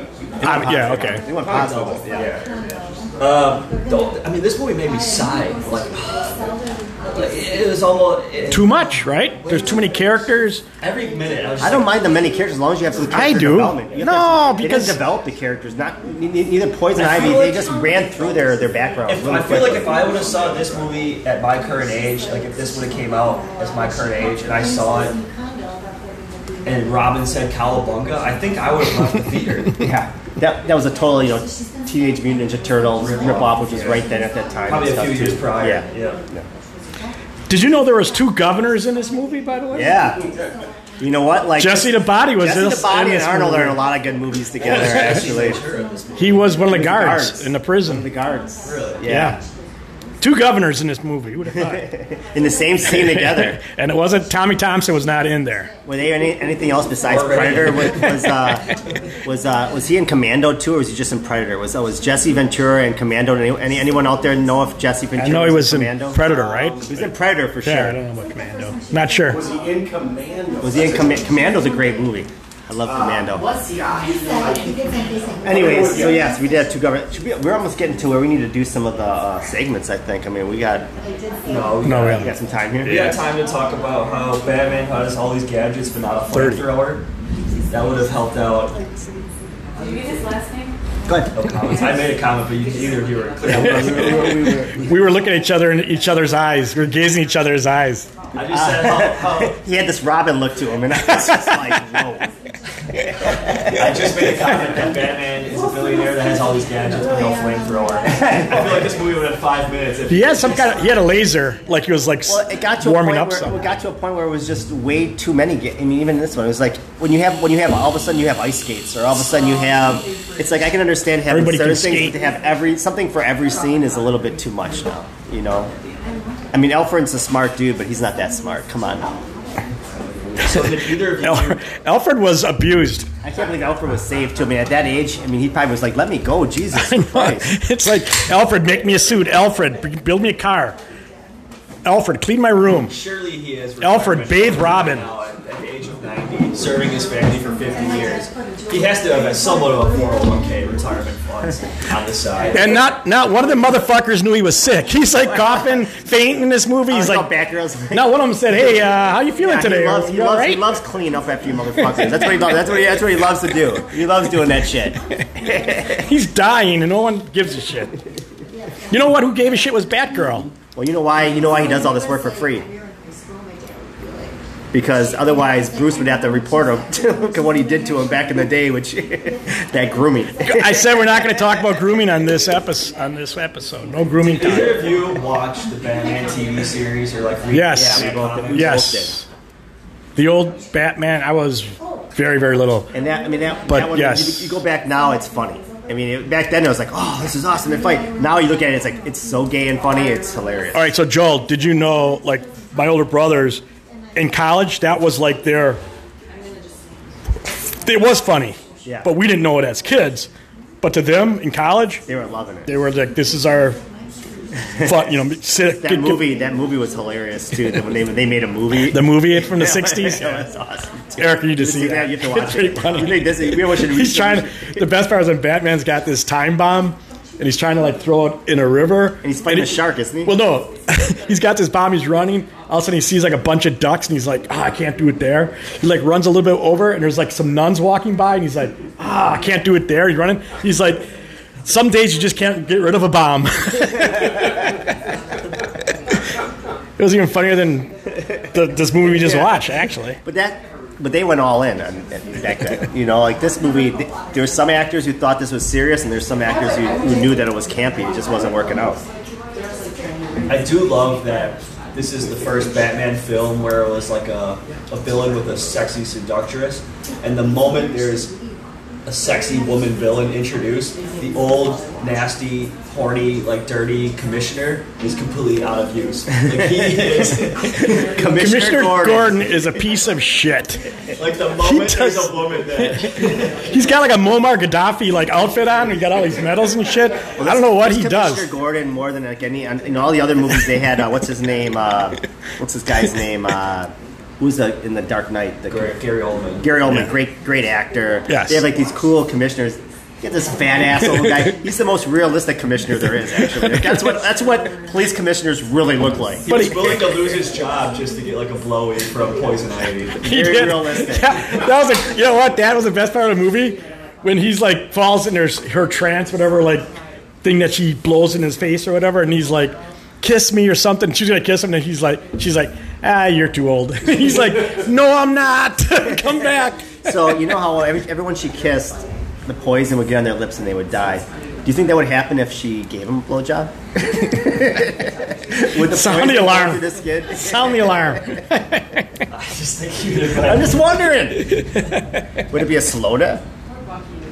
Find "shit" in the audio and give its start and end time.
164.66-164.96, 167.60-167.88, 169.56-169.72, 280.22-280.78, 286.86-287.10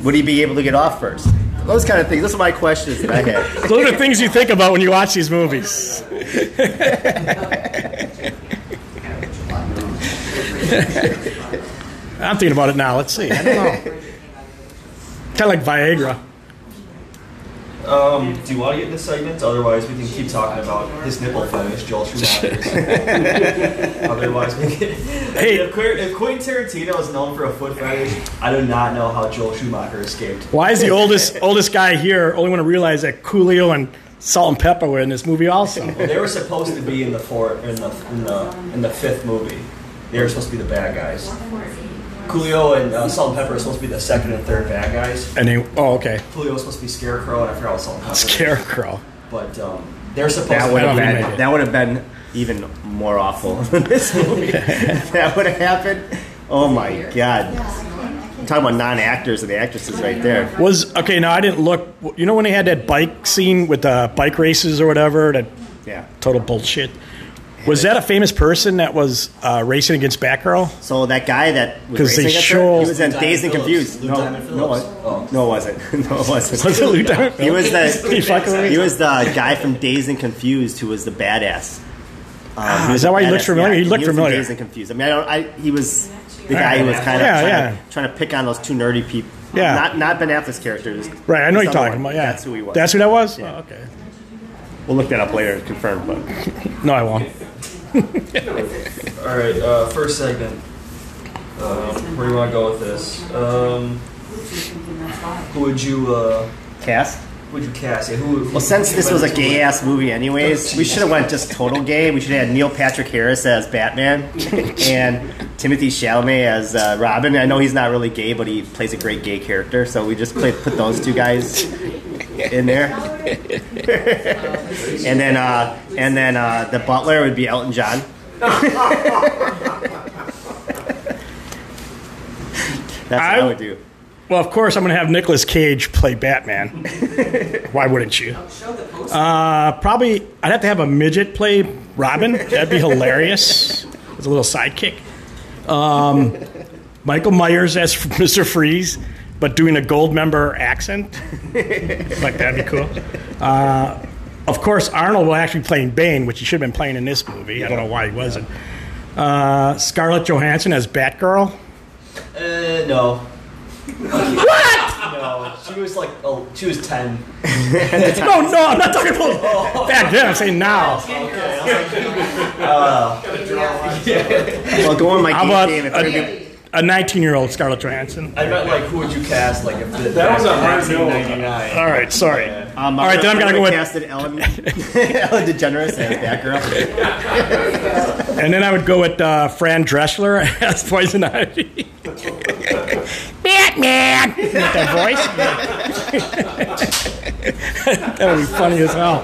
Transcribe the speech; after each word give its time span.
Would 0.02 0.14
he 0.14 0.22
be 0.22 0.42
able 0.42 0.54
to 0.56 0.62
get 0.62 0.74
off 0.74 1.00
first? 1.00 1.26
Those 1.64 1.84
kind 1.84 2.00
of 2.00 2.08
things. 2.08 2.22
Those 2.22 2.34
are 2.34 2.38
my 2.38 2.52
questions 2.52 3.00
that 3.02 3.10
I 3.10 3.22
had. 3.22 3.68
Those 3.68 3.86
are 3.86 3.92
the 3.92 3.96
things 3.98 4.20
you 4.20 4.28
think 4.28 4.50
about 4.50 4.72
when 4.72 4.80
you 4.80 4.90
watch 4.90 5.14
these 5.14 5.30
movies. 5.30 6.02
I'm 12.20 12.36
thinking 12.38 12.52
about 12.52 12.68
it 12.70 12.76
now. 12.76 12.96
Let's 12.96 13.14
see. 13.14 13.30
I 13.30 13.42
don't 13.42 13.84
know. 13.84 14.00
Kind 15.36 15.42
of 15.42 15.48
like 15.48 15.64
Viagra. 15.64 16.18
Um, 17.86 18.40
do 18.44 18.54
you 18.54 18.60
want 18.60 18.74
to 18.74 18.78
get 18.78 18.84
into 18.92 18.98
segments? 18.98 19.42
Otherwise, 19.42 19.88
we 19.88 19.96
can 19.96 20.06
keep 20.06 20.28
talking 20.28 20.62
about 20.62 20.88
his 21.04 21.20
nipple 21.20 21.44
fetish, 21.46 21.84
Joel 21.84 22.04
Schumacher. 22.04 22.56
Otherwise, 24.08 24.56
we 24.56 24.68
can. 24.76 24.92
Hey. 25.32 25.56
if, 25.56 25.72
Quir- 25.72 25.96
if 25.96 26.14
Quentin 26.14 26.38
Tarantino 26.38 27.00
is 27.00 27.12
known 27.12 27.36
for 27.36 27.44
a 27.46 27.52
foot 27.52 27.76
fetish, 27.76 28.24
I 28.40 28.52
do 28.52 28.64
not 28.64 28.94
know 28.94 29.08
how 29.08 29.28
Joel 29.30 29.52
Schumacher 29.54 30.00
escaped. 30.00 30.44
Why 30.52 30.70
is 30.70 30.80
the 30.80 30.90
oldest 30.90 31.38
oldest 31.42 31.72
guy 31.72 31.96
here 31.96 32.34
only 32.34 32.50
want 32.50 32.60
to 32.60 32.64
realize 32.64 33.02
that 33.02 33.24
Coolio 33.24 33.74
and 33.74 33.88
Salt 34.20 34.50
and 34.50 34.58
Pepper 34.60 34.86
were 34.88 35.00
in 35.00 35.08
this 35.08 35.26
movie 35.26 35.48
also? 35.48 35.84
Well, 35.84 36.06
they 36.06 36.20
were 36.20 36.28
supposed 36.28 36.76
to 36.76 36.82
be 36.82 37.02
in 37.02 37.10
the 37.12 37.18
fourth, 37.18 37.64
in 37.64 37.74
the 37.74 37.90
in 38.10 38.22
the 38.22 38.50
in 38.74 38.82
the 38.82 38.90
fifth 38.90 39.24
movie. 39.26 39.58
They 40.12 40.20
were 40.20 40.28
supposed 40.28 40.50
to 40.50 40.56
be 40.56 40.62
the 40.62 40.68
bad 40.68 40.94
guys. 40.94 41.28
Coolio 42.28 42.80
and 42.80 42.92
uh, 42.94 43.08
Salt 43.08 43.30
and 43.30 43.38
Pepper 43.38 43.54
are 43.54 43.58
supposed 43.58 43.78
to 43.80 43.86
be 43.86 43.92
the 43.92 44.00
second 44.00 44.32
and 44.32 44.44
third 44.44 44.68
bad 44.68 44.92
guys. 44.92 45.36
And 45.36 45.46
they, 45.48 45.56
oh, 45.76 45.94
okay. 45.94 46.18
Coolio 46.32 46.52
was 46.52 46.62
supposed 46.62 46.78
to 46.78 46.82
be 46.84 46.88
Scarecrow, 46.88 47.42
and 47.42 47.50
I 47.50 47.54
forgot 47.54 47.72
what 47.72 47.80
Salt 47.80 47.96
and 47.96 48.04
Pepper. 48.04 48.14
Scarecrow. 48.16 49.00
But 49.30 49.58
um, 49.58 49.84
they're 50.14 50.28
supposed 50.30 50.50
That 50.50 50.66
to 50.68 50.72
would 50.72 50.80
be. 50.80 50.86
have 50.86 50.96
That'll 50.96 51.28
been. 51.30 51.38
That 51.38 51.50
would 51.52 51.60
have 51.60 51.72
been. 51.72 52.04
even 52.34 52.70
more 52.84 53.18
awful 53.18 53.56
than 53.56 53.82
this 53.84 54.14
movie. 54.28 54.50
that 54.52 55.34
would 55.36 55.46
have 55.46 55.58
happened, 55.58 56.18
oh 56.48 56.68
my 56.68 57.02
god! 57.14 57.46
I'm 57.56 58.46
talking 58.46 58.64
about 58.64 58.74
non-actors 58.74 59.42
and 59.42 59.50
the 59.50 59.56
actresses 59.56 60.00
right 60.00 60.20
there. 60.22 60.54
Was 60.58 60.94
okay. 60.96 61.18
Now 61.20 61.32
I 61.32 61.40
didn't 61.40 61.60
look. 61.60 61.88
You 62.16 62.26
know 62.26 62.34
when 62.34 62.44
they 62.44 62.50
had 62.50 62.66
that 62.66 62.86
bike 62.86 63.26
scene 63.26 63.66
with 63.68 63.82
the 63.82 64.10
bike 64.16 64.38
races 64.38 64.80
or 64.80 64.86
whatever? 64.86 65.32
That 65.32 65.46
Yeah. 65.86 66.06
total 66.20 66.40
bullshit. 66.40 66.90
Was 67.66 67.82
that 67.82 67.96
a 67.96 68.02
famous 68.02 68.32
person 68.32 68.78
that 68.78 68.92
was 68.94 69.30
uh, 69.42 69.62
racing 69.64 69.96
against 69.96 70.18
Batgirl? 70.20 70.68
So 70.82 71.06
that 71.06 71.26
guy 71.26 71.52
that 71.52 71.78
was 71.88 71.98
'Cause 72.00 72.16
they 72.16 72.24
racing 72.24 72.26
against 72.26 72.46
show- 72.46 72.76
her, 72.78 72.82
he 72.82 72.88
was 72.88 73.00
in 73.00 73.10
Lieutenant 73.12 73.20
Dazed 73.20 73.44
and 73.44 73.52
Phillips. 73.52 73.66
Confused. 73.66 74.04
No, 74.04 74.14
Lieutenant 74.14 74.50
no, 74.50 74.56
Phillips. 74.56 74.84
it, 74.84 74.90
Oh. 75.04 75.28
no, 75.32 75.44
it 75.44 75.48
wasn't. 75.48 75.78
No, 76.10 76.20
it 76.20 76.28
wasn't. 76.28 76.64
Was 76.64 76.80
it 76.80 76.86
Lieutenant? 76.86 77.40
He 77.40 77.50
was 77.50 77.66
He 77.66 78.20
fucking 78.20 78.52
the 78.52 78.60
with 78.62 78.70
he 78.72 78.78
was 78.78 78.98
the 78.98 79.32
guy 79.34 79.54
from 79.54 79.74
Dazed 79.74 80.08
and 80.08 80.18
Confused 80.18 80.78
who 80.80 80.88
was 80.88 81.04
the 81.04 81.10
badass. 81.12 81.78
Um, 81.78 81.84
Ah, 82.58 82.84
he 82.86 82.92
was 82.92 82.96
is 82.96 83.02
that 83.02 83.08
the 83.08 83.12
why 83.12 83.24
he 83.24 83.30
looks 83.30 83.42
badass- 83.44 83.46
familiar? 83.46 83.74
He 83.74 83.82
yeah, 83.84 83.88
looked 83.90 84.00
was 84.00 84.08
in 84.08 84.14
familiar. 84.14 84.36
Dazed 84.36 84.50
and 84.50 84.58
Confused. 84.58 84.90
I 84.90 84.94
mean, 84.94 85.06
I 85.06 85.10
don't. 85.10 85.28
I, 85.28 85.42
he 85.60 85.70
was 85.70 86.08
the 86.48 86.54
guy 86.54 86.78
who 86.78 86.86
was 86.86 86.96
kind 86.96 87.16
of 87.16 87.26
Yeah, 87.26 87.40
trying, 87.40 87.48
yeah. 87.48 87.70
To, 87.70 87.90
trying 87.92 88.10
to 88.10 88.16
pick 88.18 88.34
on 88.34 88.44
those 88.44 88.58
two 88.58 88.74
nerdy 88.74 89.06
people. 89.08 89.30
Yeah. 89.54 89.74
not 89.74 89.98
not 89.98 90.18
Ben 90.18 90.28
Affleck's 90.28 90.58
characters. 90.58 91.08
Right, 91.28 91.42
I 91.44 91.50
know 91.50 91.60
you're 91.60 91.72
talking 91.72 91.92
one. 91.92 92.00
about. 92.00 92.14
Yeah, 92.14 92.32
that's 92.32 92.44
who 92.44 92.54
he 92.54 92.62
was. 92.62 92.74
That's 92.74 92.92
who 92.92 92.98
that 92.98 93.10
was. 93.10 93.38
Yeah. 93.38 93.54
Oh, 93.54 93.58
okay. 93.60 93.84
We'll 94.86 94.96
look 94.96 95.08
that 95.10 95.20
up 95.20 95.32
later 95.32 95.60
to 95.60 95.64
confirm. 95.64 96.06
But 96.06 96.84
No, 96.84 96.92
I 96.92 97.02
won't. 97.04 97.28
All 99.22 99.36
right, 99.36 99.56
uh, 99.56 99.86
first 99.88 100.18
segment. 100.18 100.54
Um, 101.60 102.16
where 102.16 102.26
do 102.26 102.32
you 102.32 102.38
want 102.38 102.50
to 102.50 102.52
go 102.52 102.70
with 102.70 102.80
this? 102.80 103.30
Um, 103.32 103.98
who 105.52 105.60
would 105.60 105.82
you 105.82 106.14
uh, 106.14 106.50
cast. 106.80 107.20
would 107.52 107.62
you 107.62 107.70
cast? 107.72 108.10
Yeah, 108.10 108.16
who, 108.16 108.38
who 108.38 108.50
Well, 108.50 108.60
since 108.60 108.92
this 108.92 109.10
was 109.10 109.22
a 109.22 109.32
gay 109.32 109.60
ass 109.60 109.84
movie, 109.84 110.10
anyways, 110.10 110.74
we 110.78 110.84
should 110.84 111.02
have 111.02 111.10
went 111.10 111.28
just 111.28 111.52
total 111.52 111.82
gay. 111.82 112.10
We 112.10 112.20
should 112.20 112.30
have 112.30 112.46
had 112.46 112.54
Neil 112.54 112.70
Patrick 112.70 113.08
Harris 113.08 113.44
as 113.44 113.66
Batman 113.66 114.22
and 114.42 115.30
Timothée 115.58 115.88
Chalamet 115.88 116.44
as 116.46 116.74
uh, 116.74 116.96
Robin. 116.98 117.36
I 117.36 117.44
know 117.44 117.58
he's 117.58 117.74
not 117.74 117.90
really 117.90 118.10
gay, 118.10 118.32
but 118.32 118.46
he 118.46 118.62
plays 118.62 118.92
a 118.92 118.96
great 118.96 119.22
gay 119.22 119.38
character. 119.38 119.84
So 119.84 120.06
we 120.06 120.14
just 120.16 120.34
played, 120.34 120.54
put 120.62 120.76
those 120.78 120.98
two 120.98 121.12
guys 121.12 121.64
in 122.38 122.64
there, 122.66 122.88
and 125.06 125.18
then 125.20 125.36
uh, 125.36 125.78
and 125.96 126.16
then 126.16 126.36
uh, 126.36 126.68
the 126.70 126.78
butler 126.80 127.20
would 127.22 127.36
be 127.36 127.46
Elton 127.48 127.72
John. 127.72 128.02
That's 133.08 133.10
what 133.10 133.20
I, 133.20 133.40
I- 133.40 133.44
would 133.46 133.58
do. 133.58 133.76
Well, 134.28 134.40
of 134.40 134.50
course, 134.50 134.76
I'm 134.76 134.82
going 134.82 134.94
to 134.94 134.98
have 134.98 135.10
Nicolas 135.10 135.44
Cage 135.44 135.92
play 135.92 136.14
Batman. 136.14 136.68
Why 137.72 137.86
wouldn't 137.86 138.18
you? 138.18 138.32
Uh, 138.34 139.72
probably, 139.80 140.26
I'd 140.42 140.52
have 140.52 140.62
to 140.62 140.66
have 140.68 140.80
a 140.80 140.86
midget 140.86 141.34
play 141.34 141.62
Robin. 141.98 142.32
That'd 142.32 142.70
be 142.70 142.78
hilarious. 142.78 143.84
As 144.16 144.24
a 144.24 144.30
little 144.30 144.42
sidekick. 144.44 144.94
Um, 145.68 146.34
Michael 147.04 147.32
Myers 147.32 147.76
as 147.76 147.94
Mr. 147.96 148.50
Freeze, 148.50 148.96
but 149.38 149.54
doing 149.54 149.76
a 149.76 149.82
Goldmember 149.82 150.58
accent. 150.58 151.12
like, 152.22 152.38
that'd 152.38 152.64
be 152.64 152.70
cool. 152.70 152.88
Uh, 153.38 153.98
of 154.46 154.60
course, 154.60 154.88
Arnold 154.88 155.26
will 155.26 155.34
actually 155.34 155.62
playing 155.62 155.90
Bane, 155.90 156.26
which 156.26 156.38
he 156.40 156.44
should 156.44 156.60
have 156.60 156.70
been 156.70 156.76
playing 156.76 156.96
in 156.96 157.04
this 157.04 157.26
movie. 157.28 157.64
I 157.64 157.68
don't 157.68 157.78
know 157.78 157.86
why 157.86 158.08
he 158.10 158.16
wasn't. 158.16 158.48
Uh, 159.16 159.76
Scarlett 159.78 160.26
Johansson 160.26 160.72
as 160.72 160.86
Batgirl. 160.86 161.52
Uh, 162.34 162.86
no. 162.86 163.16
what? 163.98 165.12
No, 165.12 165.54
she 165.62 165.80
was 165.80 165.96
like, 165.96 166.10
oh, 166.24 166.46
she 166.54 166.66
was 166.66 166.86
ten. 166.86 167.18
No, 167.72 168.40
no, 168.42 168.66
I'm 168.66 168.78
not 168.78 168.92
talking 168.92 169.14
about 169.16 169.88
back 169.88 170.12
then. 170.12 170.26
I'm 170.26 170.34
saying 170.34 170.58
now. 170.58 171.02
Well, 174.82 174.96
go 174.96 175.10
on 175.10 175.22
my 175.22 175.32
How 175.32 175.44
about 175.44 175.68
game. 175.68 176.51
If 176.74 176.80
we're 176.80 176.80
gonna 176.80 176.80
do- 176.80 176.80
a, 176.80 176.80
a 176.80 176.82
19 176.82 177.22
year 177.22 177.34
old 177.34 177.50
Scarlett 177.50 177.80
Johansson? 177.80 178.32
I 178.36 178.46
meant 178.46 178.66
like, 178.68 178.82
who 178.84 178.98
would 178.98 179.12
you 179.12 179.22
cast? 179.24 179.64
Like, 179.64 179.76
if 179.76 179.90
the, 179.92 180.10
That 180.10 180.32
was 180.38 180.44
a 180.44 180.54
hard 180.54 180.88
no. 180.88 181.06
1999. 181.06 181.76
All 181.78 181.86
right, 181.90 182.12
sorry. 182.12 182.48
Um, 182.76 182.98
All 182.98 183.06
right, 183.06 183.20
then 183.20 183.30
I'm 183.30 183.38
gonna 183.38 183.52
go 183.52 183.62
with- 183.62 183.72
casted 183.72 184.04
Ellen, 184.04 184.38
Ellen 184.42 185.46
DeGeneres 185.46 185.98
as 185.98 186.16
Batgirl. 186.18 186.62
And 188.42 188.52
then 188.52 188.62
I 188.64 188.72
would 188.72 188.86
go 188.86 188.98
with 189.00 189.20
uh, 189.20 189.46
Fran 189.48 189.84
Drescher 189.84 190.40
as 190.62 190.82
Poison 190.88 191.22
Ivy. 191.22 191.86
Batman! 193.42 194.34
With 194.36 194.52
that 194.52 194.88
voice? 194.96 195.22
that 198.18 198.26
would 198.26 198.38
be 198.38 198.44
funny 198.46 198.78
as 198.78 198.94
hell. 198.94 199.22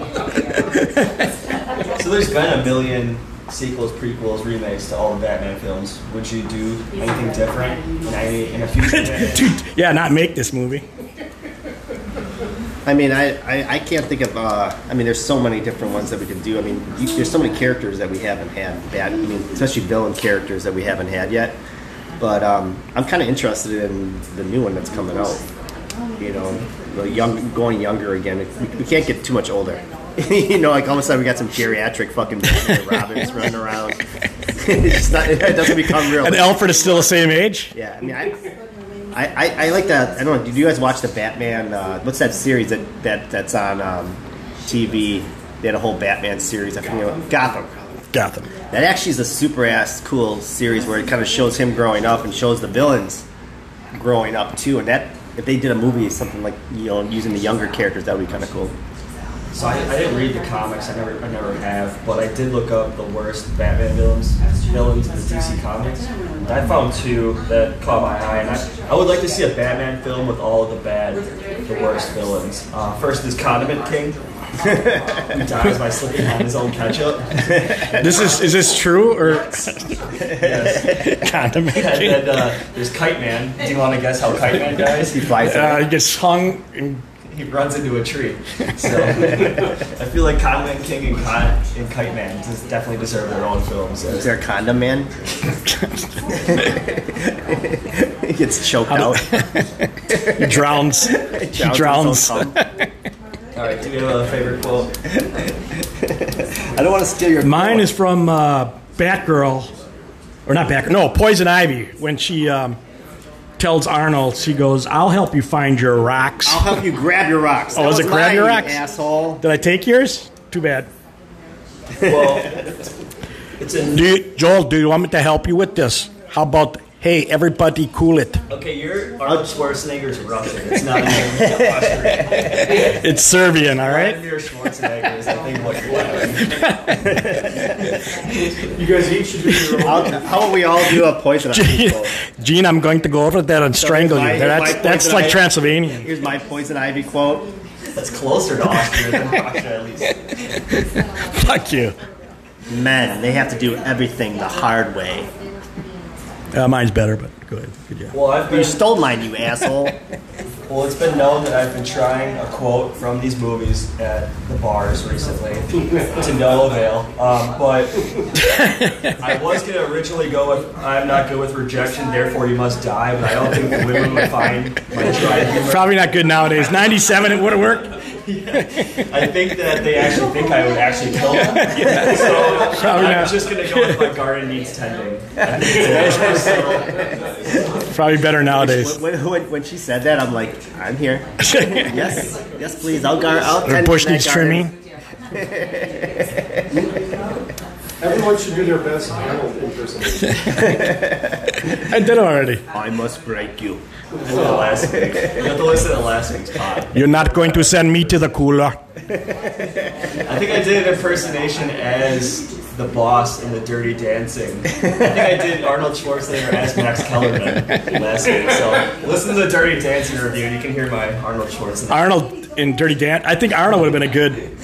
So 2.01 2.11
there's 2.11 2.31
been 2.33 2.61
a 2.61 2.65
million 2.65 3.17
sequels, 3.51 3.93
prequels, 3.93 4.45
remakes 4.45 4.89
to 4.91 4.97
all 4.97 5.15
the 5.15 5.21
Batman 5.21 5.59
films. 5.61 6.01
Would 6.15 6.31
you 6.31 6.43
do 6.49 6.79
anything 6.95 7.33
different 7.33 7.85
in, 7.85 8.15
any, 8.15 8.53
in 8.53 8.63
a 8.63 8.69
future? 8.69 9.05
Dude, 9.37 9.77
yeah, 9.77 9.93
not 9.93 10.13
make 10.13 10.35
this 10.35 10.53
movie. 10.53 10.83
I 12.87 12.95
mean, 12.95 13.13
I, 13.13 13.37
I, 13.43 13.75
I 13.75 13.79
can't 13.81 14.07
think 14.07 14.23
of. 14.23 14.35
Uh, 14.37 14.75
I 14.89 14.95
mean, 14.95 15.05
there's 15.05 15.23
so 15.23 15.39
many 15.39 15.61
different 15.61 15.93
ones 15.93 16.09
that 16.09 16.21
we 16.21 16.27
can 16.27 16.41
do. 16.41 16.59
I 16.59 16.63
mean, 16.63 16.83
you, 16.99 17.07
there's 17.09 17.31
so 17.31 17.39
many 17.39 17.55
characters 17.55 17.99
that 17.99 18.09
we 18.09 18.19
haven't 18.19 18.49
had. 18.49 18.75
Bad. 18.91 19.13
I 19.13 19.17
mean, 19.17 19.43
especially 19.53 19.83
villain 19.83 20.15
characters 20.15 20.65
that 20.65 20.73
we 20.73 20.83
haven't 20.85 21.09
had 21.09 21.31
yet. 21.31 21.55
But 22.19 22.43
um, 22.43 22.83
I'm 22.95 23.05
kind 23.05 23.23
of 23.23 23.29
interested 23.29 23.85
in 23.85 24.19
the 24.37 24.45
new 24.45 24.63
one 24.63 24.75
that's 24.75 24.91
coming 24.91 25.19
out. 25.19 25.39
You 26.19 26.33
know, 26.33 26.59
the 26.97 27.11
young, 27.11 27.53
going 27.53 27.81
younger 27.81 28.15
again. 28.15 28.39
We, 28.39 28.67
we 28.79 28.85
can't 28.85 29.07
get 29.07 29.23
too 29.23 29.35
much 29.35 29.51
older. 29.51 29.83
you 30.31 30.59
know, 30.59 30.71
like 30.71 30.89
all 30.89 30.95
of 30.95 30.99
a 30.99 31.03
sudden 31.03 31.21
we 31.21 31.25
got 31.25 31.39
some 31.39 31.49
geriatric 31.49 32.13
fucking 32.13 32.41
Robins 32.87 33.33
running 33.33 33.55
around. 33.55 33.95
it's 34.69 35.13
not, 35.13 35.29
it 35.29 35.57
doesn't 35.57 35.77
become 35.77 36.11
real. 36.11 36.27
And 36.27 36.35
Alfred 36.35 36.71
is 36.71 36.81
still 36.81 36.97
the 36.97 37.03
same 37.03 37.31
age? 37.31 37.73
Yeah, 37.77 37.97
I 37.97 38.01
mean, 38.01 38.15
I, 39.15 39.27
I, 39.27 39.67
I, 39.67 39.71
like 39.71 39.87
that. 39.87 40.19
I 40.19 40.25
don't 40.25 40.39
know. 40.39 40.45
Did 40.45 40.57
you 40.57 40.67
guys 40.67 40.81
watch 40.81 41.01
the 41.01 41.09
Batman? 41.09 41.73
Uh, 41.73 42.01
what's 42.01 42.19
that 42.19 42.35
series 42.35 42.71
that, 42.71 43.03
that 43.05 43.31
that's 43.31 43.55
on 43.55 43.81
um, 43.81 44.17
TV? 44.63 45.25
They 45.61 45.69
had 45.69 45.75
a 45.75 45.79
whole 45.79 45.99
Batman 45.99 46.41
series. 46.41 46.77
I 46.77 46.83
forget. 46.83 47.31
Gotham. 47.31 47.67
Gotham. 48.13 48.45
That 48.73 48.85
actually 48.85 49.11
is 49.11 49.19
a 49.19 49.25
super 49.25 49.65
ass 49.65 50.01
cool 50.01 50.41
series 50.41 50.87
where 50.87 50.99
it 50.99 51.07
kind 51.07 51.23
of 51.23 51.29
shows 51.29 51.57
him 51.57 51.75
growing 51.75 52.05
up 52.05 52.25
and 52.25 52.35
shows 52.35 52.61
the 52.61 52.69
villains 52.69 53.27
growing 53.99 54.37
up 54.37 54.57
too. 54.57 54.79
And 54.79 54.89
that 54.89 55.15
if 55.37 55.45
they 55.45 55.57
did 55.57 55.71
a 55.71 55.75
movie, 55.75 56.11
something 56.11 56.43
like 56.43 56.55
you 56.73 56.87
know 56.87 57.03
using 57.03 57.33
the 57.33 57.39
younger 57.39 57.69
characters, 57.69 58.05
that 58.05 58.17
would 58.17 58.27
be 58.27 58.31
kind 58.31 58.43
of 58.43 58.51
cool. 58.51 58.71
So 59.59 59.67
I, 59.67 59.73
I 59.73 59.99
didn't 59.99 60.15
read 60.15 60.37
the 60.37 60.45
comics. 60.47 60.89
I 60.89 60.95
never, 60.95 61.19
I 61.19 61.29
never 61.33 61.53
have. 61.55 62.01
But 62.07 62.21
I 62.21 62.33
did 62.33 62.53
look 62.53 62.71
up 62.71 62.97
the 62.97 63.03
worst 63.03 63.59
Batman 63.59 63.97
villains, 63.97 64.31
villains 64.71 65.09
in 65.09 65.17
the 65.17 65.21
DC 65.21 65.61
comics. 65.61 66.07
And 66.07 66.49
I 66.49 66.65
found 66.69 66.93
two 66.95 67.33
that 67.49 67.83
caught 67.83 68.03
my 68.03 68.17
eye, 68.25 68.39
and 68.39 68.51
I, 68.51 68.89
I 68.89 68.95
would 68.95 69.09
like 69.09 69.19
to 69.23 69.29
see 69.29 69.43
a 69.43 69.49
Batman 69.57 70.01
film 70.05 70.29
with 70.29 70.39
all 70.39 70.63
of 70.63 70.71
the 70.71 70.77
bad, 70.85 71.17
the 71.17 71.75
worst 71.75 72.13
villains. 72.13 72.71
Uh, 72.73 72.97
first 73.01 73.25
is 73.25 73.35
Condiment 73.35 73.85
King, 73.87 74.13
who 74.63 75.45
dies 75.45 75.77
by 75.77 75.91
slipping 75.91 76.25
on 76.29 76.41
his 76.41 76.55
own 76.55 76.71
ketchup. 76.71 77.19
This 78.05 78.21
is 78.21 78.41
is 78.41 78.53
this 78.53 78.79
true 78.79 79.19
or 79.19 79.35
Yes. 79.35 81.31
condiment? 81.33 81.77
And 81.77 82.01
then 82.01 82.29
uh, 82.29 82.57
there's 82.75 82.93
Kite 82.93 83.19
Man. 83.19 83.59
Do 83.59 83.73
you 83.73 83.79
want 83.79 83.97
to 83.97 84.01
guess 84.01 84.21
how 84.21 84.37
Kite 84.37 84.61
Man 84.61 84.79
dies? 84.79 85.13
He 85.13 85.19
flies. 85.19 85.57
Uh, 85.57 85.79
he 85.79 85.89
gets 85.89 86.15
hung. 86.15 86.63
And, 86.75 87.03
He 87.39 87.45
runs 87.45 87.77
into 87.77 88.01
a 88.01 88.03
tree. 88.03 88.35
So 88.77 88.89
I 89.01 90.05
feel 90.07 90.25
like 90.25 90.41
Condiment 90.41 90.85
King 90.85 91.15
and, 91.15 91.25
Con- 91.25 91.63
and 91.77 91.89
Kite 91.89 92.13
Man 92.13 92.43
just 92.43 92.69
definitely 92.69 92.97
deserve 92.97 93.31
their 93.31 93.45
own 93.45 93.63
films. 93.63 94.03
is 94.03 94.25
there 94.25 94.37
a 94.37 94.43
condom 94.43 94.81
man? 94.81 95.05
he 98.27 98.33
gets 98.33 98.69
choked 98.69 98.91
out. 98.91 99.17
he 99.21 100.47
drowns. 100.47 101.07
He 101.07 101.71
drowns. 101.75 102.29
All 102.29 102.39
All 102.39 102.45
right, 102.45 103.81
do 103.81 103.93
you 103.93 104.01
have 104.01 104.17
a 104.17 104.27
favorite 104.33 104.61
quote? 104.61 104.99
I 106.77 106.83
don't 106.83 106.91
want 106.91 107.05
to 107.05 107.09
steal 107.09 107.31
your. 107.31 107.45
Mine 107.45 107.79
is 107.79 107.93
from 107.93 108.29
uh, 108.29 108.73
Batgirl, 108.97 109.71
or 110.49 110.55
not 110.55 110.69
Batgirl. 110.69 110.91
No, 110.91 111.09
Poison 111.09 111.47
Ivy. 111.47 111.85
When 112.01 112.17
she 112.17 112.49
um, 112.49 112.77
tells 113.59 113.87
Arnold, 113.87 114.37
she 114.37 114.55
goes, 114.55 114.87
"I'll 114.87 115.09
help 115.11 115.35
you 115.35 115.43
find 115.43 115.81
your 115.81 115.97
rocks." 116.01 116.47
I'll 116.53 116.61
help 116.75 116.85
you 116.85 116.93
grab 116.93 117.29
your 117.29 117.41
rocks. 117.41 117.75
Oh, 117.77 117.83
That 117.83 117.89
is 117.91 117.97
was 117.99 118.07
it 118.07 118.09
grab 118.09 118.27
mine, 118.29 118.35
your 118.37 118.47
rocks? 118.47 118.73
asshole? 118.73 119.37
Did 119.37 119.51
I 119.51 119.57
take 119.57 119.87
yours? 119.87 120.31
Too 120.51 120.61
bad. 120.61 120.87
Well, 122.03 122.43
it's 123.61 123.75
a 123.75 123.97
Do 123.97 124.03
you, 124.05 124.33
Joel, 124.37 124.65
do 124.65 124.79
you 124.79 124.89
want 124.89 125.03
me 125.05 125.09
to 125.11 125.21
help 125.23 125.47
you 125.49 125.57
with 125.57 125.75
this? 125.75 126.11
How 126.29 126.43
about, 126.43 126.77
hey, 127.01 127.25
everybody, 127.27 127.89
cool 127.93 128.19
it? 128.19 128.37
okay. 128.51 128.81
Your 128.81 129.21
Arnold 129.23 129.47
Schwarzenegger's 129.47 130.19
Russian. 130.21 130.61
It's 130.73 130.83
not 130.85 130.99
even 130.99 131.09
Austrian. 131.09 133.05
It's 133.05 133.23
Serbian, 133.23 133.79
all 133.81 133.91
right. 133.91 134.17
Vladimir 134.17 134.39
Schwarzenegger 134.41 135.19
is, 135.19 135.27
I 135.29 135.35
think, 135.45 135.65
what 135.65 135.77
you're 135.83 135.93
doing. 138.69 138.81
You 138.81 138.87
guys 138.87 139.13
each 139.13 139.27
should 139.29 139.43
do 139.43 139.51
your 139.51 139.81
own. 139.83 139.87
I'll, 140.15 140.21
how 140.21 140.39
about 140.39 140.53
we 140.53 140.65
all 140.65 140.83
do 140.91 141.05
a 141.05 141.21
poison 141.21 141.53
ivy 141.53 141.63
Gene, 141.63 141.91
quote? 141.91 142.07
Gene, 142.43 142.67
I'm 142.67 142.81
going 142.81 143.01
to 143.03 143.09
go 143.09 143.27
over 143.27 143.43
there 143.43 143.63
and 143.63 143.75
strangle 143.75 144.19
my- 144.19 144.33
you. 144.35 144.39
That's 144.41 144.75
that's 144.77 145.13
like 145.13 145.25
ivy. 145.27 145.33
Transylvanian. 145.33 146.03
Here's 146.03 146.21
my 146.21 146.39
poison 146.39 146.77
ivy 146.77 147.03
quote. 147.03 147.49
That's 147.95 148.11
closer 148.17 148.57
to 148.57 148.69
Austria 148.69 149.11
than 149.11 149.31
Russia, 149.31 149.75
at 149.77 149.85
least. 149.85 150.05
Fuck 151.47 151.73
you. 151.73 151.93
men, 152.71 153.21
they 153.23 153.33
have 153.33 153.49
to 153.51 153.59
do 153.59 153.75
everything 153.77 154.37
the 154.37 154.47
hard 154.49 154.95
way. 154.95 155.27
Uh, 156.55 156.67
mine's 156.69 156.91
better, 156.91 157.17
but 157.17 157.31
go 157.49 157.57
ahead. 157.57 157.71
Good 157.89 157.99
job. 157.99 158.15
Well, 158.15 158.31
I've 158.31 158.53
You 158.53 158.65
stole 158.65 158.97
mine, 158.97 159.23
you 159.23 159.37
asshole. 159.37 159.85
well. 160.71 160.85
It's 160.85 160.95
been 160.95 161.17
known 161.17 161.45
that 161.45 161.53
I've 161.53 161.75
been 161.75 161.85
trying 161.85 162.37
a 162.39 162.45
quote 162.51 162.97
from 162.97 163.21
these 163.21 163.39
movies 163.39 163.99
at 164.01 164.31
the 164.49 164.57
bars 164.57 165.07
recently, 165.11 165.53
to 165.71 166.35
no 166.35 166.67
avail. 166.67 167.01
Um, 167.21 167.59
but 167.59 167.85
I 169.23 169.39
was 169.43 169.63
gonna 169.63 169.91
originally 169.93 170.31
go 170.31 170.57
with 170.57 170.77
"I'm 170.79 171.07
not 171.07 171.29
good 171.29 171.39
with 171.39 171.55
rejection, 171.55 172.11
therefore 172.11 172.47
you 172.47 172.57
must 172.57 172.83
die," 172.83 173.15
but 173.21 173.25
I 173.31 173.35
don't 173.35 173.55
think 173.55 173.71
the 173.71 173.87
women 173.87 174.15
would 174.15 174.31
find 174.31 174.75
my 174.95 175.13
try 175.13 175.45
to 175.45 175.69
Probably 175.71 175.97
not 175.97 176.13
good 176.13 176.27
nowadays. 176.27 176.71
97, 176.71 177.33
it 177.33 177.41
would 177.43 177.53
have 177.53 177.61
worked. 177.61 177.98
I 179.13 179.27
think 179.27 179.57
that 179.57 179.83
they 179.85 179.95
actually 179.97 180.31
think 180.33 180.51
I 180.51 180.67
would 180.69 180.77
actually 180.77 181.13
kill 181.13 181.33
them. 181.33 181.57
So 182.19 182.81
Probably 182.81 183.07
I'm 183.07 183.23
not. 183.23 183.29
just 183.31 183.49
gonna 183.49 183.67
go 183.69 183.77
with 183.87 183.99
my 183.99 184.13
garden 184.15 184.49
needs 184.51 184.77
tending. 184.77 185.15
I 185.39 185.59
think 185.61 185.89
it's 186.35 186.45
so, 186.45 187.93
Probably 187.95 188.19
better 188.19 188.43
nowadays. 188.43 188.99
when, 188.99 189.25
when, 189.25 189.51
when 189.51 189.63
she 189.63 189.79
said 189.79 190.03
that, 190.03 190.21
I'm 190.21 190.35
like, 190.35 190.55
I'm 190.79 190.97
here. 190.97 191.27
yes, 191.39 192.45
yes, 192.59 192.81
please. 192.83 193.05
I'll 193.05 193.21
guard. 193.21 193.43
I'll 193.43 193.61
Their 193.63 193.77
tend 193.77 193.87
bush 193.87 194.03
to 194.03 194.09
that 194.09 194.13
needs 194.13 194.27
garden. 194.27 194.71
trimming. 194.71 194.79
Everyone 198.01 198.37
should 198.39 198.55
do 198.55 198.65
their 198.65 198.79
best 198.79 199.11
animal 199.11 199.51
impersonation. 199.59 200.29
I 201.93 201.99
did 201.99 202.11
it 202.11 202.19
already. 202.19 202.61
I 202.69 202.91
must 202.91 203.25
break 203.25 203.61
you. 203.61 203.81
The 204.11 204.35
last 204.53 204.93
week. 204.93 205.15
You 205.15 205.45
have 205.45 205.57
to 205.57 205.65
listen 205.65 205.91
to 205.91 205.97
the 205.97 206.03
last 206.03 206.33
week's 206.37 206.57
pod. 206.57 206.89
You're 206.97 207.07
not 207.07 207.35
going 207.35 207.53
to 207.53 207.65
send 207.65 207.93
me 207.93 208.05
to 208.05 208.19
the 208.19 208.29
cooler. 208.29 208.73
I 208.97 209.01
think 209.01 210.51
I 210.51 210.63
did 210.63 210.87
an 210.87 210.95
impersonation 210.95 211.71
as 211.71 212.57
the 212.77 212.89
boss 212.89 213.43
in 213.43 213.53
the 213.53 213.61
Dirty 213.61 213.93
Dancing. 213.95 214.59
I 214.61 214.69
think 214.69 215.03
I 215.03 215.37
did 215.37 215.65
Arnold 215.65 215.93
Schwarzenegger 215.95 216.53
as 216.53 216.77
Max 216.77 217.03
Kellerman 217.05 217.67
last 218.01 218.27
week. 218.27 218.49
So 218.51 218.71
listen 219.09 219.35
to 219.35 219.43
the 219.43 219.49
Dirty 219.49 219.81
Dancing 219.81 220.19
review 220.21 220.45
and 220.45 220.55
you 220.55 220.61
can 220.63 220.73
hear 220.73 220.91
my 220.91 221.13
Arnold 221.19 221.49
Schwarzenegger. 221.49 221.91
Arnold 221.91 222.49
in 222.59 222.77
Dirty 222.77 222.95
Dan. 222.95 223.23
I 223.25 223.35
think 223.35 223.53
Arnold 223.57 223.83
would 223.83 223.93
have 223.93 224.01
been 224.01 224.09
a 224.09 224.13
good 224.13 224.57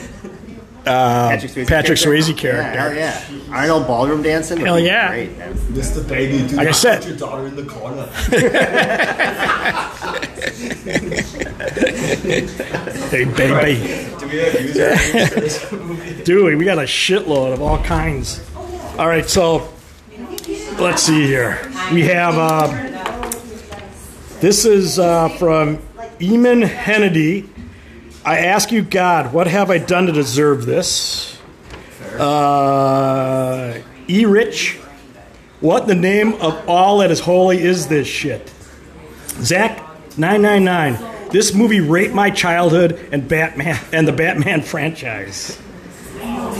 Patrick 0.84 1.52
Swayze, 1.52 1.64
Uh, 1.64 1.68
Patrick 1.68 1.98
Swayze 1.98 2.28
Yeah, 2.28 2.34
character. 2.34 2.80
hell 2.80 2.94
yeah. 2.94 3.54
Arnold 3.54 3.86
ballroom 3.86 4.22
dancing. 4.22 4.58
would 4.58 4.66
Hell 4.66 4.78
yeah. 4.80 5.08
Great, 5.08 5.38
man. 5.38 5.54
Mr. 5.54 6.06
Baby, 6.06 6.46
do 6.48 6.56
Like 6.56 6.66
I 6.66 6.70
not 6.70 6.76
said. 6.76 6.98
put 7.00 7.08
your 7.08 7.16
daughter 7.18 7.46
in 7.46 7.56
the 7.56 7.64
corner. 7.64 8.08
Hey, 11.94 13.24
baby. 13.24 14.10
Do 14.18 14.26
we 14.28 14.36
have 14.38 14.60
user 14.60 14.90
reviews 14.90 15.28
for 15.28 15.40
this 15.40 15.72
movie? 15.72 16.22
Dude, 16.24 16.58
we 16.58 16.64
got 16.64 16.78
a 16.78 16.82
shitload 16.82 17.52
of 17.52 17.62
all 17.62 17.78
kinds. 17.84 18.44
All 18.98 19.06
right, 19.06 19.28
so 19.28 19.68
let's 20.78 21.02
see 21.02 21.26
here. 21.26 21.58
We 21.92 22.02
have 22.02 22.34
uh, 22.36 23.30
this 24.40 24.64
is 24.64 24.98
uh, 24.98 25.28
from 25.30 25.78
Eamon 26.18 26.66
Hennedy. 26.66 27.48
I 28.24 28.38
ask 28.38 28.72
you, 28.72 28.80
God, 28.82 29.34
what 29.34 29.46
have 29.46 29.70
I 29.70 29.76
done 29.76 30.06
to 30.06 30.12
deserve 30.12 30.64
this? 30.64 31.38
Uh, 32.18 33.78
e 34.08 34.24
Rich, 34.24 34.78
what 35.60 35.82
in 35.82 35.88
the 35.88 35.94
name 35.94 36.34
of 36.34 36.68
all 36.68 36.98
that 36.98 37.10
is 37.10 37.20
holy 37.20 37.60
is 37.60 37.88
this 37.88 38.06
shit? 38.06 38.50
Zach, 39.28 39.82
nine 40.16 40.40
nine 40.40 40.64
nine. 40.64 40.98
This 41.30 41.52
movie 41.52 41.80
raped 41.80 42.14
my 42.14 42.30
childhood 42.30 43.08
and 43.12 43.28
Batman 43.28 43.78
and 43.92 44.08
the 44.08 44.12
Batman 44.12 44.62
franchise. 44.62 45.60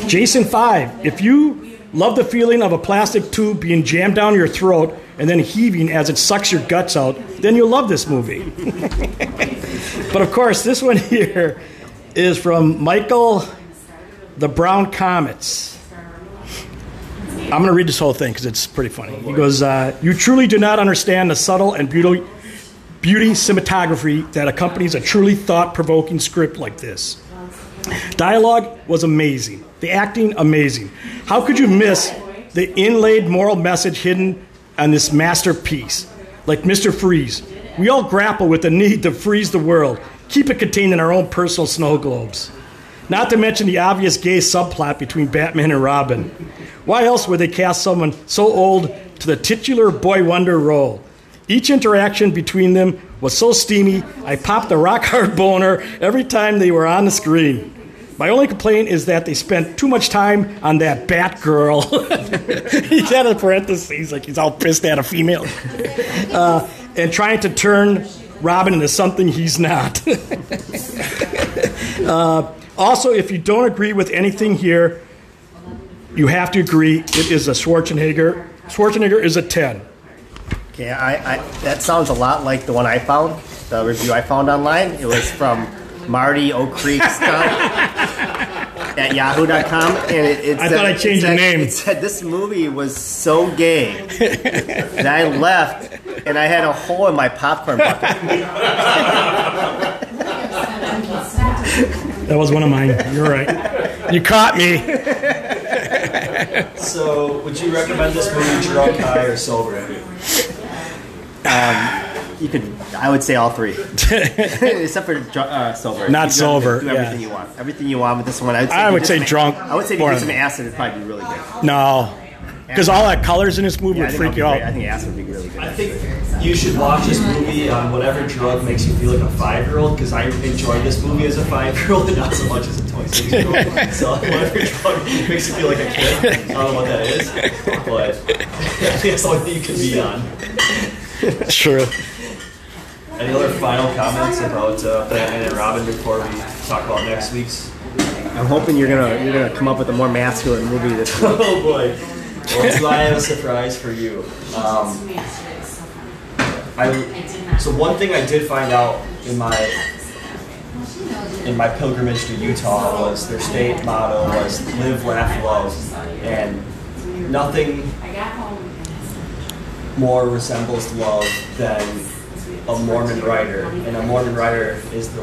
Jason 0.07 0.45
5, 0.45 1.07
if 1.07 1.23
you 1.23 1.64
love 1.95 2.17
the 2.17 2.25
feeling 2.25 2.63
of 2.63 2.73
a 2.73 2.79
plastic 2.79 3.31
tube 3.31 3.61
being 3.61 3.85
jammed 3.85 4.17
down 4.17 4.35
your 4.35 4.49
throat 4.49 4.99
and 5.19 5.31
then 5.31 5.39
heaving 5.39 5.91
as 5.91 6.11
it 6.11 6.19
sucks 6.19 6.51
your 6.51 6.61
guts 6.67 6.97
out, 6.97 7.17
then 7.39 7.55
you'll 7.55 7.69
love 7.69 7.89
this 7.89 8.07
movie. 8.07 8.43
but 10.13 10.21
of 10.21 10.33
course, 10.33 10.63
this 10.63 10.83
one 10.83 10.97
here 11.15 11.61
is 12.15 12.37
from 12.37 12.83
Michael 12.83 13.45
the 14.37 14.49
Brown 14.49 14.91
Comets. 14.91 15.71
I'm 17.45 17.61
going 17.61 17.67
to 17.67 17.73
read 17.73 17.87
this 17.87 17.99
whole 17.99 18.15
thing 18.15 18.33
because 18.33 18.47
it's 18.47 18.67
pretty 18.67 18.91
funny. 18.91 19.17
He 19.17 19.33
goes, 19.33 19.63
uh, 19.63 19.97
You 20.03 20.15
truly 20.15 20.47
do 20.47 20.59
not 20.59 20.79
understand 20.81 21.31
the 21.31 21.37
subtle 21.37 21.75
and 21.75 21.89
beauty, 21.89 22.25
beauty 23.01 23.31
cinematography 23.31 24.33
that 24.33 24.49
accompanies 24.49 24.95
a 24.95 25.01
truly 25.01 25.37
thought 25.37 25.75
provoking 25.75 26.19
script 26.19 26.57
like 26.57 26.79
this. 26.79 27.23
Dialogue 28.17 28.79
was 28.89 29.05
amazing. 29.05 29.65
The 29.85 29.91
acting, 29.91 30.33
amazing. 30.39 30.91
How 31.27 31.45
could 31.45 31.59
you 31.59 31.69
miss 31.69 32.09
the 32.55 32.73
inlaid 32.75 33.29
moral 33.29 33.55
message 33.55 33.99
hidden 33.99 34.47
on 34.79 34.93
this 34.93 35.13
masterpiece? 35.13 36.11
Like 36.47 36.61
Mr. 36.61 36.91
Freeze, 36.91 37.43
we 37.79 37.91
all 37.91 38.03
grapple 38.03 38.49
with 38.49 38.63
the 38.63 38.71
need 38.71 39.03
to 39.03 39.11
freeze 39.11 39.51
the 39.51 39.59
world, 39.59 40.01
keep 40.31 40.49
it 40.49 40.59
contained 40.59 40.95
in 40.95 41.01
our 41.01 41.13
own 41.13 41.29
personal 41.29 41.67
snow 41.67 41.99
globes. 41.99 42.51
Not 43.11 43.29
to 43.29 43.37
mention 43.37 43.67
the 43.67 43.77
obvious 43.77 44.17
gay 44.17 44.39
subplot 44.39 44.99
between 44.99 45.27
Batman 45.27 45.71
and 45.71 45.83
Robin. 45.83 46.31
Why 46.87 47.05
else 47.05 47.29
would 47.29 47.41
they 47.41 47.49
cast 47.49 47.83
someone 47.83 48.15
so 48.27 48.47
old 48.47 48.91
to 49.19 49.27
the 49.27 49.37
titular 49.37 49.91
boy 49.91 50.25
wonder 50.25 50.59
role? 50.59 51.03
Each 51.47 51.69
interaction 51.69 52.31
between 52.31 52.73
them 52.73 52.99
was 53.21 53.37
so 53.37 53.53
steamy, 53.53 54.03
I 54.25 54.37
popped 54.37 54.73
a 54.73 54.79
rock 54.79 55.05
hard 55.05 55.37
boner 55.37 55.83
every 56.01 56.25
time 56.25 56.59
they 56.59 56.71
were 56.71 56.87
on 56.87 57.05
the 57.05 57.11
screen. 57.11 57.74
My 58.17 58.29
only 58.29 58.47
complaint 58.47 58.89
is 58.89 59.07
that 59.07 59.27
they 59.27 59.35
spent 59.35 59.77
too 59.77 59.89
much 59.89 60.09
time 60.09 60.57
on 60.63 60.79
that 60.79 61.09
Batgirl. 61.09 61.83
he's 62.89 63.11
had 63.11 63.27
a 63.27 63.35
parentheses, 63.35 64.13
like 64.13 64.27
he's 64.27 64.39
all 64.39 64.53
pissed 64.53 64.85
at 64.85 64.99
a 64.99 65.03
female. 65.03 65.47
Uh, 66.35 66.69
and 66.97 67.13
trying 67.13 67.39
to 67.39 67.49
turn 67.49 68.05
Robin 68.41 68.75
into 68.75 68.89
something 68.89 69.29
he's 69.29 69.59
not. 69.59 70.03
Uh, 72.05 72.53
also, 72.77 73.13
if 73.13 73.31
you 73.31 73.39
don't 73.39 73.65
agree 73.65 73.93
with 73.93 74.11
anything 74.11 74.55
here, 74.55 75.01
you 76.17 76.27
have 76.27 76.51
to 76.51 76.61
agree 76.61 76.99
it 76.99 77.31
is 77.31 77.49
a 77.49 77.53
Schwarzenegger. 77.53 78.47
Schwarzenegger 78.67 79.23
is 79.23 79.37
a 79.37 79.43
10. 79.43 79.81
Okay, 80.73 80.91
I, 80.91 81.37
I 81.37 81.49
that 81.61 81.83
sounds 81.83 82.09
a 82.11 82.13
lot 82.13 82.45
like 82.45 82.67
the 82.67 82.73
one 82.73 82.85
I 82.85 82.99
found, 82.99 83.41
the 83.71 83.85
review 83.87 84.13
I 84.13 84.21
found 84.21 84.51
online. 84.51 84.91
It 84.95 85.07
was 85.07 85.31
from 85.31 85.67
Marty 86.09 86.53
O'Creek 86.53 87.03
stuff 87.11 87.29
at 88.97 89.15
Yahoo.com, 89.15 89.97
and 89.97 90.11
it, 90.11 90.45
it 90.45 90.59
I 90.59 90.69
said, 90.69 90.77
thought 90.77 90.87
I 90.87 90.95
changed 90.95 91.25
it 91.25 91.29
the 91.29 91.35
name. 91.35 91.61
It 91.61 91.73
said 91.73 92.01
this 92.01 92.23
movie 92.23 92.69
was 92.69 92.97
so 92.97 93.55
gay 93.57 94.07
that 94.07 95.07
I 95.07 95.29
left, 95.37 96.01
and 96.27 96.39
I 96.39 96.47
had 96.47 96.65
a 96.65 96.73
hole 96.73 97.09
in 97.09 97.17
my 97.17 97.29
popcorn 97.29 97.79
bucket. 97.79 98.01
That 102.29 102.39
was 102.39 102.51
one 102.53 102.63
of 102.63 102.71
mine. 102.71 102.89
You're 103.13 103.29
right. 103.29 104.13
You 104.13 104.23
caught 104.23 104.57
me. 104.57 104.79
So, 106.77 107.43
would 107.43 107.61
you 107.61 107.75
recommend 107.75 108.15
this 108.15 108.33
movie 108.33 108.67
drunk, 108.69 108.99
high, 108.99 109.25
or 109.25 109.37
sober? 109.37 109.77
Um, 111.45 112.41
you 112.41 112.49
could, 112.49 112.74
I 112.95 113.11
would 113.11 113.23
say 113.23 113.35
all 113.37 113.51
three, 113.51 113.73
except 113.93 115.07
for 115.07 115.15
dr- 115.21 115.37
uh, 115.37 115.75
sober. 115.75 116.09
Not 116.09 116.25
You 116.25 116.29
do 116.31 116.35
sober, 116.35 116.69
everything- 116.77 116.89
Do 116.89 116.97
everything 116.97 117.21
yeah. 117.21 117.27
you 117.29 117.33
want. 117.35 117.59
Everything 117.59 117.89
you 117.89 117.99
want 117.99 118.17
with 118.19 118.27
this 118.27 118.41
one. 118.41 118.55
I 118.55 118.61
would 118.63 118.71
say, 118.71 118.77
I 118.77 118.91
would 118.91 119.07
say 119.07 119.19
some- 119.19 119.27
drunk 119.27 119.57
I 119.57 119.75
would 119.75 119.87
say 119.87 119.95
if 119.95 120.01
you 120.01 120.05
more 120.07 120.13
did 120.15 120.21
some 120.21 120.31
acid, 120.31 120.67
it'd 120.67 120.77
probably 120.77 121.01
be 121.01 121.07
really 121.07 121.25
good. 121.25 121.65
No. 121.65 122.19
Because 122.67 122.89
all 122.89 123.07
that 123.07 123.23
colors 123.23 123.59
in 123.59 123.65
this 123.65 123.79
movie 123.81 123.99
Yeah, 123.99 124.07
would 124.07 124.15
freak 124.17 124.31
you 124.31 124.37
be 124.37 124.41
great. 124.41 124.63
I 124.63 124.63
out. 124.63 124.73
think 124.73 124.87
acid 124.87 125.15
would 125.15 125.27
be 125.27 125.31
really 125.31 125.49
good. 125.51 125.61
I 125.63 125.71
think 125.75 126.43
you 126.43 126.57
should 126.57 126.77
watch 126.79 127.05
this 127.07 127.21
movie 127.21 127.69
on 127.69 127.93
whatever 127.93 128.27
drug 128.27 128.65
makes 128.65 128.87
you 128.87 128.95
feel 128.95 129.13
like 129.13 129.21
a 129.23 129.31
five-year-old. 129.37 129.97
Because 129.97 130.15
I 130.15 130.25
enjoyed 130.25 130.83
this 130.83 131.03
movie 131.05 131.27
as 131.27 131.37
a 131.37 131.45
five-year-old, 131.45 132.09
and 132.09 132.17
not 132.17 132.33
so 132.33 132.49
much 132.49 132.67
as 132.67 132.81
a 132.81 132.89
twenty-six-year-old. 132.91 133.55
so 133.93 134.13
whatever 134.17 134.59
drug 134.61 135.05
makes 135.29 135.47
you 135.49 135.55
feel 135.55 135.69
like 135.69 135.79
a 135.79 135.91
kid, 135.93 136.25
I 136.25 136.55
don't 136.55 136.73
know 136.73 136.75
what 136.75 136.87
that 136.87 137.03
is, 137.07 137.31
but 137.85 138.27
that's 138.81 139.03
the 139.03 139.29
only 139.29 139.41
thing 139.45 139.55
you 139.55 139.61
can 139.61 139.77
be 139.77 140.01
on. 140.01 141.51
Sure. 141.51 141.85
Any 143.19 143.33
other 143.33 143.49
final 143.49 143.95
comments 143.95 144.41
about 144.41 144.85
uh, 144.85 145.09
Batman 145.09 145.43
and 145.43 145.53
Robin 145.53 145.87
before 145.87 146.19
we 146.19 146.29
talk 146.67 146.85
about 146.85 147.05
next 147.05 147.33
week's? 147.33 147.71
I'm 148.37 148.47
hoping 148.47 148.77
you're 148.77 148.89
gonna 148.89 149.23
you're 149.25 149.33
gonna 149.33 149.55
come 149.55 149.69
up 149.69 149.79
with 149.79 149.89
a 149.89 149.93
more 149.93 150.09
masculine 150.09 150.65
movie 150.65 150.89
this 150.89 151.15
week. 151.23 151.31
Oh 151.39 151.63
boy. 151.63 151.97
Well, 152.59 152.73
so 152.73 152.89
I 152.89 152.97
have 153.05 153.17
a 153.17 153.21
surprise 153.21 153.81
for 153.81 153.93
you. 153.93 154.25
Um, 154.57 155.09
I 156.77 157.57
so 157.59 157.71
one 157.77 157.97
thing 157.99 158.13
I 158.13 158.27
did 158.27 158.49
find 158.49 158.73
out 158.73 159.01
in 159.27 159.39
my 159.39 159.57
in 161.45 161.57
my 161.57 161.69
pilgrimage 161.69 162.25
to 162.27 162.35
Utah 162.35 163.01
was 163.01 163.29
their 163.29 163.39
state 163.41 163.85
motto 163.85 164.27
was 164.43 164.61
"Live, 164.79 165.05
Laugh, 165.05 165.45
Love," 165.45 166.25
and 166.25 166.61
nothing 167.31 167.89
more 169.97 170.29
resembles 170.29 170.93
love 170.95 171.25
than 171.57 171.81
a 172.69 172.79
Mormon 172.81 173.21
writer. 173.21 173.65
And 173.65 173.97
a 173.97 174.03
Mormon 174.03 174.35
writer 174.35 174.81
is 174.93 175.13
the 175.15 175.23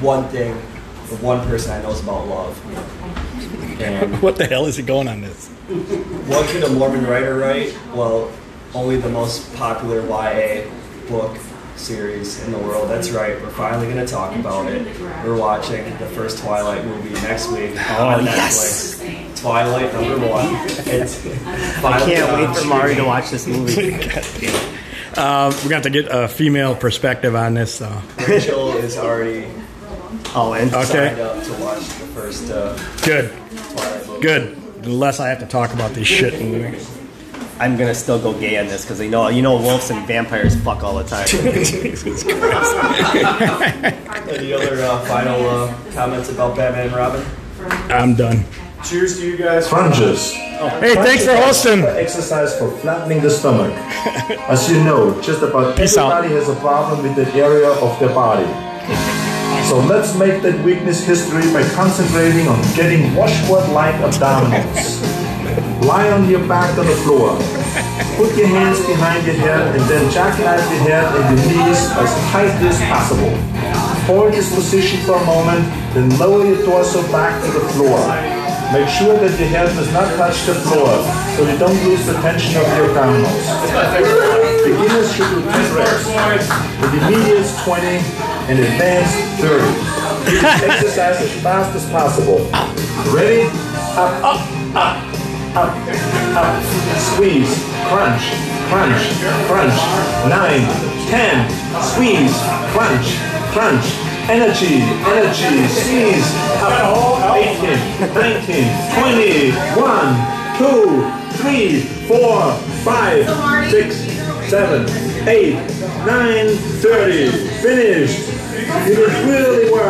one 0.00 0.28
thing 0.28 0.60
the 1.08 1.24
one 1.24 1.46
person 1.46 1.72
I 1.72 1.82
knows 1.82 2.02
about 2.02 2.26
love. 2.26 3.80
And 3.80 4.20
What 4.22 4.36
the 4.36 4.46
hell 4.46 4.66
is 4.66 4.78
it 4.78 4.86
going 4.86 5.08
on 5.08 5.20
this? 5.20 5.48
what 6.26 6.48
could 6.48 6.62
a 6.62 6.70
Mormon 6.70 7.06
writer 7.06 7.36
write? 7.36 7.76
Well, 7.94 8.32
only 8.74 8.96
the 8.96 9.08
most 9.08 9.54
popular 9.54 10.00
YA 10.06 10.68
book 11.08 11.36
series 11.76 12.42
in 12.44 12.52
the 12.52 12.58
world. 12.58 12.88
That's 12.88 13.10
right. 13.10 13.40
We're 13.40 13.50
finally 13.50 13.86
going 13.86 14.04
to 14.04 14.10
talk 14.10 14.34
about 14.36 14.70
it. 14.70 14.86
We're 15.24 15.36
watching 15.36 15.84
the 15.98 16.06
first 16.06 16.38
Twilight 16.38 16.84
movie 16.84 17.12
next 17.22 17.50
week 17.50 17.72
oh, 17.90 18.08
on 18.08 18.24
yes. 18.24 19.00
Netflix. 19.00 19.40
Twilight 19.40 19.92
number 19.92 20.28
one. 20.28 20.46
It's 20.86 21.26
I 21.84 21.98
can't 22.00 22.32
wait 22.32 22.56
for 22.56 22.68
Mari 22.68 22.94
to 22.96 23.04
watch 23.04 23.30
this 23.30 23.46
movie. 23.46 23.92
Uh, 25.16 25.52
we're 25.56 25.62
gonna 25.64 25.74
have 25.74 25.82
to 25.84 25.90
get 25.90 26.06
a 26.10 26.28
female 26.28 26.74
perspective 26.74 27.34
on 27.34 27.54
this. 27.54 27.74
So. 27.74 28.02
Rachel 28.26 28.70
is 28.76 28.96
already 28.96 29.46
all 30.34 30.54
and 30.54 30.72
Okay. 30.72 30.84
signed 30.84 31.20
up 31.20 31.42
to 31.44 31.52
watch 31.54 31.78
the 31.80 32.06
first 32.14 32.50
uh, 32.50 32.76
Good, 33.04 33.30
Twilight 33.74 34.06
movie. 34.06 34.20
good. 34.22 34.58
Unless 34.84 35.20
I 35.20 35.28
have 35.28 35.38
to 35.40 35.46
talk 35.46 35.72
about 35.74 35.92
this 35.92 36.06
shit. 36.08 36.34
in- 36.34 36.76
I'm 37.60 37.76
gonna 37.76 37.94
still 37.94 38.18
go 38.18 38.32
gay 38.32 38.58
on 38.58 38.66
this 38.66 38.82
because 38.84 39.00
you 39.00 39.10
know 39.10 39.28
you 39.28 39.42
know 39.42 39.56
wolves 39.56 39.90
and 39.90 40.04
vampires 40.06 40.56
fuck 40.62 40.82
all 40.82 40.96
the 40.96 41.04
time. 41.04 41.26
Any 44.28 44.52
other 44.52 44.82
uh, 44.82 45.00
final 45.04 45.48
uh, 45.48 45.74
comments 45.92 46.30
about 46.30 46.56
Batman 46.56 46.86
and 46.88 46.96
Robin? 46.96 47.24
I'm 47.90 48.14
done. 48.16 48.44
Cheers 48.84 49.18
to 49.20 49.26
you 49.26 49.36
guys. 49.36 49.68
Crunches. 49.68 50.34
Hey, 50.62 50.94
thanks 50.94 51.24
for 51.24 51.34
hosting. 51.34 51.82
Exercise 51.82 52.56
for 52.56 52.70
flattening 52.78 53.20
the 53.20 53.30
stomach. 53.30 53.72
As 54.48 54.70
you 54.70 54.82
know, 54.84 55.20
just 55.20 55.42
about 55.42 55.76
Peace 55.76 55.96
out. 55.96 56.12
everybody 56.12 56.34
has 56.38 56.48
a 56.48 56.60
problem 56.60 57.02
with 57.02 57.16
that 57.16 57.34
area 57.34 57.68
of 57.68 57.98
their 57.98 58.14
body. 58.14 58.46
So 59.68 59.80
let's 59.80 60.16
make 60.16 60.42
that 60.42 60.64
weakness 60.64 61.04
history 61.04 61.52
by 61.52 61.66
concentrating 61.74 62.46
on 62.46 62.60
getting 62.76 63.14
washboard-like 63.14 63.96
abdominals. 64.06 65.02
Lie 65.82 66.10
on 66.12 66.28
your 66.30 66.46
back 66.46 66.78
on 66.78 66.86
the 66.86 66.96
floor. 67.02 67.34
Put 68.16 68.36
your 68.36 68.46
hands 68.46 68.78
behind 68.86 69.26
your 69.26 69.34
head 69.34 69.74
and 69.74 69.84
then 69.90 70.12
jackknife 70.12 70.62
your 70.70 70.82
head 70.86 71.10
and 71.10 71.38
your 71.38 71.46
knees 71.48 71.90
as 71.90 72.30
tightly 72.30 72.68
as 72.68 72.78
possible. 72.86 73.34
Hold 74.06 74.32
this 74.32 74.54
position 74.54 75.00
for 75.00 75.16
a 75.16 75.24
moment, 75.24 75.64
then 75.94 76.16
lower 76.18 76.46
your 76.46 76.64
torso 76.64 77.02
back 77.10 77.42
to 77.44 77.50
the 77.50 77.60
floor. 77.70 77.98
Make 78.72 78.88
sure 78.88 79.12
that 79.20 79.38
your 79.38 79.48
head 79.52 79.68
does 79.76 79.92
not 79.92 80.08
touch 80.16 80.48
the 80.48 80.54
floor, 80.56 81.04
so 81.36 81.44
you 81.44 81.58
don't 81.60 81.76
lose 81.84 82.06
the 82.08 82.16
tension 82.24 82.56
of 82.56 82.64
your 82.72 82.88
abdominals. 82.88 83.44
Beginners 84.64 85.12
should 85.12 85.28
do 85.28 85.44
10 85.44 85.76
reps, 85.76 86.08
intermediates 86.80 87.52
20, 87.68 88.00
and 88.48 88.56
advanced 88.56 89.20
30. 89.44 89.60
Do 90.24 90.40
this 90.40 90.62
exercise 90.64 91.20
as 91.20 91.42
fast 91.44 91.76
as 91.76 91.84
possible. 91.92 92.48
Ready? 93.12 93.44
Up, 93.92 94.08
up, 94.24 94.40
up, 94.72 94.96
up, 95.52 95.72
up. 96.32 96.52
Squeeze, 97.12 97.52
crunch, 97.92 98.24
crunch, 98.72 99.04
crunch. 99.52 99.76
9, 100.32 101.12
10, 101.12 101.44
Squeeze, 101.92 102.32
crunch, 102.72 103.20
crunch. 103.52 104.11
Energy, 104.30 104.80
energy. 105.10 105.66
Squeeze. 105.68 106.34
Up. 106.62 107.36
18, 107.36 108.14
19, 108.14 108.70
20. 108.94 109.50
One, 109.80 110.42
two, 110.56 111.10
three, 111.38 111.80
four, 112.06 112.52
five, 112.84 113.26
six, 113.68 113.96
seven, 114.48 114.88
eight, 115.28 115.54
nine, 116.06 116.56
thirty. 116.80 117.30
Finished. 117.62 118.28
You 118.86 119.06
really 119.26 119.70
well. 119.72 119.82